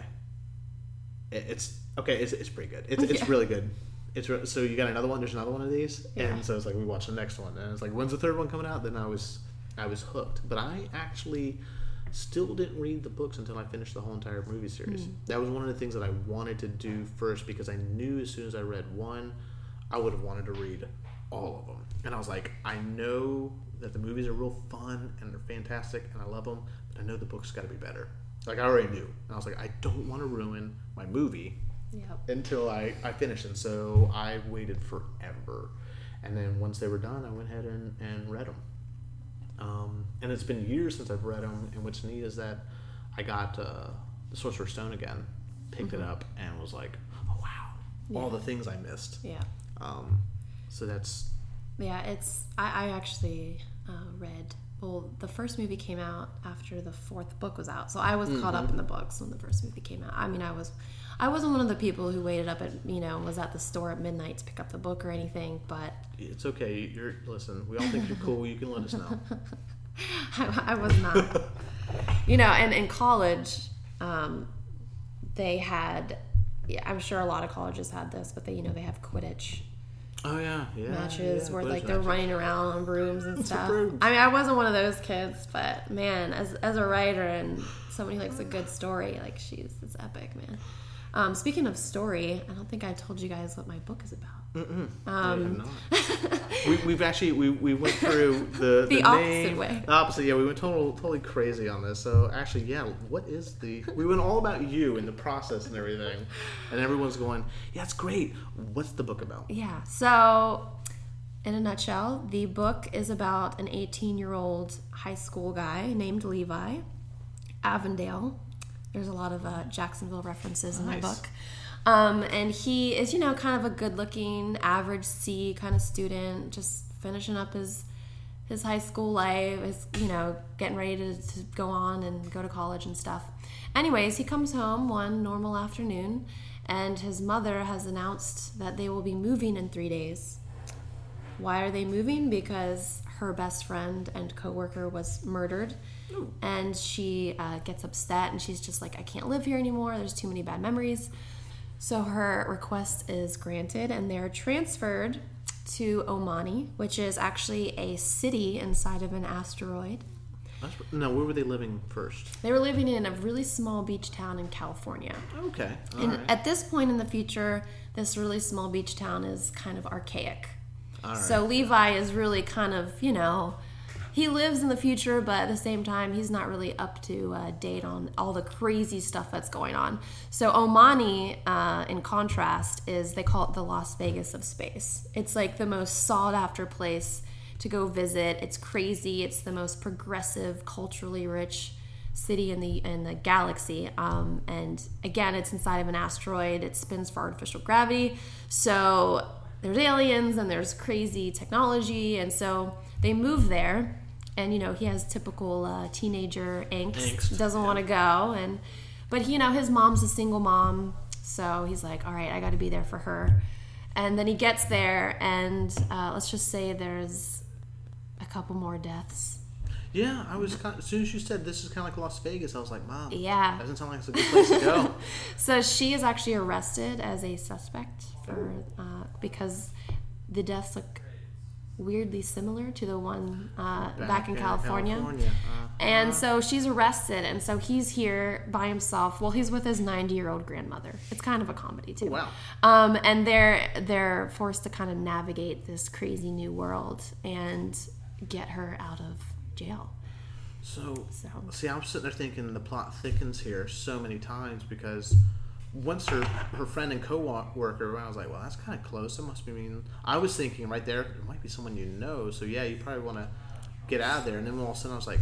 it, 1.30 1.44
it's 1.48 1.78
okay. 1.98 2.16
It's, 2.16 2.32
it's 2.32 2.48
pretty 2.48 2.70
good. 2.70 2.86
It's, 2.88 3.02
it's 3.02 3.28
really 3.28 3.46
good. 3.46 3.70
It's 4.14 4.28
re- 4.28 4.44
so 4.44 4.60
you 4.60 4.76
got 4.76 4.88
another 4.88 5.08
one. 5.08 5.20
There's 5.20 5.32
another 5.34 5.50
one 5.50 5.62
of 5.62 5.70
these, 5.70 6.06
Yeah. 6.14 6.24
and 6.34 6.44
so 6.44 6.56
it's 6.56 6.66
like 6.66 6.74
we 6.74 6.84
watched 6.84 7.06
the 7.08 7.14
next 7.14 7.38
one, 7.38 7.56
and 7.56 7.72
it's 7.72 7.80
like 7.82 7.92
when's 7.92 8.10
the 8.10 8.18
third 8.18 8.36
one 8.36 8.48
coming 8.48 8.66
out? 8.66 8.82
Then 8.82 8.96
I 8.96 9.06
was 9.06 9.38
I 9.78 9.86
was 9.86 10.02
hooked. 10.02 10.46
But 10.48 10.58
I 10.58 10.88
actually 10.92 11.58
still 12.10 12.54
didn't 12.54 12.78
read 12.78 13.02
the 13.02 13.08
books 13.08 13.38
until 13.38 13.56
I 13.56 13.64
finished 13.64 13.94
the 13.94 14.02
whole 14.02 14.12
entire 14.12 14.44
movie 14.46 14.68
series. 14.68 15.04
Hmm. 15.04 15.12
That 15.26 15.40
was 15.40 15.48
one 15.48 15.62
of 15.62 15.68
the 15.68 15.74
things 15.74 15.94
that 15.94 16.02
I 16.02 16.10
wanted 16.26 16.58
to 16.58 16.68
do 16.68 17.06
first 17.16 17.46
because 17.46 17.70
I 17.70 17.76
knew 17.76 18.18
as 18.18 18.30
soon 18.30 18.46
as 18.46 18.54
I 18.54 18.60
read 18.60 18.84
one, 18.94 19.32
I 19.90 19.96
would 19.98 20.12
have 20.12 20.22
wanted 20.22 20.44
to 20.46 20.52
read 20.52 20.86
all 21.30 21.58
of 21.60 21.66
them. 21.66 21.82
And 22.04 22.14
I 22.14 22.18
was 22.18 22.28
like, 22.28 22.50
I 22.66 22.76
know 22.80 23.50
that 23.80 23.94
the 23.94 23.98
movies 23.98 24.26
are 24.26 24.34
real 24.34 24.62
fun 24.70 25.14
and 25.22 25.32
they're 25.32 25.40
fantastic 25.40 26.04
and 26.12 26.20
I 26.20 26.26
love 26.26 26.44
them, 26.44 26.62
but 26.92 27.00
I 27.00 27.04
know 27.06 27.16
the 27.16 27.24
book's 27.24 27.50
got 27.50 27.62
to 27.62 27.68
be 27.68 27.76
better. 27.76 28.08
Like 28.46 28.58
I 28.58 28.62
already 28.64 28.88
knew. 28.88 29.06
And 29.06 29.32
I 29.32 29.36
was 29.36 29.46
like, 29.46 29.58
I 29.58 29.70
don't 29.80 30.06
want 30.06 30.20
to 30.20 30.26
ruin 30.26 30.76
my 30.94 31.06
movie 31.06 31.54
Yep. 31.92 32.28
until 32.28 32.70
I, 32.70 32.94
I 33.04 33.12
finished. 33.12 33.44
And 33.44 33.56
so 33.56 34.10
I 34.14 34.40
waited 34.48 34.78
forever. 34.82 35.70
And 36.22 36.36
then 36.36 36.58
once 36.60 36.78
they 36.78 36.88
were 36.88 36.98
done, 36.98 37.24
I 37.24 37.30
went 37.30 37.50
ahead 37.50 37.64
and, 37.64 37.94
and 38.00 38.30
read 38.30 38.46
them. 38.46 38.56
Um, 39.58 40.04
and 40.22 40.32
it's 40.32 40.42
been 40.42 40.66
years 40.66 40.96
since 40.96 41.10
I've 41.10 41.24
read 41.24 41.42
them. 41.42 41.70
And 41.74 41.84
what's 41.84 42.02
neat 42.04 42.22
is 42.22 42.36
that 42.36 42.58
I 43.16 43.22
got 43.22 43.58
uh, 43.58 43.88
The 44.30 44.36
Sorcerer's 44.36 44.72
Stone 44.72 44.92
again, 44.92 45.26
picked 45.70 45.92
it 45.92 46.00
up, 46.00 46.24
and 46.38 46.60
was 46.60 46.72
like, 46.72 46.92
oh, 47.14 47.36
wow. 47.40 48.20
All 48.20 48.30
the 48.30 48.40
things 48.40 48.66
I 48.68 48.76
missed. 48.76 49.18
Yeah. 49.22 49.40
Um, 49.80 50.20
so 50.68 50.86
that's, 50.86 51.30
Yeah, 51.78 52.02
it's. 52.02 52.44
I, 52.56 52.86
I 52.86 52.90
actually 52.90 53.58
uh, 53.88 53.92
read. 54.18 54.54
Well, 54.80 55.10
the 55.20 55.28
first 55.28 55.58
movie 55.58 55.76
came 55.76 56.00
out 56.00 56.30
after 56.44 56.80
the 56.80 56.90
fourth 56.92 57.38
book 57.38 57.56
was 57.56 57.68
out, 57.68 57.92
so 57.92 58.00
I 58.00 58.16
was 58.16 58.28
caught 58.40 58.54
up 58.56 58.68
in 58.68 58.76
the 58.76 58.82
books 58.82 59.20
when 59.20 59.30
the 59.30 59.38
first 59.38 59.62
movie 59.62 59.80
came 59.80 60.02
out. 60.02 60.12
I 60.16 60.26
mean, 60.26 60.42
I 60.42 60.50
was, 60.50 60.72
I 61.22 61.28
wasn't 61.28 61.52
one 61.52 61.60
of 61.60 61.68
the 61.68 61.76
people 61.76 62.10
who 62.10 62.20
waited 62.20 62.48
up 62.48 62.60
at 62.60 62.72
you 62.84 62.98
know 63.00 63.18
was 63.18 63.38
at 63.38 63.52
the 63.52 63.58
store 63.58 63.92
at 63.92 64.00
midnight 64.00 64.38
to 64.38 64.44
pick 64.44 64.58
up 64.58 64.70
the 64.72 64.78
book 64.78 65.04
or 65.04 65.10
anything, 65.10 65.60
but 65.68 65.92
it's 66.18 66.44
okay. 66.44 66.80
You're, 66.92 67.14
listen, 67.26 67.64
we 67.68 67.78
all 67.78 67.86
think 67.88 68.08
you're 68.08 68.18
cool. 68.18 68.44
You 68.44 68.56
can 68.56 68.72
let 68.72 68.82
us 68.84 68.92
know. 68.92 69.20
I, 70.38 70.64
I 70.66 70.74
was 70.74 70.96
not. 70.98 71.42
you 72.26 72.36
know, 72.36 72.46
and 72.46 72.72
in 72.74 72.88
college, 72.88 73.60
um, 74.00 74.48
they 75.36 75.58
had. 75.58 76.18
I'm 76.84 76.98
sure 76.98 77.20
a 77.20 77.24
lot 77.26 77.44
of 77.44 77.50
colleges 77.50 77.90
had 77.90 78.10
this, 78.10 78.32
but 78.32 78.44
they 78.44 78.54
you 78.54 78.62
know 78.62 78.72
they 78.72 78.82
have 78.82 79.00
Quidditch 79.00 79.60
Oh, 80.24 80.38
yeah. 80.38 80.66
Yeah. 80.76 80.88
matches 80.90 81.48
yeah, 81.48 81.54
where 81.54 81.64
like 81.64 81.84
they're 81.84 81.96
matches. 81.96 82.06
running 82.06 82.32
around 82.32 82.66
on 82.76 82.84
brooms 82.84 83.24
and 83.24 83.44
stuff. 83.44 83.68
brooms. 83.68 83.98
I 84.00 84.10
mean, 84.10 84.20
I 84.20 84.28
wasn't 84.28 84.56
one 84.56 84.66
of 84.66 84.72
those 84.72 84.98
kids, 85.00 85.46
but 85.52 85.90
man, 85.90 86.32
as 86.32 86.54
as 86.54 86.76
a 86.76 86.84
writer 86.84 87.22
and 87.22 87.62
somebody 87.90 88.16
who 88.16 88.22
likes 88.22 88.38
a 88.38 88.44
good 88.44 88.68
story, 88.68 89.18
like 89.22 89.38
she's 89.38 89.74
it's 89.82 89.96
epic, 89.98 90.34
man. 90.36 90.58
Um, 91.14 91.34
speaking 91.34 91.66
of 91.66 91.76
story, 91.76 92.42
I 92.48 92.54
don't 92.54 92.68
think 92.68 92.84
I 92.84 92.94
told 92.94 93.20
you 93.20 93.28
guys 93.28 93.56
what 93.56 93.66
my 93.66 93.78
book 93.80 94.02
is 94.02 94.12
about. 94.12 94.30
Mm-mm. 94.54 94.88
Um, 95.06 95.58
No, 95.58 95.64
you 95.90 95.96
have 95.96 96.30
not. 96.30 96.40
we, 96.68 96.76
we've 96.86 97.02
actually 97.02 97.32
we, 97.32 97.50
we 97.50 97.74
went 97.74 97.94
through 97.96 98.48
the 98.52 98.86
The 98.88 98.96
the, 98.96 99.02
opposite 99.02 99.24
name, 99.24 99.56
way. 99.58 99.82
the 99.84 99.92
opposite. 99.92 100.24
Yeah, 100.24 100.34
we 100.34 100.46
went 100.46 100.58
total, 100.58 100.92
totally 100.92 101.20
crazy 101.20 101.68
on 101.68 101.82
this. 101.82 101.98
So 102.00 102.30
actually, 102.32 102.64
yeah, 102.64 102.84
what 103.08 103.28
is 103.28 103.54
the? 103.56 103.84
We 103.94 104.06
went 104.06 104.20
all 104.20 104.38
about 104.38 104.66
you 104.68 104.96
and 104.96 105.06
the 105.06 105.12
process 105.12 105.66
and 105.66 105.76
everything, 105.76 106.26
and 106.70 106.80
everyone's 106.80 107.16
going, 107.16 107.44
yeah, 107.74 107.82
it's 107.82 107.92
great. 107.92 108.34
What's 108.72 108.92
the 108.92 109.02
book 109.02 109.20
about? 109.22 109.46
Yeah. 109.50 109.82
So, 109.84 110.68
in 111.44 111.54
a 111.54 111.60
nutshell, 111.60 112.26
the 112.30 112.46
book 112.46 112.88
is 112.92 113.10
about 113.10 113.60
an 113.60 113.68
18 113.68 114.16
year 114.18 114.32
old 114.32 114.76
high 114.90 115.14
school 115.14 115.52
guy 115.52 115.92
named 115.94 116.24
Levi 116.24 116.78
Avondale. 117.64 118.38
There's 118.92 119.08
a 119.08 119.12
lot 119.12 119.32
of 119.32 119.46
uh, 119.46 119.64
Jacksonville 119.64 120.22
references 120.22 120.78
in 120.78 120.86
that 120.86 121.00
Nice. 121.00 121.16
book. 121.18 121.28
Um, 121.86 122.22
and 122.22 122.50
he 122.52 122.94
is, 122.94 123.12
you 123.12 123.18
know, 123.18 123.34
kind 123.34 123.58
of 123.58 123.64
a 123.70 123.74
good 123.74 123.96
looking, 123.96 124.56
average 124.62 125.04
C 125.04 125.54
kind 125.58 125.74
of 125.74 125.80
student, 125.80 126.52
just 126.52 126.84
finishing 127.00 127.36
up 127.36 127.54
his 127.54 127.84
his 128.48 128.62
high 128.64 128.78
school 128.80 129.12
life, 129.12 129.60
is 129.62 129.86
you 129.98 130.06
know, 130.08 130.36
getting 130.58 130.76
ready 130.76 130.96
to, 130.96 131.14
to 131.14 131.40
go 131.54 131.68
on 131.68 132.02
and 132.02 132.30
go 132.30 132.42
to 132.42 132.48
college 132.48 132.84
and 132.84 132.96
stuff. 132.96 133.22
Anyways, 133.74 134.18
he 134.18 134.24
comes 134.24 134.52
home 134.52 134.88
one 134.88 135.22
normal 135.22 135.56
afternoon, 135.56 136.26
and 136.66 136.98
his 136.98 137.20
mother 137.20 137.64
has 137.64 137.86
announced 137.86 138.58
that 138.58 138.76
they 138.76 138.88
will 138.90 139.00
be 139.00 139.14
moving 139.14 139.56
in 139.56 139.70
three 139.70 139.88
days. 139.88 140.38
Why 141.38 141.62
are 141.62 141.70
they 141.70 141.84
moving? 141.86 142.28
Because 142.28 143.02
her 143.18 143.32
best 143.32 143.64
friend 143.64 144.10
and 144.14 144.36
coworker 144.36 144.88
was 144.88 145.24
murdered, 145.24 145.74
and 146.42 146.76
she 146.76 147.34
uh, 147.38 147.58
gets 147.60 147.84
upset, 147.84 148.32
and 148.32 148.40
she's 148.40 148.60
just 148.60 148.80
like, 148.82 148.98
"I 148.98 149.02
can't 149.02 149.28
live 149.28 149.44
here 149.44 149.58
anymore. 149.58 149.96
There's 149.98 150.14
too 150.14 150.28
many 150.28 150.42
bad 150.42 150.60
memories." 150.60 151.10
So 151.78 152.02
her 152.02 152.46
request 152.48 153.10
is 153.10 153.36
granted, 153.36 153.90
and 153.90 154.10
they're 154.10 154.28
transferred 154.28 155.18
to 155.74 156.04
Omani, 156.06 156.68
which 156.76 156.98
is 156.98 157.18
actually 157.18 157.70
a 157.78 157.96
city 157.96 158.58
inside 158.58 159.02
of 159.02 159.12
an 159.12 159.24
asteroid. 159.24 160.04
No, 160.92 161.10
where 161.10 161.24
were 161.24 161.32
they 161.32 161.42
living 161.42 161.80
first? 161.88 162.40
They 162.42 162.52
were 162.52 162.60
living 162.60 162.86
in 162.86 163.04
a 163.04 163.10
really 163.10 163.42
small 163.42 163.82
beach 163.82 164.12
town 164.12 164.38
in 164.38 164.46
California. 164.48 165.16
Okay, 165.46 165.72
And 165.98 166.12
right, 166.12 166.20
at 166.28 166.44
this 166.44 166.62
point 166.62 166.88
in 166.90 166.98
the 166.98 167.04
future, 167.04 167.64
this 167.94 168.16
really 168.16 168.38
small 168.38 168.68
beach 168.68 168.94
town 168.94 169.24
is 169.24 169.50
kind 169.50 169.76
of 169.76 169.86
archaic. 169.86 170.48
all 171.02 171.14
right. 171.14 171.20
So 171.20 171.44
Levi 171.44 171.90
is 171.90 172.12
really 172.12 172.42
kind 172.42 172.74
of, 172.74 173.02
you 173.02 173.12
know, 173.12 173.54
he 174.12 174.28
lives 174.28 174.62
in 174.62 174.68
the 174.68 174.76
future, 174.76 175.20
but 175.20 175.40
at 175.40 175.48
the 175.48 175.56
same 175.56 175.82
time, 175.82 176.12
he's 176.12 176.30
not 176.30 176.48
really 176.48 176.78
up 176.78 177.00
to 177.02 177.34
uh, 177.34 177.50
date 177.52 177.84
on 177.84 178.10
all 178.18 178.34
the 178.34 178.42
crazy 178.42 179.00
stuff 179.00 179.30
that's 179.30 179.48
going 179.48 179.74
on. 179.74 180.00
So 180.28 180.52
Omani, 180.52 181.38
uh, 181.46 181.86
in 181.88 182.02
contrast, 182.02 182.82
is 182.86 183.14
they 183.14 183.22
call 183.22 183.48
it 183.48 183.54
the 183.54 183.64
Las 183.64 183.96
Vegas 183.96 184.34
of 184.34 184.44
space. 184.44 185.08
It's 185.14 185.34
like 185.34 185.56
the 185.56 185.66
most 185.66 186.04
sought 186.04 186.34
after 186.34 186.66
place 186.66 187.22
to 187.60 187.68
go 187.68 187.86
visit. 187.86 188.38
It's 188.42 188.58
crazy. 188.58 189.22
It's 189.22 189.40
the 189.40 189.52
most 189.52 189.80
progressive, 189.80 190.64
culturally 190.66 191.26
rich 191.26 191.72
city 192.12 192.50
in 192.50 192.60
the 192.60 192.76
in 192.84 193.04
the 193.04 193.14
galaxy. 193.14 193.88
Um, 193.96 194.42
and 194.46 194.82
again, 195.02 195.34
it's 195.34 195.52
inside 195.52 195.78
of 195.78 195.88
an 195.88 195.94
asteroid. 195.94 196.62
It 196.62 196.76
spins 196.76 197.08
for 197.08 197.20
artificial 197.20 197.60
gravity. 197.60 198.18
So 198.48 199.26
there's 199.62 199.78
aliens 199.78 200.36
and 200.36 200.50
there's 200.50 200.74
crazy 200.74 201.30
technology, 201.30 202.18
and 202.18 202.32
so 202.32 202.76
they 203.00 203.14
move 203.14 203.48
there. 203.48 204.01
And 204.36 204.52
you 204.52 204.58
know 204.58 204.72
he 204.72 204.86
has 204.86 205.04
typical 205.04 205.64
uh, 205.64 205.88
teenager 205.92 206.66
angst. 206.72 206.94
Angst, 207.16 207.38
Doesn't 207.38 207.62
want 207.62 207.78
to 207.78 207.84
go, 207.84 208.32
and 208.36 208.60
but 209.10 209.28
you 209.28 209.38
know 209.38 209.50
his 209.52 209.68
mom's 209.68 210.02
a 210.02 210.08
single 210.08 210.40
mom, 210.40 210.94
so 211.22 211.64
he's 211.68 211.84
like, 211.84 212.06
all 212.06 212.14
right, 212.14 212.32
I 212.32 212.40
got 212.40 212.50
to 212.52 212.56
be 212.56 212.68
there 212.70 212.84
for 212.84 212.98
her. 212.98 213.42
And 213.94 214.18
then 214.18 214.26
he 214.26 214.32
gets 214.34 214.64
there, 214.64 215.18
and 215.20 215.70
uh, 215.90 216.12
let's 216.14 216.30
just 216.30 216.48
say 216.48 216.72
there's 216.72 217.42
a 218.22 218.24
couple 218.24 218.56
more 218.56 218.78
deaths. 218.78 219.38
yeah, 219.92 220.24
I 220.30 220.36
was 220.38 220.54
kind 220.54 220.76
as 220.78 220.86
soon 220.86 221.02
as 221.02 221.12
you 221.12 221.20
said 221.20 221.44
this 221.44 221.62
is 221.62 221.68
kind 221.68 221.86
of 221.86 221.92
like 221.92 221.98
Las 221.98 222.18
Vegas, 222.20 222.54
I 222.54 222.60
was 222.60 222.70
like, 222.70 222.86
Mom, 222.88 223.12
Yeah. 223.12 223.58
doesn't 223.58 223.76
sound 223.76 223.90
like 223.90 223.98
it's 224.00 224.08
a 224.08 224.12
good 224.12 224.24
place 224.26 224.48
to 224.48 224.60
go. 224.60 224.94
So 225.36 225.60
she 225.60 225.92
is 225.92 226.02
actually 226.02 226.36
arrested 226.36 227.00
as 227.00 227.22
a 227.22 227.36
suspect 227.36 228.04
for 228.24 228.64
uh, 228.78 229.04
because 229.20 229.70
the 230.30 230.42
deaths 230.42 230.74
look 230.76 231.02
weirdly 231.78 232.22
similar 232.22 232.70
to 232.70 232.86
the 232.86 232.98
one 232.98 233.50
uh, 233.56 233.90
back, 233.98 234.28
in 234.28 234.36
California. 234.36 234.94
California, 234.94 235.26
uh, 235.28 235.68
And 235.80 236.14
so 236.14 236.40
she's 236.40 236.66
arrested, 236.66 237.24
and 237.24 237.42
so 237.42 237.58
he's 237.58 237.90
here 237.90 238.46
by 238.50 238.68
himself. 238.68 239.20
Well, 239.20 239.30
he's 239.30 239.50
with 239.50 239.64
his 239.64 239.80
90 239.80 240.14
year 240.14 240.28
old 240.28 240.46
grandmother. 240.46 240.94
It's 241.10 241.20
kind 241.20 241.42
of 241.42 241.48
a 241.48 241.54
comedy 241.54 241.94
too. 241.94 242.10
wow. 242.10 242.28
Um, 242.62 242.98
and 243.02 243.26
they're 243.26 243.70
they're 243.80 244.30
forced 244.34 244.62
to 244.64 244.70
kind 244.70 244.90
of 244.90 244.96
navigate 244.96 245.66
this 245.66 245.88
crazy 245.88 246.30
new 246.30 246.52
world 246.52 247.02
and 247.24 247.78
get 248.28 248.50
her 248.50 248.76
out 248.78 249.00
of 249.00 249.18
jail. 249.56 249.90
So, 250.64 251.06
So 251.10 251.28
see, 251.50 251.68
I'm 251.68 251.82
sitting 251.82 252.02
there 252.02 252.12
thinking 252.12 252.54
the 252.54 252.60
plot 252.60 252.94
thickens 252.94 253.40
here 253.40 253.66
so 253.66 253.98
many 253.98 254.18
times 254.18 254.62
because 254.62 255.16
once 255.74 256.06
her 256.08 256.22
her 256.24 256.66
friend 256.66 256.92
and 256.92 257.02
co-worker, 257.02 257.98
I 257.98 258.06
was 258.06 258.16
like, 258.16 258.28
well, 258.30 258.40
that's 258.42 258.56
kind 258.56 258.78
of 258.78 258.84
close. 258.84 259.18
It 259.18 259.22
must 259.22 259.46
be 259.46 259.52
mean. 259.52 259.84
I 260.04 260.18
was 260.18 260.36
thinking 260.36 260.68
right 260.68 260.84
there, 260.84 261.02
it 261.02 261.26
might 261.26 261.42
be 261.42 261.48
someone 261.48 261.76
you 261.76 261.86
know. 261.86 262.30
So 262.30 262.44
yeah, 262.44 262.64
you 262.64 262.76
probably 262.76 263.02
want 263.02 263.18
to 263.18 263.28
get 263.88 264.00
out 264.00 264.20
of 264.20 264.24
there. 264.26 264.38
And 264.38 264.46
then 264.46 264.58
all 264.58 264.70
of 264.70 264.76
a 264.76 264.78
sudden, 264.78 264.92
I 264.92 264.96
was 264.96 265.06
like, 265.06 265.20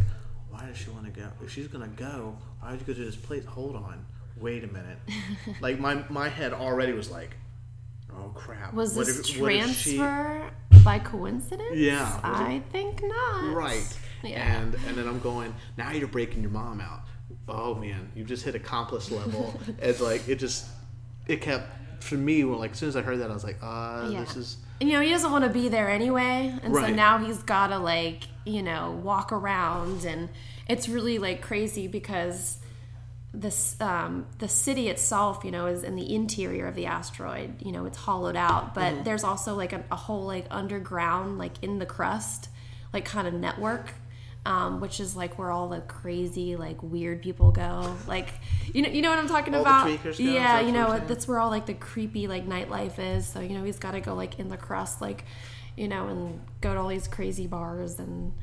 why 0.49 0.65
does 0.65 0.77
she 0.77 0.89
want 0.89 1.05
to 1.05 1.11
go? 1.19 1.27
If 1.43 1.51
she's 1.51 1.67
gonna 1.67 1.87
go, 1.87 2.37
why 2.59 2.71
would 2.71 2.79
you 2.81 2.85
go 2.85 2.93
to 2.93 3.05
this 3.05 3.15
place? 3.15 3.45
Hold 3.45 3.75
on, 3.75 4.05
wait 4.37 4.63
a 4.63 4.67
minute. 4.67 4.97
like 5.61 5.79
my 5.79 6.03
my 6.09 6.27
head 6.29 6.51
already 6.53 6.91
was 6.93 7.09
like, 7.09 7.35
oh 8.13 8.29
crap. 8.35 8.73
was 8.73 8.95
What 8.95 9.05
this 9.07 9.19
if- 9.19 9.25
if 9.29 9.31
she- 9.31 9.39
transfer 9.39 10.49
by 10.83 10.99
coincidence? 10.99 11.75
Yeah. 11.75 12.19
I 12.23 12.61
think 12.71 13.01
not. 13.03 13.53
Right. 13.53 13.97
Yeah. 14.23 14.61
And 14.61 14.75
and 14.87 14.97
then 14.97 15.07
I'm 15.07 15.19
going, 15.19 15.55
now 15.77 15.91
you're 15.91 16.07
breaking 16.09 16.41
your 16.41 16.51
mom 16.51 16.81
out. 16.81 17.01
Oh 17.47 17.75
man, 17.75 18.11
you 18.15 18.23
just 18.23 18.43
hit 18.45 18.55
accomplice 18.55 19.11
level. 19.11 19.59
it's 19.79 19.99
like 20.01 20.27
it 20.27 20.35
just 20.35 20.67
it 21.27 21.41
kept 21.41 22.03
for 22.03 22.15
me 22.15 22.43
when 22.43 22.59
like 22.59 22.71
as 22.71 22.77
soon 22.79 22.89
as 22.89 22.95
I 22.95 23.01
heard 23.01 23.19
that 23.19 23.29
I 23.29 23.33
was 23.33 23.43
like, 23.43 23.57
uh 23.61 24.07
Yeah. 24.11 24.21
this 24.21 24.35
is 24.35 24.57
you 24.79 24.93
know, 24.93 25.01
he 25.01 25.11
doesn't 25.11 25.31
want 25.31 25.43
to 25.43 25.49
be 25.51 25.69
there 25.69 25.89
anyway. 25.89 26.51
And 26.63 26.73
so 26.73 26.87
now 26.87 27.19
he's 27.19 27.37
got 27.43 27.67
to, 27.67 27.77
like, 27.77 28.23
you 28.45 28.63
know, 28.63 28.99
walk 29.03 29.31
around. 29.31 30.05
And 30.05 30.27
it's 30.67 30.89
really, 30.89 31.19
like, 31.19 31.43
crazy 31.43 31.85
because 31.87 32.57
this 33.31 33.79
um, 33.79 34.25
the 34.39 34.47
city 34.47 34.89
itself, 34.89 35.43
you 35.45 35.51
know, 35.51 35.67
is 35.67 35.83
in 35.83 35.95
the 35.95 36.11
interior 36.15 36.65
of 36.65 36.73
the 36.73 36.87
asteroid. 36.87 37.61
You 37.61 37.71
know, 37.73 37.85
it's 37.85 37.99
hollowed 37.99 38.35
out. 38.35 38.73
But 38.73 38.93
Mm-hmm. 38.95 39.03
there's 39.03 39.23
also, 39.23 39.53
like, 39.53 39.71
a, 39.71 39.83
a 39.91 39.95
whole, 39.95 40.25
like, 40.25 40.47
underground, 40.49 41.37
like, 41.37 41.61
in 41.61 41.77
the 41.77 41.85
crust, 41.85 42.49
like, 42.91 43.05
kind 43.05 43.27
of 43.27 43.35
network. 43.35 43.93
Um, 44.43 44.79
which 44.81 44.99
is 44.99 45.15
like 45.15 45.37
where 45.37 45.51
all 45.51 45.69
the 45.69 45.81
crazy, 45.81 46.55
like 46.55 46.81
weird 46.81 47.21
people 47.21 47.51
go. 47.51 47.95
Like, 48.07 48.29
you 48.73 48.81
know, 48.81 48.89
you 48.89 49.03
know 49.03 49.11
what 49.11 49.19
I'm 49.19 49.27
talking 49.27 49.53
All 49.53 49.61
about? 49.61 50.19
yeah, 50.19 50.59
you 50.61 50.71
know, 50.71 50.97
that's 50.97 51.27
where 51.27 51.39
all 51.39 51.51
like 51.51 51.67
the 51.67 51.75
creepy 51.75 52.27
like 52.27 52.47
nightlife 52.47 52.97
is. 52.97 53.27
So 53.27 53.39
you 53.39 53.49
know, 53.55 53.63
he's 53.63 53.77
got 53.77 53.91
to 53.91 54.01
go 54.01 54.15
like 54.15 54.39
in 54.39 54.47
the 54.49 54.57
crust, 54.57 54.99
like 54.99 55.25
you 55.77 55.87
know, 55.87 56.07
and 56.07 56.41
go 56.59 56.73
to 56.73 56.79
all 56.79 56.87
these 56.87 57.07
crazy 57.07 57.45
bars 57.45 57.99
and 57.99 58.33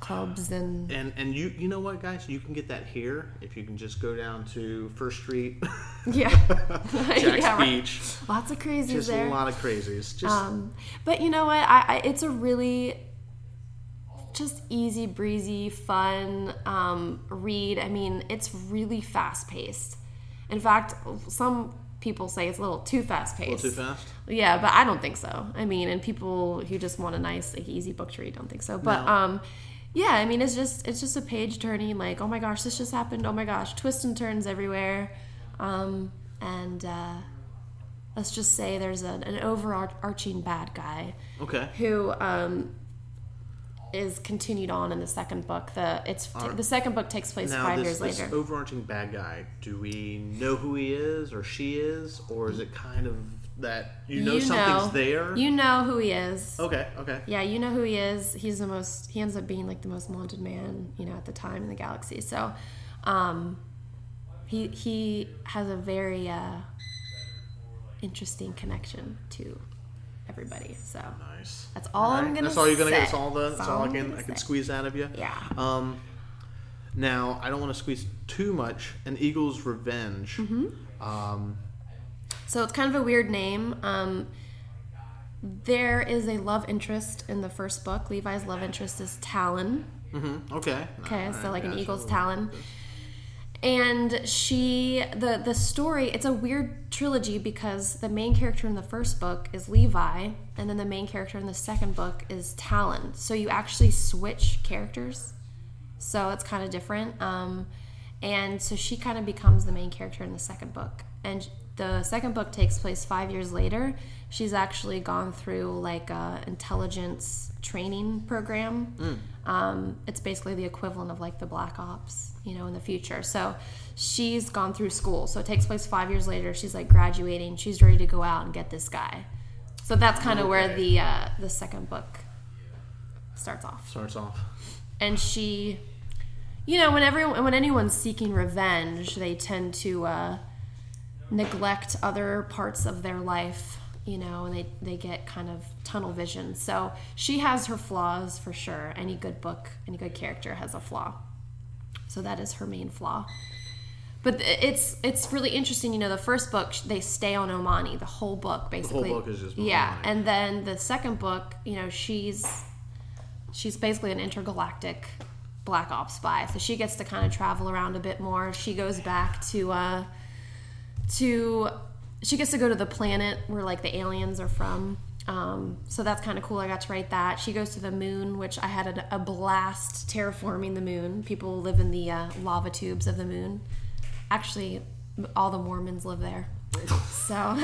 clubs 0.00 0.50
and 0.52 0.90
and 0.92 1.12
and 1.16 1.34
you 1.34 1.52
you 1.58 1.66
know 1.68 1.80
what 1.80 2.00
guys 2.00 2.28
you 2.28 2.38
can 2.38 2.54
get 2.54 2.68
that 2.68 2.86
here 2.86 3.32
if 3.40 3.56
you 3.56 3.64
can 3.64 3.76
just 3.76 4.00
go 4.00 4.16
down 4.16 4.44
to 4.44 4.88
First 4.94 5.18
Street, 5.18 5.62
yeah, 6.06 6.28
Jax 6.92 7.22
Yeah, 7.22 7.56
right. 7.56 7.58
Beach, 7.82 8.00
lots 8.28 8.50
of 8.50 8.58
crazies 8.58 8.88
just 8.92 9.08
there. 9.08 9.26
a 9.26 9.30
lot 9.30 9.48
of 9.48 9.54
crazies. 9.60 10.16
Just 10.16 10.24
Um, 10.34 10.72
but 11.04 11.20
you 11.20 11.28
know 11.30 11.46
what? 11.46 11.58
I, 11.58 11.84
I 11.88 12.00
it's 12.04 12.22
a 12.22 12.30
really 12.30 12.96
just 14.38 14.62
easy 14.70 15.06
breezy, 15.06 15.68
fun 15.68 16.54
um, 16.66 17.20
read. 17.28 17.78
I 17.78 17.88
mean, 17.88 18.24
it's 18.28 18.54
really 18.54 19.00
fast 19.00 19.48
paced. 19.48 19.96
In 20.50 20.60
fact, 20.60 20.94
some 21.30 21.74
people 22.00 22.28
say 22.28 22.48
it's 22.48 22.58
a 22.58 22.62
little 22.62 22.78
too 22.78 23.02
fast 23.02 23.36
paced. 23.36 23.62
too 23.64 23.70
fast. 23.72 24.06
Yeah, 24.28 24.56
but 24.58 24.72
I 24.72 24.84
don't 24.84 25.02
think 25.02 25.16
so. 25.16 25.46
I 25.54 25.64
mean, 25.64 25.88
and 25.88 26.00
people 26.00 26.60
who 26.64 26.78
just 26.78 26.98
want 26.98 27.16
a 27.16 27.18
nice, 27.18 27.54
like, 27.54 27.68
easy 27.68 27.92
book 27.92 28.12
to 28.12 28.22
read 28.22 28.34
don't 28.34 28.48
think 28.48 28.62
so. 28.62 28.78
But 28.78 29.04
No. 29.04 29.12
um, 29.12 29.40
yeah, 29.94 30.12
I 30.12 30.24
mean, 30.24 30.40
it's 30.40 30.54
just 30.54 30.86
it's 30.86 31.00
just 31.00 31.16
a 31.16 31.22
page 31.22 31.58
turning. 31.58 31.98
Like, 31.98 32.20
oh 32.20 32.28
my 32.28 32.38
gosh, 32.38 32.62
this 32.62 32.78
just 32.78 32.92
happened. 32.92 33.26
Oh 33.26 33.32
my 33.32 33.44
gosh, 33.44 33.74
twists 33.74 34.04
and 34.04 34.16
turns 34.16 34.46
everywhere. 34.46 35.12
Um, 35.58 36.12
and 36.40 36.84
uh, 36.84 37.14
let's 38.14 38.30
just 38.30 38.52
say 38.54 38.78
there's 38.78 39.02
an, 39.02 39.22
an 39.24 39.40
overarching 39.40 40.40
bad 40.40 40.72
guy 40.74 41.14
Okay. 41.40 41.68
who 41.78 42.12
um, 42.20 42.74
is 43.92 44.18
continued 44.18 44.70
on 44.70 44.92
in 44.92 45.00
the 45.00 45.06
second 45.06 45.46
book. 45.46 45.72
The 45.74 46.02
it's 46.06 46.26
the 46.26 46.62
second 46.62 46.94
book 46.94 47.08
takes 47.08 47.32
place 47.32 47.50
Now 47.50 47.64
five 47.64 47.78
this, 47.78 47.86
years 47.86 47.98
this 47.98 48.20
later. 48.20 48.34
overarching 48.34 48.82
bad 48.82 49.12
guy, 49.12 49.46
do 49.60 49.78
we 49.78 50.18
know 50.18 50.56
who 50.56 50.74
he 50.74 50.92
is 50.92 51.32
or 51.32 51.42
she 51.42 51.76
is, 51.76 52.20
or 52.28 52.50
is 52.50 52.60
it 52.60 52.74
kind 52.74 53.06
of 53.06 53.16
that 53.58 54.02
you 54.06 54.20
know 54.20 54.38
something's 54.38 54.92
there? 54.92 55.36
You 55.36 55.50
know 55.50 55.84
who 55.84 55.98
he 55.98 56.12
is. 56.12 56.56
okay. 56.60 56.88
Okay. 56.98 57.20
Yeah, 57.26 57.42
you 57.42 57.58
know 57.58 57.70
who 57.70 57.82
he 57.82 57.96
is. 57.96 58.34
He's 58.34 58.58
the 58.58 58.66
most. 58.66 59.10
He 59.10 59.20
ends 59.20 59.36
up 59.36 59.46
being 59.46 59.66
like 59.66 59.82
the 59.82 59.88
most 59.88 60.08
wanted 60.10 60.40
man, 60.40 60.92
you 60.96 61.04
know, 61.06 61.12
at 61.16 61.24
the 61.24 61.32
time 61.32 61.62
in 61.62 61.68
the 61.68 61.74
galaxy. 61.74 62.20
So, 62.20 62.52
um, 63.04 63.58
he 64.46 64.68
he 64.68 65.28
has 65.44 65.68
a 65.68 65.76
very 65.76 66.28
uh, 66.28 66.56
interesting 68.02 68.52
connection 68.52 69.18
to 69.30 69.58
everybody. 70.28 70.76
So 70.82 71.00
Nice. 71.48 71.66
That's 71.74 71.88
all 71.94 72.10
I'm 72.12 72.34
gonna 72.34 72.42
That's 72.42 72.56
all 72.56 72.66
you're 72.68 72.76
gonna 72.76 72.90
get. 72.90 73.00
That's 73.00 73.14
all 73.14 73.30
the. 73.30 73.48
That's 73.48 73.58
That's 73.58 73.68
all 73.70 73.78
all 73.78 73.84
I 73.84 73.88
can. 73.88 74.12
I 74.14 74.22
can 74.22 74.36
say. 74.36 74.40
squeeze 74.42 74.70
out 74.70 74.84
of 74.86 74.94
you. 74.96 75.08
yeah, 75.16 75.34
Um. 75.56 76.00
Now 76.94 77.38
I 77.42 77.50
don't 77.50 77.60
want 77.60 77.72
to 77.72 77.78
squeeze 77.78 78.06
too 78.26 78.52
much. 78.52 78.94
An 79.06 79.16
Eagle's 79.18 79.62
Revenge. 79.62 80.36
Mm-hmm. 80.36 81.02
Um. 81.02 81.58
so 82.46 82.62
it's 82.64 82.72
kind 82.72 82.94
of 82.94 83.00
a 83.00 83.04
weird 83.04 83.30
name. 83.30 83.76
Um, 83.82 84.26
there 85.42 86.00
is 86.00 86.26
a 86.26 86.38
love 86.38 86.68
interest 86.68 87.24
in 87.28 87.40
the 87.40 87.48
first 87.48 87.84
book. 87.84 88.10
Levi's 88.10 88.44
love 88.44 88.62
interest 88.62 89.00
is 89.00 89.16
Talon. 89.20 89.84
Mm-hmm. 90.12 90.54
Okay. 90.56 90.86
Okay, 91.00 91.26
All 91.26 91.32
so 91.34 91.42
right, 91.44 91.50
like 91.50 91.64
an 91.64 91.78
eagle's 91.78 92.06
talon. 92.06 92.50
And 93.62 94.20
she 94.24 95.04
the 95.16 95.42
the 95.44 95.54
story, 95.54 96.10
it's 96.10 96.24
a 96.24 96.32
weird 96.32 96.92
trilogy 96.92 97.38
because 97.38 97.94
the 97.94 98.08
main 98.08 98.34
character 98.34 98.68
in 98.68 98.74
the 98.74 98.82
first 98.82 99.18
book 99.18 99.48
is 99.52 99.68
Levi, 99.68 100.30
and 100.56 100.70
then 100.70 100.76
the 100.76 100.84
main 100.84 101.08
character 101.08 101.38
in 101.38 101.46
the 101.46 101.54
second 101.54 101.96
book 101.96 102.24
is 102.28 102.54
Talon. 102.54 103.14
So 103.14 103.34
you 103.34 103.48
actually 103.48 103.90
switch 103.90 104.60
characters. 104.62 105.32
So 105.98 106.30
it's 106.30 106.44
kind 106.44 106.62
of 106.62 106.70
different. 106.70 107.20
Um, 107.20 107.66
and 108.22 108.62
so 108.62 108.76
she 108.76 108.96
kind 108.96 109.18
of 109.18 109.26
becomes 109.26 109.64
the 109.64 109.72
main 109.72 109.90
character 109.90 110.22
in 110.22 110.32
the 110.32 110.38
second 110.38 110.72
book. 110.72 111.02
And 111.24 111.48
the 111.78 112.02
second 112.02 112.34
book 112.34 112.52
takes 112.52 112.78
place 112.78 113.04
five 113.06 113.30
years 113.30 113.52
later. 113.52 113.94
She's 114.28 114.52
actually 114.52 115.00
gone 115.00 115.32
through 115.32 115.80
like 115.80 116.10
a 116.10 116.40
intelligence 116.46 117.50
training 117.62 118.20
program. 118.26 119.20
Um, 119.46 119.96
it's 120.06 120.20
basically 120.20 120.54
the 120.54 120.66
equivalent 120.66 121.10
of 121.10 121.18
like 121.20 121.38
the 121.38 121.46
Black 121.46 121.78
Ops, 121.78 122.32
you 122.44 122.54
know, 122.54 122.66
in 122.66 122.74
the 122.74 122.80
future. 122.80 123.22
So 123.22 123.54
she's 123.94 124.50
gone 124.50 124.74
through 124.74 124.90
school. 124.90 125.26
So 125.26 125.40
it 125.40 125.46
takes 125.46 125.64
place 125.64 125.86
five 125.86 126.10
years 126.10 126.28
later. 126.28 126.52
She's 126.52 126.74
like 126.74 126.88
graduating. 126.88 127.56
She's 127.56 127.80
ready 127.80 127.96
to 127.98 128.06
go 128.06 128.22
out 128.22 128.44
and 128.44 128.52
get 128.52 128.68
this 128.68 128.90
guy. 128.90 129.24
So 129.84 129.96
that's 129.96 130.20
kind 130.20 130.38
of 130.38 130.48
where 130.48 130.76
the 130.76 131.00
uh, 131.00 131.28
the 131.38 131.48
second 131.48 131.88
book 131.88 132.18
starts 133.34 133.64
off 133.64 133.88
Starts 133.88 134.16
off. 134.16 134.38
and 135.00 135.18
she 135.18 135.78
you 136.66 136.78
know 136.78 136.90
when 136.92 137.02
everyone 137.02 137.42
when 137.44 137.54
anyone's 137.54 137.94
seeking 137.94 138.32
revenge 138.34 139.14
they 139.14 139.34
tend 139.34 139.72
to 139.72 140.04
uh, 140.04 140.38
neglect 141.30 141.96
other 142.02 142.46
parts 142.50 142.86
of 142.86 143.02
their 143.02 143.18
life 143.18 143.78
you 144.08 144.16
know 144.16 144.46
and 144.46 144.56
they, 144.56 144.66
they 144.80 144.96
get 144.96 145.26
kind 145.26 145.50
of 145.50 145.62
tunnel 145.84 146.12
vision. 146.12 146.54
So 146.54 146.92
she 147.14 147.38
has 147.40 147.66
her 147.66 147.76
flaws 147.76 148.38
for 148.38 148.52
sure. 148.52 148.94
Any 148.96 149.14
good 149.14 149.40
book 149.40 149.68
any 149.86 149.98
good 149.98 150.14
character 150.14 150.54
has 150.54 150.74
a 150.74 150.80
flaw. 150.80 151.14
So 152.08 152.22
that 152.22 152.40
is 152.40 152.54
her 152.54 152.66
main 152.66 152.88
flaw. 152.88 153.26
But 154.22 154.40
it's 154.40 154.96
it's 155.02 155.32
really 155.32 155.50
interesting 155.50 155.92
you 155.92 155.98
know 155.98 156.08
the 156.08 156.16
first 156.16 156.50
book 156.50 156.72
they 156.86 157.00
stay 157.00 157.34
on 157.34 157.50
omani 157.50 157.98
the 157.98 158.06
whole 158.06 158.36
book 158.36 158.70
basically. 158.70 159.10
book 159.10 159.28
is 159.28 159.40
just 159.40 159.56
yeah 159.56 159.92
Omani. 159.92 160.00
and 160.04 160.26
then 160.26 160.64
the 160.64 160.76
second 160.76 161.18
book 161.18 161.54
you 161.64 161.76
know 161.76 161.88
she's 161.88 162.64
she's 163.52 163.76
basically 163.76 164.10
an 164.10 164.20
intergalactic 164.20 165.06
black 165.64 165.90
ops 165.90 166.14
spy. 166.14 166.46
So 166.46 166.58
she 166.58 166.76
gets 166.76 166.96
to 166.96 167.04
kind 167.04 167.26
of 167.26 167.32
travel 167.32 167.68
around 167.68 167.94
a 167.94 168.00
bit 168.00 168.20
more. 168.20 168.54
She 168.54 168.72
goes 168.72 169.00
back 169.00 169.44
to 169.48 169.70
uh 169.70 170.04
to 171.16 171.70
she 172.22 172.36
gets 172.36 172.50
to 172.50 172.58
go 172.58 172.68
to 172.68 172.74
the 172.74 172.86
planet 172.86 173.38
where 173.46 173.62
like 173.62 173.82
the 173.82 173.96
aliens 173.96 174.40
are 174.40 174.48
from. 174.48 174.98
Um, 175.26 175.76
so 175.88 176.02
that's 176.02 176.22
kind 176.22 176.38
of 176.38 176.44
cool 176.44 176.58
i 176.58 176.66
got 176.66 176.80
to 176.82 176.92
write 176.92 177.10
that. 177.10 177.38
She 177.38 177.52
goes 177.52 177.70
to 177.70 177.80
the 177.80 177.90
moon 177.90 178.38
which 178.38 178.58
i 178.58 178.66
had 178.66 178.98
a, 178.98 179.14
a 179.16 179.18
blast 179.18 180.08
terraforming 180.08 180.74
the 180.74 180.80
moon. 180.80 181.22
People 181.22 181.60
live 181.60 181.80
in 181.80 181.90
the 181.90 182.10
uh, 182.10 182.30
lava 182.42 182.70
tubes 182.70 183.06
of 183.06 183.16
the 183.16 183.26
moon. 183.26 183.60
Actually 184.30 184.82
all 185.36 185.50
the 185.50 185.58
mormons 185.58 186.04
live 186.04 186.20
there 186.20 186.48
so. 187.10 187.56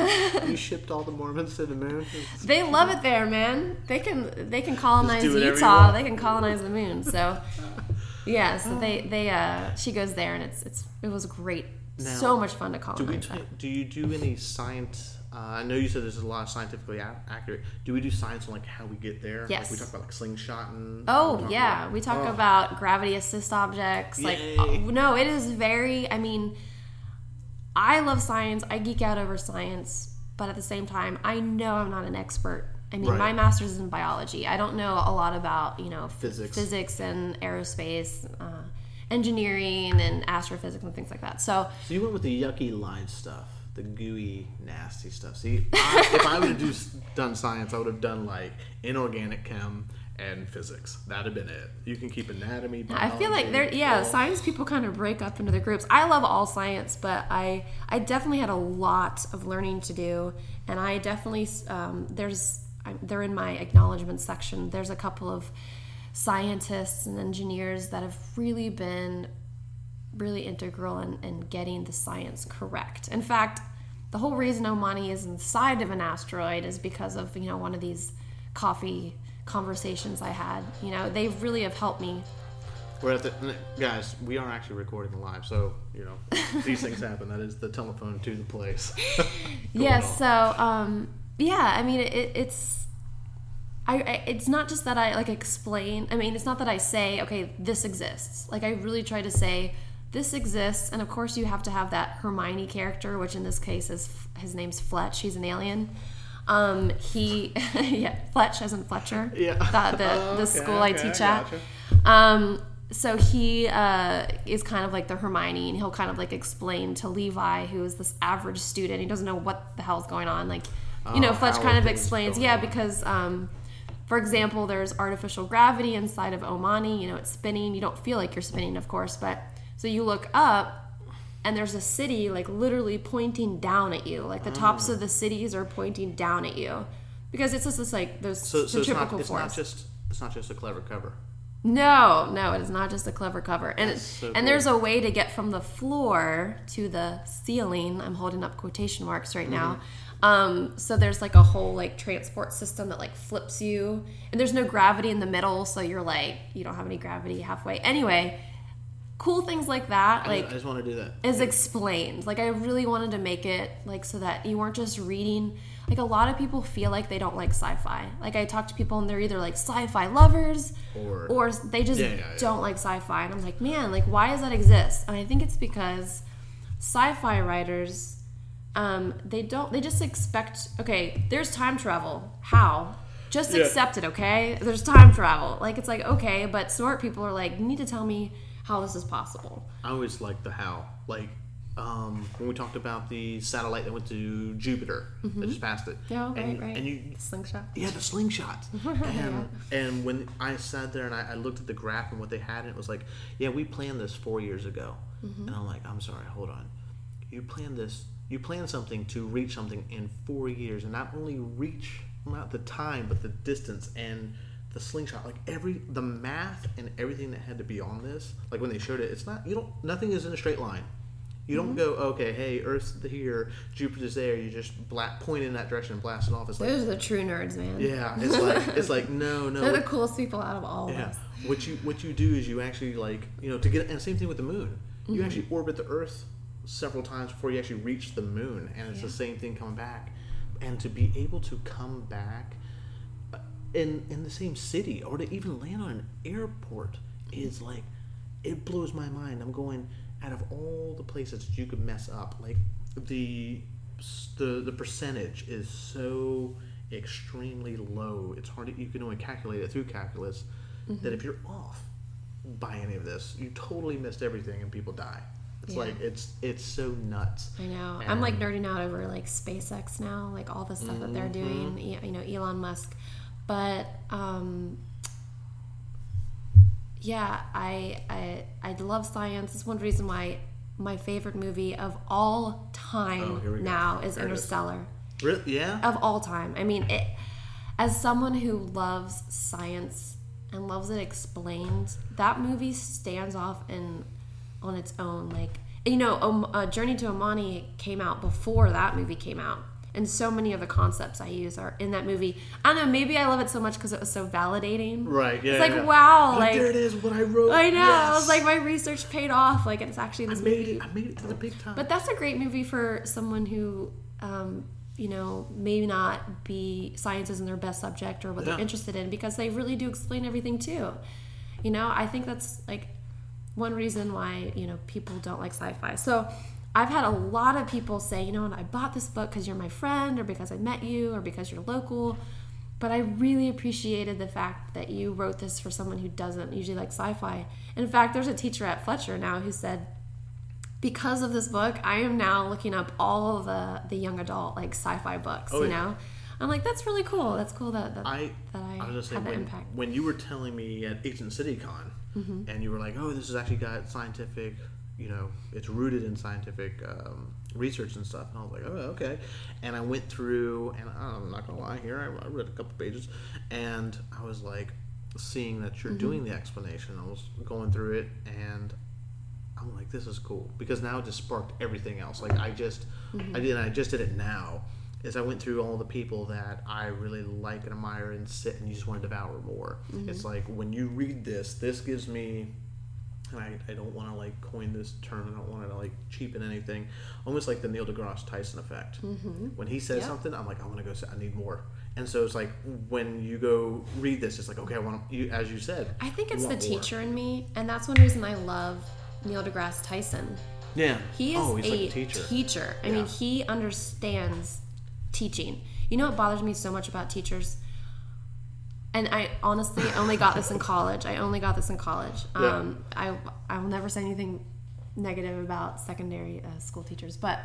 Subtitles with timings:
[0.47, 2.07] You shipped all the Mormons to the moon.
[2.45, 3.76] they love it there man.
[3.86, 5.92] They can they can colonize do whatever you utah.
[5.92, 7.40] They can colonize the moon so.
[8.26, 11.66] Yeah so they they uh she goes there and it's it's it was great
[11.99, 13.36] Now, so much fun to Do colonize we?
[13.38, 13.59] that.
[13.59, 15.16] do you do any science?
[15.32, 17.62] Uh, I know you said there's a lot of scientifically accurate.
[17.84, 19.47] Do we do science on like how we get there?
[19.49, 19.62] Yes.
[19.64, 21.05] Like we talk about like slingshot and.
[21.09, 22.30] Oh we yeah, about- we talk Oh.
[22.32, 24.20] about gravity assist objects.
[24.20, 24.57] Like Yay.
[24.59, 26.11] uh, no, it is very.
[26.11, 26.57] I mean,
[27.76, 28.62] I love science.
[28.70, 32.14] I geek out over science, but at the same time, I know I'm not an
[32.14, 32.70] expert.
[32.92, 33.18] I mean, Right.
[33.18, 34.47] my master's is in biology.
[34.47, 36.55] I don't know a lot about you know Physics.
[36.55, 38.62] physics and aerospace, uh,
[39.11, 41.41] engineering and astrophysics and things like that.
[41.41, 45.37] So So you went with the yucky live stuff, the gooey, nasty stuff.
[45.37, 46.73] See, I, if I would have do,
[47.15, 48.53] done science, I would have done like
[48.83, 50.97] inorganic chem and physics.
[51.09, 51.71] That'd have been it.
[51.85, 52.87] You can keep anatomy.
[52.91, 55.85] I feel like there, yeah, all- science people kind of break up into the groups.
[55.91, 60.33] I love all science, but I, I definitely had a lot of learning to do,
[60.69, 64.71] and I definitely, um, there's, I'm, they're in my acknowledgement section.
[64.71, 65.51] There's a couple of
[66.15, 69.27] scientists and engineers that have really been
[70.17, 73.09] really integral in, in getting the science correct.
[73.09, 73.61] In fact,
[74.12, 77.75] the whole reason Omani is inside of an asteroid is because of you know one
[77.75, 78.12] of these
[78.55, 80.62] coffee conversations I had.
[80.83, 82.23] You know, they really have helped me.
[83.03, 84.15] We're at the guys.
[84.25, 87.29] We are actually recording live, so you know these things happen.
[87.29, 88.95] That is the telephone to the place.
[89.73, 90.17] yes.
[90.17, 91.09] so um,
[91.39, 92.84] yeah, I mean it, it's.
[93.87, 96.09] I, I, it's not just that I like explain.
[96.11, 98.51] I mean, it's not that I say, okay, this exists.
[98.51, 99.74] Like I really try to say,
[100.12, 103.59] this exists, and of course you have to have that Hermione character, which in this
[103.59, 104.09] case is
[104.39, 105.20] his name's Fletch.
[105.20, 105.91] He's an alien.
[106.47, 109.32] Um, he, yeah, Fletch as in Fletcher.
[109.35, 109.55] Yeah.
[109.55, 111.55] The the, oh, the school okay, I teach I at.
[112.05, 116.32] Um, so he uh, is kind of like the Hermione, and he'll kind of like
[116.32, 119.01] explain to Levi, who is this average student.
[119.01, 120.49] He doesn't know what the hell's going on.
[120.49, 120.62] Like,
[121.12, 122.61] you know, oh, Fletch kind of explains, yeah, on.
[122.61, 123.05] because.
[123.05, 123.51] Um,
[124.07, 127.01] for example, there's artificial gravity inside of Omani.
[127.01, 127.75] You know, it's spinning.
[127.75, 129.43] You don't feel like you're spinning, of course, but
[129.77, 130.85] so you look up
[131.45, 134.23] and there's a city like literally pointing down at you.
[134.23, 134.55] Like the oh.
[134.55, 136.87] tops of the cities are pointing down at you.
[137.31, 140.33] Because it's just this like those so, so it's not, it's Not just, it's not
[140.33, 141.15] just a clever cover.
[141.67, 143.71] No, no, it is not just a clever cover.
[143.71, 144.45] And so and cool.
[144.45, 148.03] there's a way to get from the floor to the ceiling.
[148.03, 149.73] I'm holding up quotation marks right now.
[149.73, 149.83] Mm-hmm.
[150.23, 154.55] Um, so there's like a whole like transport system that like flips you, and there's
[154.55, 157.79] no gravity in the middle, so you're like you don't have any gravity halfway.
[157.79, 158.41] Anyway,
[159.19, 161.12] cool things like that like I just want to do that.
[161.23, 162.27] is explained.
[162.27, 165.59] Like i really wanted to make it like so that you weren't just reading.
[165.89, 168.09] Like a lot of people feel like they don't like sci-fi.
[168.21, 172.01] Like i talk to people and they're either like sci-fi lovers or, or they just
[172.01, 172.39] yeah, yeah, yeah.
[172.39, 173.25] don't like sci-fi.
[173.25, 175.05] And i'm like man like why does that exist?
[175.07, 176.23] And i think it's because
[176.79, 178.17] sci-fi writers
[178.77, 182.95] um, they don't they just expect okay there's time travel how
[183.31, 187.33] just accept it okay there's time travel like it's like okay but smart people are
[187.33, 188.33] like you need to tell me
[188.64, 189.68] how this is possible.
[189.85, 190.87] I always like the how.
[191.07, 191.29] Like
[191.77, 195.41] um, when we talked about the satellite that went to Jupiter mm-hmm.
[195.41, 195.99] that just passed it.
[196.09, 196.77] Yeah, right, and, right.
[196.77, 197.64] And you slingshot.
[197.77, 198.66] Yeah, the slingshot.
[198.85, 199.79] and yeah.
[199.79, 202.39] and when I sat there and I, I, looked at the graph and what they
[202.39, 203.05] had, and it was like,
[203.39, 204.97] yeah, we planned this four years ago.
[205.25, 205.49] Mm-hmm.
[205.49, 206.66] And I'm like, I'm sorry, hold on.
[207.31, 208.05] You planned this.
[208.29, 212.59] You plan something to reach something in four years, and not only reach not the
[212.59, 214.35] time, but the distance and
[214.72, 218.61] the slingshot, like every the math and everything that had to be on this, like
[218.61, 220.83] when they showed it, it's not you don't nothing is in a straight line.
[221.47, 221.77] You don't mm-hmm.
[221.77, 224.35] go okay, hey, Earth's here, Jupiter's there.
[224.35, 226.49] You just bla- point in that direction and blast it off.
[226.49, 227.79] It's like those are the true nerds, man.
[227.79, 229.61] Yeah, it's like it's like no, no.
[229.61, 231.03] They're the coolest people out of all yeah.
[231.03, 231.16] of us.
[231.47, 234.16] What you what you do is you actually like you know to get and same
[234.16, 234.79] thing with the moon.
[235.07, 235.25] You mm-hmm.
[235.25, 236.25] actually orbit the Earth
[236.65, 239.07] several times before you actually reach the moon, and it's yeah.
[239.07, 240.12] the same thing coming back.
[240.61, 242.55] And to be able to come back
[243.75, 246.97] in in the same city or to even land on an airport
[247.33, 247.83] is like
[248.45, 249.43] it blows my mind.
[249.43, 249.89] I'm going
[250.23, 252.57] out of all the places that you could mess up, like
[252.97, 253.61] the
[254.39, 256.57] the the percentage is so
[256.93, 258.35] extremely low.
[258.37, 260.45] It's hard to, you can only calculate it through calculus
[260.89, 261.03] mm-hmm.
[261.03, 261.83] that if you're off
[262.45, 265.23] by any of this, you totally missed everything and people die.
[265.65, 265.81] It's yeah.
[265.81, 267.51] like it's it's so nuts.
[267.59, 267.99] I know.
[268.01, 271.01] And I'm like nerding out over like SpaceX now, like all the stuff mm-hmm.
[271.01, 271.77] that they're mm-hmm.
[271.77, 272.01] doing.
[272.05, 272.95] You know, Elon Musk
[273.47, 274.79] but um,
[277.01, 279.55] yeah, I, I I love science.
[279.55, 280.39] It's one reason why
[280.79, 284.87] my favorite movie of all time oh, now is there Interstellar.
[285.23, 285.43] Really?
[285.47, 285.81] Yeah.
[285.83, 286.55] Of all time.
[286.57, 287.07] I mean, it,
[287.79, 290.17] as someone who loves science
[290.53, 294.05] and loves it explained, that movie stands off in
[294.65, 295.29] on its own.
[295.31, 299.59] Like you know, um, uh, Journey to Omani came out before that movie came out
[299.95, 302.37] and so many of the concepts I use are in that movie.
[302.65, 302.91] I don't know.
[302.91, 305.05] Maybe I love it so much because it was so validating.
[305.07, 305.43] Right.
[305.43, 305.53] Yeah.
[305.53, 305.85] It's like yeah.
[305.85, 306.33] wow.
[306.33, 306.97] Like, like, there it is.
[306.97, 307.53] What I wrote.
[307.53, 307.79] I know.
[307.79, 308.11] Yes.
[308.11, 309.67] I was like my research paid off.
[309.67, 310.73] Like it's actually this I made movie.
[310.73, 311.77] It, I made it to the big time.
[311.77, 313.93] But that's a great movie for someone who.
[314.21, 318.53] Um, you know, may not be science isn't their best subject or what yeah.
[318.53, 320.95] they're interested in because they really do explain everything too.
[321.65, 322.87] You know, I think that's like
[323.55, 325.95] one reason why, you know, people don't like sci fi.
[325.95, 326.29] So
[326.75, 329.57] I've had a lot of people say, you know, I bought this book because you're
[329.57, 332.19] my friend or because I met you or because you're local.
[332.81, 336.77] But I really appreciated the fact that you wrote this for someone who doesn't usually
[336.77, 337.47] like sci fi.
[337.77, 339.87] In fact, there's a teacher at Fletcher now who said,
[340.85, 344.55] because of this book, I am now looking up all of the, the young adult
[344.55, 345.51] like sci-fi books.
[345.55, 345.83] Oh, you yeah.
[345.83, 345.97] know,
[346.39, 347.39] I'm like, that's really cool.
[347.39, 349.75] That's cool that, that I that I, I was just saying when, impact.
[349.75, 352.49] when you were telling me at Ancient City Con, mm-hmm.
[352.49, 354.55] and you were like, oh, this has actually got scientific
[354.99, 358.29] you know, it's rooted in scientific um, research and stuff.
[358.31, 359.19] And I was like, oh, okay.
[359.62, 362.73] And I went through, and I'm not gonna lie here, I, I read a couple
[362.79, 363.09] pages,
[363.51, 364.73] and I was like,
[365.17, 368.73] seeing that you're doing the explanation, I was going through it, and
[369.61, 372.21] I'm like, this is cool because now it just sparked everything else.
[372.21, 372.87] Like I just,
[373.33, 374.62] I did, I just did it now.
[375.05, 378.57] Is I went through all the people that I really like and admire and sit
[378.57, 379.79] and you just want to devour more.
[379.93, 380.09] Mm-hmm.
[380.09, 382.47] It's like when you read this, this gives me,
[383.31, 385.31] and I, I don't want to like coin this term.
[385.33, 386.89] I don't want to like cheapen anything.
[387.27, 389.03] Almost like the Neil deGrasse Tyson effect.
[389.03, 389.49] Mm-hmm.
[389.57, 390.95] When he says something, I'm like, I want to go.
[391.13, 391.65] I need more.
[391.97, 392.51] And so it's like
[392.89, 395.95] when you go read this, it's like, okay, I want you, as you said.
[396.01, 396.81] I think it's the want more.
[396.81, 398.83] teacher in me, and that's one reason I love
[399.25, 400.37] Neil deGrasse Tyson.
[400.75, 400.99] Yeah.
[401.17, 402.23] He oh, is oh, a, like a teacher.
[402.25, 402.77] teacher.
[402.83, 402.93] I Yeah.
[402.95, 404.61] mean, he understands
[405.15, 405.62] teaching.
[405.89, 407.57] You know what bothers me so much about teachers?
[408.93, 411.05] And I honestly only got this in college.
[411.05, 412.21] I only got this in college.
[412.39, 412.57] Yeah.
[412.59, 413.17] Um, I
[413.51, 414.45] I will never say anything
[414.97, 417.41] negative about secondary uh, school teachers, but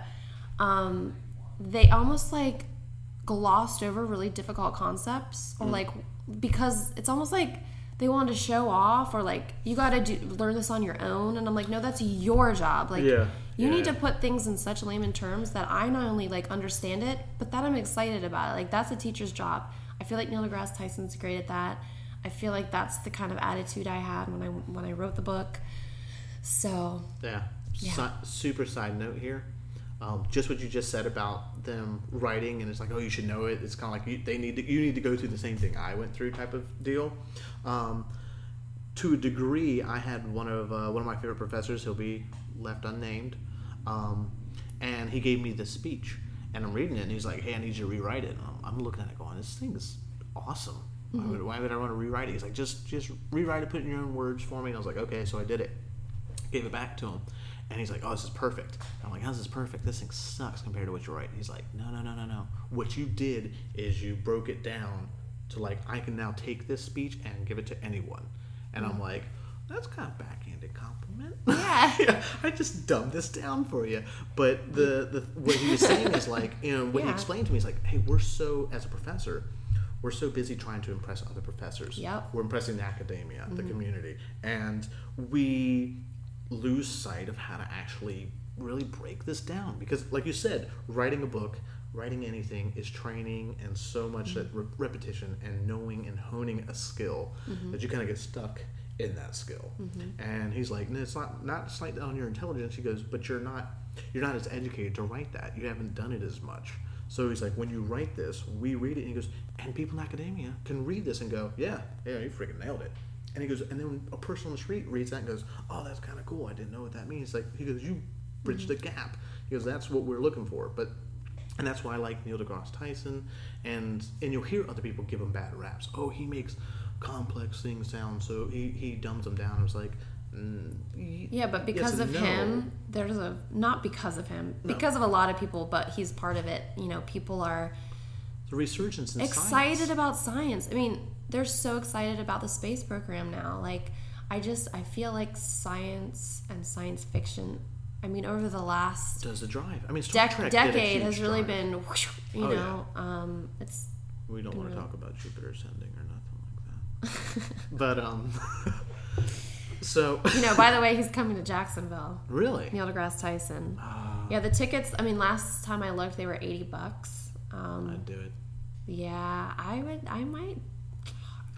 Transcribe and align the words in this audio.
um, 0.59 1.15
they 1.59 1.89
almost 1.89 2.31
like 2.31 2.65
glossed 3.25 3.81
over 3.83 4.05
really 4.05 4.29
difficult 4.29 4.73
concepts, 4.75 5.55
Mm. 5.59 5.65
or 5.65 5.69
like 5.71 5.89
because 6.39 6.91
it's 6.95 7.09
almost 7.09 7.31
like 7.31 7.55
they 7.97 8.07
wanted 8.07 8.31
to 8.33 8.37
show 8.37 8.69
off, 8.69 9.15
or 9.15 9.23
like 9.23 9.53
you 9.63 9.75
got 9.75 9.89
to 10.05 10.25
learn 10.27 10.53
this 10.53 10.69
on 10.69 10.83
your 10.83 11.01
own. 11.01 11.35
And 11.37 11.47
I'm 11.47 11.55
like, 11.55 11.67
no, 11.67 11.79
that's 11.79 11.99
your 12.01 12.53
job. 12.53 12.91
Like 12.91 13.03
Yeah. 13.03 13.25
You 13.59 13.69
need 13.69 13.85
to 13.85 13.93
put 13.93 14.21
things 14.21 14.47
in 14.47 14.57
such 14.57 14.83
layman 14.83 15.13
terms 15.13 15.51
that 15.51 15.69
I 15.69 15.89
not 15.89 16.07
only 16.07 16.27
like 16.27 16.49
understand 16.49 17.03
it, 17.03 17.19
but 17.37 17.51
that 17.51 17.63
I'm 17.63 17.75
excited 17.75 18.23
about 18.23 18.51
it. 18.53 18.55
Like 18.59 18.71
that's 18.71 18.91
a 18.91 18.95
teacher's 18.95 19.31
job. 19.31 19.63
I 19.99 20.05
feel 20.05 20.17
like 20.17 20.29
Neil 20.29 20.43
deGrasse 20.43 20.77
Tyson's 20.77 21.15
great 21.15 21.37
at 21.37 21.47
that. 21.47 21.77
I 22.23 22.29
feel 22.29 22.51
like 22.51 22.71
that's 22.71 22.97
the 22.99 23.09
kind 23.09 23.31
of 23.31 23.37
attitude 23.37 23.87
I 23.87 23.97
had 23.97 24.25
when 24.31 24.41
I 24.41 24.47
when 24.47 24.85
I 24.85 24.93
wrote 24.93 25.15
the 25.15 25.21
book. 25.21 25.59
So 26.41 27.01
Yeah. 27.21 27.43
Yeah. 27.75 27.91
Si- 27.93 28.29
super 28.29 28.65
side 28.65 28.97
note 28.97 29.17
here. 29.17 29.43
Um, 30.01 30.25
just 30.31 30.49
what 30.49 30.59
you 30.59 30.69
just 30.69 30.89
said 30.89 31.05
about 31.05 31.63
them 31.65 32.01
writing, 32.11 32.61
and 32.61 32.71
it's 32.71 32.79
like, 32.79 32.89
oh, 32.91 32.99
you 32.99 33.09
should 33.09 33.27
know 33.27 33.45
it. 33.45 33.59
It's 33.61 33.75
kind 33.75 33.93
of 33.93 33.99
like 33.99 34.07
you, 34.07 34.23
they 34.23 34.37
need 34.37 34.55
to, 34.55 34.63
you 34.63 34.79
need 34.79 34.95
to 34.95 35.01
go 35.01 35.17
through 35.17 35.27
the 35.27 35.37
same 35.37 35.57
thing 35.57 35.75
I 35.75 35.93
went 35.95 36.13
through, 36.13 36.31
type 36.31 36.53
of 36.53 36.81
deal. 36.81 37.11
Um, 37.65 38.05
to 38.95 39.13
a 39.13 39.17
degree, 39.17 39.81
I 39.81 39.97
had 39.97 40.31
one 40.31 40.47
of 40.47 40.71
uh, 40.71 40.89
one 40.91 41.01
of 41.01 41.05
my 41.05 41.15
favorite 41.15 41.35
professors. 41.37 41.83
He'll 41.83 41.93
be 41.93 42.25
left 42.57 42.85
unnamed, 42.85 43.35
um, 43.89 44.31
and 44.81 45.09
he 45.09 45.19
gave 45.19 45.41
me 45.41 45.51
this 45.51 45.71
speech, 45.71 46.17
and 46.53 46.63
I'm 46.63 46.73
reading 46.73 46.97
it, 46.97 47.01
and 47.01 47.11
he's 47.11 47.25
like, 47.25 47.41
"Hey, 47.41 47.55
I 47.55 47.57
need 47.57 47.75
you 47.75 47.85
to 47.85 47.87
rewrite 47.87 48.23
it." 48.23 48.31
And 48.31 48.39
I'm, 48.63 48.79
looking 48.79 49.01
at 49.01 49.09
it, 49.09 49.17
going, 49.17 49.35
"This 49.35 49.55
thing 49.55 49.75
is 49.75 49.97
awesome. 50.35 50.83
Why, 51.11 51.25
would, 51.25 51.41
why 51.41 51.59
would 51.59 51.71
I 51.71 51.75
want 51.75 51.89
to 51.89 51.95
rewrite 51.95 52.29
it?" 52.29 52.33
He's 52.33 52.43
like, 52.43 52.53
"Just 52.53 52.87
just 52.87 53.09
rewrite 53.31 53.63
it, 53.63 53.69
put 53.69 53.81
it 53.81 53.85
in 53.85 53.89
your 53.89 54.01
own 54.01 54.13
words 54.13 54.43
for 54.43 54.61
me." 54.61 54.69
And 54.69 54.75
I 54.75 54.79
was 54.79 54.85
like, 54.85 54.97
"Okay," 54.97 55.25
so 55.25 55.39
I 55.39 55.43
did 55.43 55.59
it 55.59 55.71
gave 56.51 56.65
it 56.65 56.71
back 56.71 56.97
to 56.97 57.07
him. 57.07 57.21
And 57.71 57.79
he's 57.79 57.91
like, 57.91 58.01
"Oh, 58.03 58.11
this 58.11 58.23
is 58.23 58.29
perfect." 58.29 58.77
I'm 59.03 59.11
like, 59.11 59.21
"How's 59.21 59.37
this 59.37 59.47
perfect? 59.47 59.85
This 59.85 59.99
thing 59.99 60.11
sucks 60.11 60.61
compared 60.61 60.85
to 60.85 60.91
what 60.91 61.05
you're 61.05 61.15
writing." 61.15 61.35
He's 61.35 61.49
like, 61.49 61.65
"No, 61.73 61.89
no, 61.89 62.01
no, 62.01 62.15
no, 62.15 62.25
no. 62.25 62.47
What 62.69 62.95
you 62.95 63.05
did 63.05 63.53
is 63.73 64.01
you 64.01 64.15
broke 64.15 64.49
it 64.49 64.63
down 64.63 65.09
to 65.49 65.59
like 65.59 65.79
I 65.87 65.99
can 65.99 66.15
now 66.15 66.31
take 66.37 66.67
this 66.67 66.83
speech 66.83 67.17
and 67.25 67.45
give 67.45 67.57
it 67.57 67.65
to 67.67 67.83
anyone." 67.83 68.25
And 68.73 68.85
I'm 68.85 68.99
like, 68.99 69.23
"That's 69.67 69.87
kind 69.87 70.07
of 70.11 70.17
backhanded 70.17 70.73
compliment." 70.73 70.98
Yeah. 71.99 72.23
I 72.43 72.51
just 72.51 72.87
dumbed 72.87 73.11
this 73.11 73.29
down 73.29 73.65
for 73.65 73.85
you. 73.85 74.03
But 74.35 74.73
the 74.73 75.07
the 75.11 75.21
what 75.35 75.55
he 75.55 75.71
was 75.71 75.81
saying 75.81 76.13
is 76.13 76.27
like, 76.27 76.51
you 76.61 76.77
know, 76.77 76.85
when 76.85 77.05
he 77.05 77.09
explained 77.09 77.47
to 77.47 77.51
me, 77.51 77.57
is 77.57 77.65
like, 77.65 77.83
"Hey, 77.85 77.97
we're 77.97 78.19
so 78.19 78.69
as 78.71 78.85
a 78.85 78.89
professor." 78.89 79.43
We're 80.01 80.11
so 80.11 80.29
busy 80.29 80.55
trying 80.55 80.79
to 80.83 80.93
impress 80.93 81.23
other 81.23 81.41
professors. 81.41 81.97
Yep. 81.97 82.29
We're 82.31 82.43
impressing 82.43 82.77
the 82.77 82.83
academia, 82.83 83.45
the 83.49 83.63
mm-hmm. 83.63 83.69
community, 83.69 84.17
and 84.43 84.87
we 85.29 85.97
lose 86.49 86.87
sight 86.87 87.27
of 87.27 87.37
how 87.37 87.57
to 87.57 87.67
actually 87.69 88.31
really 88.57 88.83
break 88.83 89.25
this 89.25 89.41
down 89.41 89.77
because 89.79 90.11
like 90.11 90.25
you 90.25 90.33
said 90.33 90.69
writing 90.87 91.23
a 91.23 91.25
book 91.25 91.57
writing 91.93 92.25
anything 92.25 92.73
is 92.75 92.89
training 92.89 93.55
and 93.63 93.77
so 93.77 94.07
much 94.07 94.29
mm-hmm. 94.29 94.39
that 94.39 94.53
re- 94.53 94.65
repetition 94.77 95.35
and 95.43 95.65
knowing 95.65 96.07
and 96.07 96.19
honing 96.19 96.65
a 96.69 96.73
skill 96.73 97.33
mm-hmm. 97.49 97.71
that 97.71 97.81
you 97.81 97.89
kind 97.89 98.01
of 98.01 98.07
get 98.07 98.17
stuck 98.17 98.61
in 98.99 99.15
that 99.15 99.35
skill 99.35 99.71
mm-hmm. 99.81 100.21
and 100.21 100.53
he's 100.53 100.69
like 100.69 100.89
no 100.89 101.01
it's 101.01 101.15
not 101.15 101.45
not 101.45 101.71
slight 101.71 101.97
on 101.97 102.15
your 102.15 102.27
intelligence 102.27 102.75
he 102.75 102.81
goes 102.81 103.01
but 103.01 103.27
you're 103.27 103.39
not 103.39 103.71
you're 104.13 104.23
not 104.23 104.35
as 104.35 104.47
educated 104.47 104.93
to 104.93 105.01
write 105.01 105.31
that 105.31 105.57
you 105.57 105.67
haven't 105.67 105.95
done 105.95 106.11
it 106.11 106.21
as 106.21 106.41
much 106.41 106.73
so 107.07 107.29
he's 107.29 107.41
like 107.41 107.53
when 107.53 107.69
you 107.69 107.81
write 107.81 108.15
this 108.15 108.47
we 108.59 108.75
read 108.75 108.97
it 108.97 109.01
and 109.01 109.09
he 109.09 109.13
goes 109.13 109.29
and 109.59 109.73
people 109.73 109.97
in 109.97 110.03
academia 110.03 110.53
can 110.65 110.85
read 110.85 111.05
this 111.05 111.21
and 111.21 111.31
go 111.31 111.51
yeah 111.57 111.81
yeah 112.05 112.19
you 112.19 112.29
freaking 112.29 112.59
nailed 112.59 112.81
it 112.81 112.91
and 113.35 113.43
he 113.43 113.47
goes, 113.47 113.61
and 113.61 113.79
then 113.79 114.07
a 114.11 114.17
person 114.17 114.47
on 114.47 114.51
the 114.53 114.57
street 114.57 114.87
reads 114.87 115.11
that 115.11 115.17
and 115.17 115.27
goes, 115.27 115.43
"Oh, 115.69 115.83
that's 115.83 115.99
kind 115.99 116.19
of 116.19 116.25
cool. 116.25 116.47
I 116.47 116.53
didn't 116.53 116.71
know 116.71 116.81
what 116.81 116.93
that 116.93 117.07
means." 117.07 117.33
Like 117.33 117.45
he 117.57 117.65
goes, 117.65 117.81
"You 117.83 118.01
bridged 118.43 118.69
mm-hmm. 118.69 118.85
the 118.85 118.89
gap." 118.89 119.17
He 119.49 119.55
goes, 119.55 119.63
"That's 119.63 119.89
what 119.89 120.03
we're 120.03 120.19
looking 120.19 120.45
for." 120.45 120.69
But 120.69 120.89
and 121.57 121.67
that's 121.67 121.83
why 121.83 121.93
I 121.93 121.97
like 121.97 122.25
Neil 122.25 122.37
deGrasse 122.37 122.73
Tyson, 122.73 123.27
and 123.63 124.05
and 124.21 124.33
you'll 124.33 124.43
hear 124.43 124.65
other 124.69 124.81
people 124.81 125.03
give 125.03 125.21
him 125.21 125.31
bad 125.31 125.55
raps. 125.55 125.89
Oh, 125.95 126.09
he 126.09 126.25
makes 126.25 126.55
complex 126.99 127.61
things 127.61 127.89
sound 127.91 128.21
so 128.23 128.47
he 128.47 128.69
he 128.69 128.91
dumbs 128.95 129.25
them 129.25 129.35
down. 129.35 129.63
It's 129.63 129.75
like, 129.75 129.93
mm, 130.35 130.75
Yeah, 130.95 131.47
but 131.47 131.65
because 131.65 131.93
and 131.99 132.01
of 132.03 132.13
no. 132.13 132.19
him, 132.19 132.71
there's 132.89 133.17
a 133.17 133.37
not 133.51 133.83
because 133.83 134.17
of 134.17 134.27
him, 134.27 134.55
No. 134.63 134.73
because 134.73 134.95
of 134.95 135.01
a 135.01 135.07
lot 135.07 135.29
of 135.29 135.39
people, 135.39 135.65
but 135.65 135.89
he's 135.91 136.11
part 136.11 136.37
of 136.37 136.45
it. 136.45 136.61
You 136.77 136.87
know, 136.87 137.01
people 137.01 137.41
are 137.41 137.73
the 138.49 138.55
resurgence 138.55 139.15
in 139.15 139.21
excited 139.21 139.77
science. 139.77 139.91
about 139.91 140.15
science. 140.17 140.67
I 140.71 140.75
mean, 140.75 141.07
they're 141.29 141.45
so 141.45 141.77
excited 141.77 142.19
about 142.19 142.41
the 142.41 142.49
space 142.49 142.83
program 142.83 143.29
now. 143.31 143.59
Like, 143.61 143.91
I 144.31 144.39
just 144.39 144.67
I 144.73 144.81
feel 144.83 145.11
like 145.13 145.37
science 145.37 146.41
and 146.49 146.65
science 146.65 147.03
fiction. 147.03 147.59
I 148.01 148.07
mean, 148.07 148.25
over 148.25 148.47
the 148.49 148.61
last 148.61 149.23
does 149.23 149.41
the 149.41 149.47
drive. 149.47 149.81
I 149.87 149.91
mean, 149.91 150.03
Star 150.03 150.27
dec- 150.29 150.35
Trek 150.35 150.51
decade 150.51 151.01
has 151.01 151.19
really 151.19 151.43
drive. 151.43 151.47
been, 151.47 151.73
whoosh, 151.85 152.07
you 152.33 152.45
Oh, 152.45 152.49
yeah. 152.51 152.55
know, 152.55 152.85
um, 152.95 153.49
it's 153.59 153.87
We 154.29 154.41
don't 154.41 154.55
want 154.55 154.69
to 154.69 154.75
talk 154.75 154.93
about 154.93 155.17
Jupiter 155.17 155.49
ascending 155.49 155.89
or 155.97 156.03
nothing 156.03 156.39
like 156.41 156.65
that. 156.65 156.79
but 157.71 157.99
um, 157.99 158.31
so 159.81 160.19
you 160.35 160.41
know. 160.41 160.55
by 160.55 160.71
the 160.71 160.81
way, 160.81 160.95
he's 160.95 161.07
coming 161.09 161.35
to 161.37 161.43
Jacksonville. 161.43 162.19
really. 162.27 162.69
Neil 162.71 162.87
deGrasse 162.87 163.21
Tyson. 163.21 163.77
Ah, 163.79 164.25
Yeah, 164.29 164.39
the 164.39 164.49
tickets. 164.49 164.91
I 164.97 165.01
mean, 165.03 165.17
last 165.17 165.63
time 165.65 165.83
I 165.83 165.91
looked, 165.91 166.17
they 166.17 166.25
were 166.25 166.37
eighty 166.41 166.63
bucks. 166.63 167.29
Um, 167.51 167.89
I'd 167.93 168.05
do 168.05 168.13
it. 168.19 168.31
Yeah, 168.87 169.53
I 169.57 169.81
would. 169.83 170.01
I 170.07 170.23
might. 170.23 170.57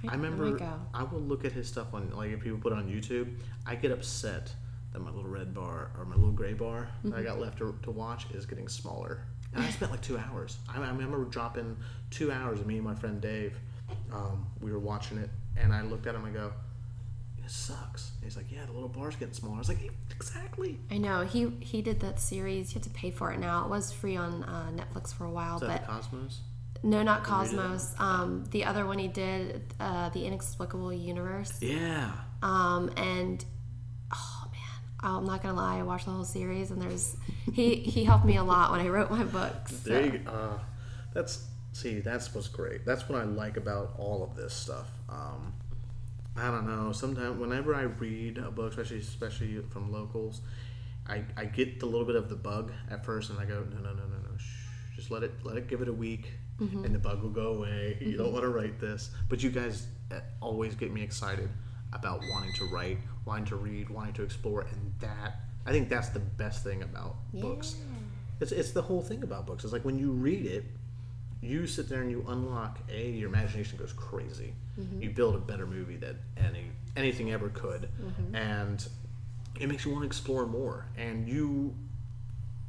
I 0.04 0.08
might 0.08 0.14
remember 0.16 0.52
go. 0.58 0.74
I 0.94 1.04
will 1.04 1.20
look 1.22 1.46
at 1.46 1.52
his 1.52 1.68
stuff 1.68 1.94
on 1.94 2.10
like 2.16 2.32
if 2.32 2.40
people 2.42 2.58
put 2.60 2.72
it 2.74 2.78
on 2.78 2.88
YouTube. 2.90 3.36
I 3.66 3.76
get 3.76 3.92
upset 3.92 4.52
that 4.94 5.00
my 5.00 5.10
little 5.12 5.30
red 5.30 5.54
bar 5.54 5.92
or 5.98 6.06
my 6.06 6.16
little 6.16 6.32
gray 6.32 6.54
bar 6.54 6.90
that 7.04 7.10
Mm-hmm. 7.12 7.20
I 7.20 7.24
got 7.24 7.40
left 7.40 7.60
to, 7.60 7.78
to 7.84 7.92
watch 7.92 8.26
is 8.34 8.46
getting 8.46 8.68
smaller. 8.68 9.22
And 9.54 9.64
I 9.64 9.70
spent 9.70 9.92
like 9.92 10.02
two 10.02 10.18
hours. 10.18 10.58
I, 10.68 10.78
I 10.82 10.88
remember 10.90 11.24
dropping 11.26 11.78
two 12.10 12.32
hours. 12.32 12.60
of 12.60 12.68
Me 12.68 12.76
and 12.76 12.84
my 12.86 12.96
friend 12.96 13.22
Dave, 13.22 13.58
um, 14.14 14.48
we 14.62 14.72
were 14.72 14.80
watching 14.80 15.18
it, 15.18 15.30
and 15.58 15.74
I 15.74 15.82
looked 15.84 16.08
at 16.08 16.16
him. 16.16 16.26
and 16.26 16.36
I 16.36 16.40
go, 16.40 16.54
"It 17.44 17.50
sucks." 17.50 18.12
And 18.16 18.24
he's 18.24 18.36
like, 18.38 18.52
"Yeah, 18.52 18.66
the 18.66 18.74
little 18.74 18.90
bar's 18.90 19.16
getting 19.16 19.34
smaller." 19.34 19.56
I 19.56 19.60
was 19.60 19.70
like, 19.70 19.92
exactly. 20.12 20.80
I 20.90 20.98
know 20.98 21.22
he 21.26 21.50
he 21.60 21.82
did 21.82 22.00
that 22.02 22.20
series. 22.20 22.72
You 22.72 22.80
have 22.80 22.84
to 22.84 22.90
pay 22.90 23.12
for 23.12 23.32
it 23.32 23.40
now. 23.40 23.66
It 23.66 23.70
was 23.70 23.92
free 23.92 24.16
on 24.18 24.44
uh, 24.44 24.72
Netflix 24.76 25.14
for 25.14 25.26
a 25.26 25.32
while, 25.32 25.60
but 25.60 25.86
Cosmos? 25.86 26.42
no, 26.84 27.04
not? 27.04 27.24
Cosmos. 27.24 27.96
Um, 28.00 28.46
the 28.52 28.66
other 28.66 28.86
one 28.86 29.00
he 29.00 29.08
did, 29.08 29.74
uh, 29.80 30.10
the 30.10 30.26
Inexplicable 30.26 30.94
Universe. 30.94 31.54
Yeah. 31.62 32.12
Um, 32.44 32.92
and 32.98 33.44
oh 34.14 34.48
man, 34.52 34.82
I'm 35.18 35.26
not 35.26 35.42
gonna 35.44 35.56
lie, 35.56 35.80
I 35.80 35.84
watched 35.84 36.06
the 36.06 36.12
whole 36.12 36.24
series, 36.24 36.72
and 36.72 36.82
there's 36.82 37.16
he 37.54 37.76
he 37.76 38.04
helped 38.04 38.26
me 38.26 38.38
a 38.38 38.44
lot 38.44 38.72
when 38.72 38.82
I 38.82 38.90
wrote 38.90 39.12
my 39.12 39.24
books. 39.24 39.76
So. 39.84 39.90
There 39.90 40.06
you 40.06 40.18
go. 40.20 40.32
Uh, 40.32 40.60
that's 41.14 41.46
see, 41.72 42.00
that's 42.00 42.34
what's 42.34 42.48
great. 42.48 42.86
That's 42.86 43.08
what 43.08 43.20
I 43.22 43.24
like 43.24 43.58
about 43.58 43.94
all 43.98 44.24
of 44.24 44.36
this 44.36 44.54
stuff. 44.54 44.90
Um, 45.10 45.54
I 46.36 46.50
don't 46.50 46.68
know. 46.68 46.92
Sometimes, 46.92 47.40
whenever 47.40 47.76
I 47.76 47.84
read 47.84 48.38
a 48.38 48.52
book, 48.52 48.72
especially 48.72 49.00
especially 49.00 49.62
from 49.70 49.92
locals, 49.92 50.42
I, 51.08 51.24
I 51.36 51.46
get 51.46 51.80
the 51.80 51.86
little 51.86 52.06
bit 52.06 52.16
of 52.16 52.30
the 52.30 52.36
bug 52.36 52.72
at 52.90 53.04
first, 53.06 53.30
and 53.30 53.40
I 53.40 53.46
go, 53.46 53.66
no, 53.70 53.78
no, 53.78 53.94
no, 53.94 54.04
no, 54.04 54.18
no. 54.30 54.38
Shh, 54.38 54.68
just 54.96 55.12
let 55.12 55.24
it 55.24 55.32
let 55.44 55.58
it 55.58 55.68
give 55.68 55.82
it 55.82 55.88
a 55.90 55.94
week, 55.94 56.32
and 56.86 56.96
the 56.96 57.00
bug 57.00 57.22
will 57.22 57.30
go 57.32 57.54
away. 57.56 57.98
You 58.02 58.18
don't 58.18 58.32
want 58.32 58.44
to 58.44 58.50
write 58.50 58.80
this, 58.80 59.12
but 59.30 59.44
you 59.44 59.50
guys 59.50 59.88
uh, 60.12 60.20
always 60.42 60.76
get 60.76 60.92
me 60.92 61.02
excited 61.04 61.50
about 61.94 62.22
wanting 62.30 62.54
to 62.54 62.66
write, 62.74 63.00
wanting 63.26 63.46
to 63.46 63.56
read, 63.58 63.90
wanting 63.90 64.14
to 64.14 64.24
explore, 64.24 64.62
and 64.62 64.94
that 65.00 65.42
I 65.66 65.72
think 65.72 65.90
that's 65.90 66.10
the 66.10 66.20
best 66.20 66.64
thing 66.64 66.84
about 66.84 67.16
books. 67.34 67.76
It's 68.40 68.52
it's 68.54 68.72
the 68.72 68.82
whole 68.82 69.02
thing 69.02 69.24
about 69.24 69.46
books. 69.46 69.64
It's 69.66 69.74
like 69.74 69.84
when 69.86 70.00
you 70.00 70.12
read 70.12 70.46
it, 70.46 70.64
you 71.42 71.66
sit 71.68 71.90
there 71.90 72.02
and 72.02 72.12
you 72.12 72.24
unlock 72.28 72.80
a 72.92 73.10
your 73.10 73.30
imagination 73.30 73.78
goes 73.78 73.94
crazy. 73.94 74.54
Mm-hmm. 74.80 75.02
You 75.02 75.10
build 75.10 75.36
a 75.36 75.40
better 75.40 75.66
movie 75.66 75.98
that 75.98 76.16
any 76.38 76.66
anything 76.96 77.32
ever 77.32 77.50
could, 77.50 77.90
Mm-hmm. 78.02 78.36
and 78.36 78.88
it 79.60 79.68
makes 79.68 79.86
you 79.86 79.92
want 79.92 80.04
to 80.04 80.08
explore 80.08 80.46
more. 80.48 80.86
And 80.98 81.28
you 81.28 81.76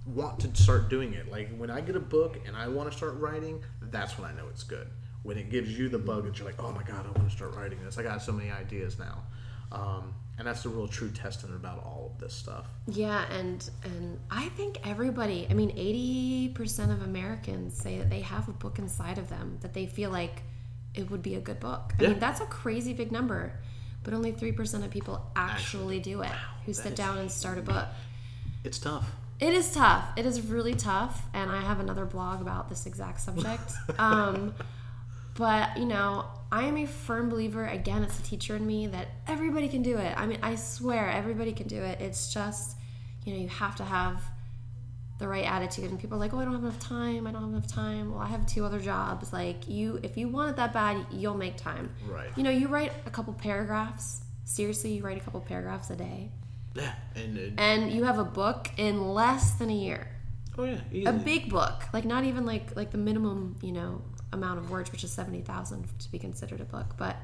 want 0.06 0.40
to 0.40 0.62
start 0.62 0.88
doing 0.88 1.14
it. 1.14 1.30
Like 1.30 1.54
when 1.56 1.70
I 1.70 1.80
get 1.80 1.94
a 1.96 2.00
book 2.00 2.38
and 2.46 2.56
I 2.56 2.66
want 2.68 2.90
to 2.90 2.96
start 2.96 3.14
writing, 3.20 3.62
that's 3.80 4.18
when 4.18 4.28
I 4.28 4.34
know 4.34 4.46
it's 4.48 4.64
good. 4.64 4.88
When 5.22 5.38
it 5.38 5.48
gives 5.50 5.78
you 5.78 5.88
the 5.88 5.98
bug 5.98 6.24
that 6.24 6.38
you're 6.38 6.46
like, 6.46 6.60
oh 6.60 6.72
my 6.72 6.82
god, 6.82 7.06
I 7.06 7.16
want 7.18 7.30
to 7.30 7.36
start 7.36 7.54
writing 7.54 7.78
this. 7.84 7.98
I 7.98 8.02
got 8.02 8.20
so 8.22 8.32
many 8.32 8.50
ideas 8.50 8.98
now, 8.98 9.22
um, 9.70 10.12
and 10.43 10.49
that's 10.49 10.64
the 10.64 10.68
real 10.68 10.88
true 10.88 11.09
testament 11.09 11.55
about 11.55 11.78
all 11.84 12.11
of 12.12 12.20
this 12.20 12.34
stuff. 12.34 12.66
Yeah, 12.88 13.24
and 13.30 13.70
and 13.84 14.18
I 14.28 14.49
think 14.49 14.80
everybody, 14.84 15.47
I 15.49 15.55
mean 15.55 15.70
80% 15.76 16.90
of 16.90 17.01
Americans 17.03 17.76
say 17.80 17.99
that 17.99 18.11
they 18.11 18.22
have 18.22 18.49
a 18.49 18.53
book 18.53 18.80
inside 18.80 19.18
of 19.18 19.28
them 19.28 19.59
that 19.61 19.72
they 19.72 19.86
feel 19.86 20.11
like 20.11 20.43
it 20.97 21.09
would 21.12 21.22
be 21.22 21.36
a 21.36 21.40
good 21.40 21.61
book. 21.61 21.93
I 21.97 22.03
Yeah. 22.03 22.09
mean, 22.09 22.18
that's 22.18 22.40
a 22.40 22.47
crazy 22.47 22.93
big 22.93 23.12
number. 23.12 23.53
But 24.03 24.14
only 24.14 24.32
3% 24.32 24.84
of 24.84 24.90
people 24.90 25.24
actually 25.36 26.01
do 26.01 26.22
it 26.22 26.32
who 26.66 26.72
sit 26.72 26.97
down 26.97 27.18
and 27.18 27.30
start 27.30 27.59
a 27.59 27.62
book. 27.62 27.86
It's 28.64 28.80
tough. 28.80 29.09
It 29.38 29.55
is 29.55 29.72
tough. 29.72 30.05
It 30.16 30.26
is 30.26 30.40
really 30.40 30.74
tough, 30.74 31.22
and 31.32 31.53
I 31.53 31.61
have 31.61 31.78
another 31.78 32.05
blog 32.05 32.40
about 32.40 32.68
this 32.68 32.84
exact 32.86 33.20
subject. 33.20 33.70
um, 34.01 34.57
but 35.35 35.76
you 35.76 35.87
know, 35.87 36.26
I 36.51 36.64
am 36.64 36.76
a 36.76 36.87
firm 36.87 37.28
believer. 37.28 37.64
Again, 37.64 38.03
it's 38.03 38.18
a 38.18 38.22
teacher 38.22 38.57
in 38.57 38.66
me 38.66 38.87
that 38.89 39.09
everybody 39.26 39.68
can 39.68 39.83
do 39.83 39.97
it. 39.97 40.14
I 40.16 40.26
mean, 40.26 40.39
I 40.43 40.55
swear 40.55 41.09
everybody 41.09 41.53
can 41.53 41.66
do 41.66 41.83
it. 41.83 42.01
It's 42.01 42.33
just, 42.33 42.76
you 43.24 43.33
know, 43.33 43.41
you 43.41 43.49
have 43.49 43.76
to 43.76 43.85
have 43.85 44.22
the 45.18 45.26
right 45.26 45.45
attitude. 45.45 45.91
And 45.91 45.99
people 45.99 46.16
are 46.16 46.20
like, 46.20 46.35
"Oh, 46.35 46.39
I 46.39 46.45
don't 46.45 46.53
have 46.53 46.62
enough 46.62 46.80
time. 46.80 47.26
I 47.26 47.33
don't 47.33 47.43
have 47.43 47.51
enough 47.51 47.66
time." 47.66 48.12
Well, 48.12 48.20
I 48.20 48.26
have 48.26 48.47
two 48.47 48.64
other 48.64 48.80
jobs. 48.80 49.33
Like 49.33 49.68
you, 49.68 49.99
if 50.03 50.16
you 50.16 50.28
want 50.28 50.51
it 50.51 50.57
that 50.57 50.72
bad, 50.72 51.07
you'll 51.11 51.37
make 51.37 51.57
time. 51.57 51.95
Right. 52.07 52.30
You 52.37 52.43
know, 52.43 52.51
you 52.51 52.68
write 52.68 52.93
a 53.07 53.11
couple 53.11 53.33
paragraphs. 53.33 54.20
Seriously, 54.45 54.93
you 54.93 55.03
write 55.03 55.16
a 55.16 55.20
couple 55.20 55.41
paragraphs 55.41 55.89
a 55.89 55.97
day, 55.97 56.30
Yeah, 56.74 56.93
and 57.14 57.59
and 57.59 57.93
you 57.93 58.05
have 58.05 58.18
a 58.18 58.24
book 58.24 58.68
in 58.76 59.14
less 59.14 59.53
than 59.53 59.70
a 59.70 59.74
year 59.74 60.09
oh 60.59 60.64
yeah, 60.64 61.09
a 61.09 61.12
big 61.12 61.49
book 61.49 61.85
like 61.93 62.05
not 62.05 62.24
even 62.24 62.45
like 62.45 62.74
like 62.76 62.91
the 62.91 62.99
minimum 62.99 63.57
you 63.62 63.72
know 63.72 64.03
amount 64.33 64.59
of 64.59 64.70
words 64.70 64.91
which 64.93 65.05
is 65.05 65.11
70000 65.12 65.87
to 65.99 66.11
be 66.11 66.18
considered 66.18 66.61
a 66.61 66.64
book 66.64 66.95
but 66.97 67.16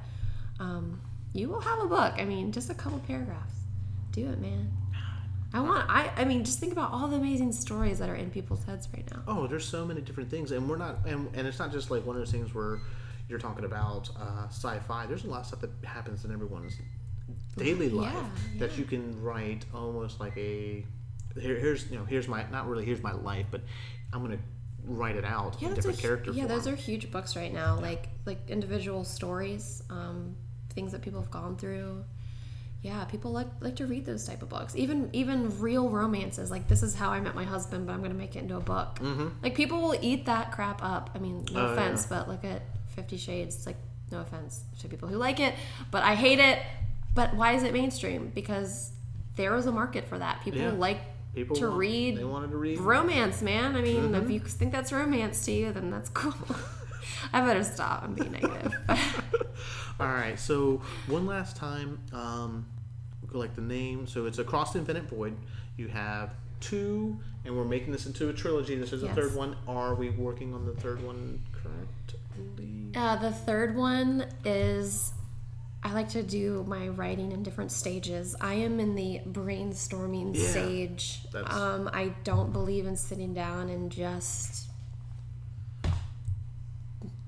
um, 0.60 1.00
you 1.32 1.48
will 1.48 1.60
have 1.60 1.78
a 1.80 1.86
book. 1.86 2.14
I 2.16 2.24
mean 2.24 2.52
just 2.52 2.70
a 2.70 2.74
couple 2.74 2.98
paragraphs. 3.00 3.54
Do 4.12 4.28
it 4.28 4.40
man. 4.40 4.70
I 5.54 5.60
want 5.60 5.88
i 5.88 6.10
i 6.16 6.24
mean 6.24 6.44
just 6.44 6.58
think 6.58 6.72
about 6.72 6.92
all 6.92 7.08
the 7.08 7.16
amazing 7.16 7.52
stories 7.52 7.98
that 8.00 8.10
are 8.10 8.14
in 8.14 8.30
people's 8.30 8.64
heads 8.64 8.88
right 8.94 9.08
now. 9.10 9.22
Oh, 9.26 9.46
there's 9.46 9.66
so 9.66 9.84
many 9.84 10.00
different 10.00 10.30
things, 10.30 10.50
and 10.52 10.68
we're 10.68 10.76
not, 10.76 10.96
and, 11.06 11.28
and 11.34 11.46
it's 11.46 11.58
not 11.58 11.72
just 11.72 11.90
like 11.90 12.04
one 12.04 12.16
of 12.16 12.20
those 12.20 12.30
things 12.30 12.54
where 12.54 12.80
you're 13.28 13.38
talking 13.38 13.64
about 13.64 14.10
uh, 14.20 14.46
sci-fi. 14.48 15.06
There's 15.06 15.24
a 15.24 15.28
lot 15.28 15.40
of 15.40 15.46
stuff 15.46 15.60
that 15.60 15.70
happens 15.84 16.24
in 16.24 16.32
everyone's 16.32 16.74
daily 17.56 17.88
life 17.88 18.12
Yeah, 18.12 18.58
that 18.58 18.78
you 18.78 18.84
can 18.84 19.22
write 19.22 19.64
almost 19.74 20.20
like 20.20 20.36
a 20.36 20.84
here, 21.38 21.56
here's 21.56 21.90
you 21.90 21.98
know 21.98 22.04
here's 22.04 22.28
my 22.28 22.44
not 22.50 22.68
really 22.68 22.84
here's 22.84 23.02
my 23.02 23.12
life, 23.12 23.46
but 23.50 23.62
I'm 24.12 24.22
gonna 24.22 24.38
write 24.88 25.16
it 25.16 25.24
out 25.24 25.56
yeah 25.60 25.68
in 25.68 25.74
those 25.74 25.84
different 25.84 25.98
hu- 26.00 26.02
character 26.08 26.30
yeah 26.32 26.44
form. 26.44 26.48
those 26.48 26.66
are 26.66 26.74
huge 26.74 27.10
books 27.10 27.36
right 27.36 27.52
now 27.52 27.78
like 27.80 28.08
like 28.26 28.38
individual 28.48 29.04
stories 29.04 29.82
um, 29.90 30.34
things 30.74 30.92
that 30.92 31.02
people 31.02 31.20
have 31.20 31.30
gone 31.30 31.56
through. 31.56 32.04
Yeah 32.82 33.04
people 33.06 33.32
like 33.32 33.48
like 33.60 33.74
to 33.76 33.86
read 33.86 34.06
those 34.06 34.24
type 34.26 34.40
of 34.42 34.48
books. 34.48 34.76
Even 34.76 35.10
even 35.12 35.58
real 35.60 35.88
romances 35.90 36.48
like 36.50 36.68
this 36.68 36.82
is 36.84 36.94
how 36.94 37.10
i 37.10 37.18
met 37.20 37.34
my 37.34 37.42
husband 37.44 37.86
but 37.86 37.92
i'm 37.92 38.02
gonna 38.02 38.14
make 38.14 38.36
it 38.36 38.40
into 38.40 38.56
a 38.56 38.60
book. 38.60 39.00
Mm-hmm. 39.00 39.28
like 39.42 39.54
people 39.56 39.80
will 39.82 39.98
eat 40.00 40.26
that 40.26 40.52
crap 40.52 40.82
up. 40.82 41.10
I 41.14 41.18
mean 41.18 41.44
no 41.52 41.60
Oh, 41.60 41.72
offense 41.72 42.06
but 42.06 42.28
look 42.28 42.44
at 42.44 42.62
50 42.94 43.16
shades. 43.16 43.56
It's 43.56 43.66
like 43.66 43.76
no 44.12 44.20
offense 44.20 44.62
to 44.80 44.88
people 44.88 45.08
who 45.08 45.16
like 45.16 45.38
it 45.40 45.54
but 45.90 46.02
i 46.04 46.14
hate 46.14 46.38
it. 46.38 46.60
But 47.14 47.34
why 47.34 47.54
is 47.54 47.64
it 47.64 47.72
mainstream? 47.72 48.30
Because 48.32 48.92
there 49.34 49.56
is 49.56 49.66
a 49.66 49.72
market 49.72 50.06
for 50.06 50.18
that. 50.18 50.42
People 50.44 50.60
Yeah. 50.60 50.70
like 50.70 51.00
People 51.34 51.56
to 51.56 51.66
want- 51.68 51.78
read 51.78 52.16
They 52.16 52.24
wanted 52.24 52.50
to 52.50 52.56
read 52.56 52.78
romance, 52.80 53.42
man. 53.42 53.76
I 53.76 53.80
mean, 53.82 53.96
Mm-hmm. 54.12 54.14
if 54.24 54.30
you 54.30 54.40
think 54.40 54.72
that's 54.72 54.92
romance 54.92 55.44
to 55.44 55.52
you, 55.52 55.72
then 55.72 55.90
that's 55.90 56.08
cool. 56.10 56.34
I 57.32 57.40
better 57.40 57.62
stop. 57.64 58.04
and 58.04 58.14
be 58.16 58.28
negative. 58.28 58.74
All 60.00 60.06
right, 60.06 60.38
so 60.38 60.80
one 61.08 61.26
last 61.26 61.56
time, 61.56 61.98
um, 62.12 62.66
like 63.32 63.54
the 63.54 63.60
name. 63.62 64.06
So 64.06 64.26
it's 64.26 64.38
Across 64.38 64.72
the 64.72 64.78
Infinite 64.80 65.04
Void. 65.04 65.36
You 65.76 65.88
have 65.88 66.34
two, 66.60 67.18
and 67.44 67.56
we're 67.56 67.64
making 67.64 67.92
this 67.92 68.06
into 68.06 68.28
a 68.28 68.32
trilogy. 68.32 68.76
This 68.76 68.92
is 68.92 69.00
the 69.02 69.08
Yes. 69.08 69.16
third 69.16 69.34
one. 69.34 69.56
Are 69.66 69.94
we 69.94 70.10
working 70.10 70.54
on 70.54 70.66
the 70.66 70.72
third 70.74 71.02
one 71.04 71.40
currently? 71.52 72.90
uh, 72.96 73.16
the 73.16 73.32
third 73.32 73.76
one 73.76 74.26
is 74.44 75.12
I 75.82 75.92
like 75.92 76.08
to 76.10 76.22
do 76.22 76.64
my 76.66 76.88
writing 76.88 77.30
in 77.32 77.42
different 77.42 77.70
stages. 77.70 78.34
I 78.40 78.54
am 78.54 78.80
in 78.80 78.94
the 78.96 79.20
brainstorming 79.28 80.36
Yeah, 80.36 80.48
stage. 80.50 81.20
Um, 81.34 81.88
I 81.92 82.12
don't 82.24 82.52
believe 82.52 82.86
in 82.86 82.96
sitting 82.96 83.32
down 83.32 83.68
and 83.68 83.90
just 83.90 84.66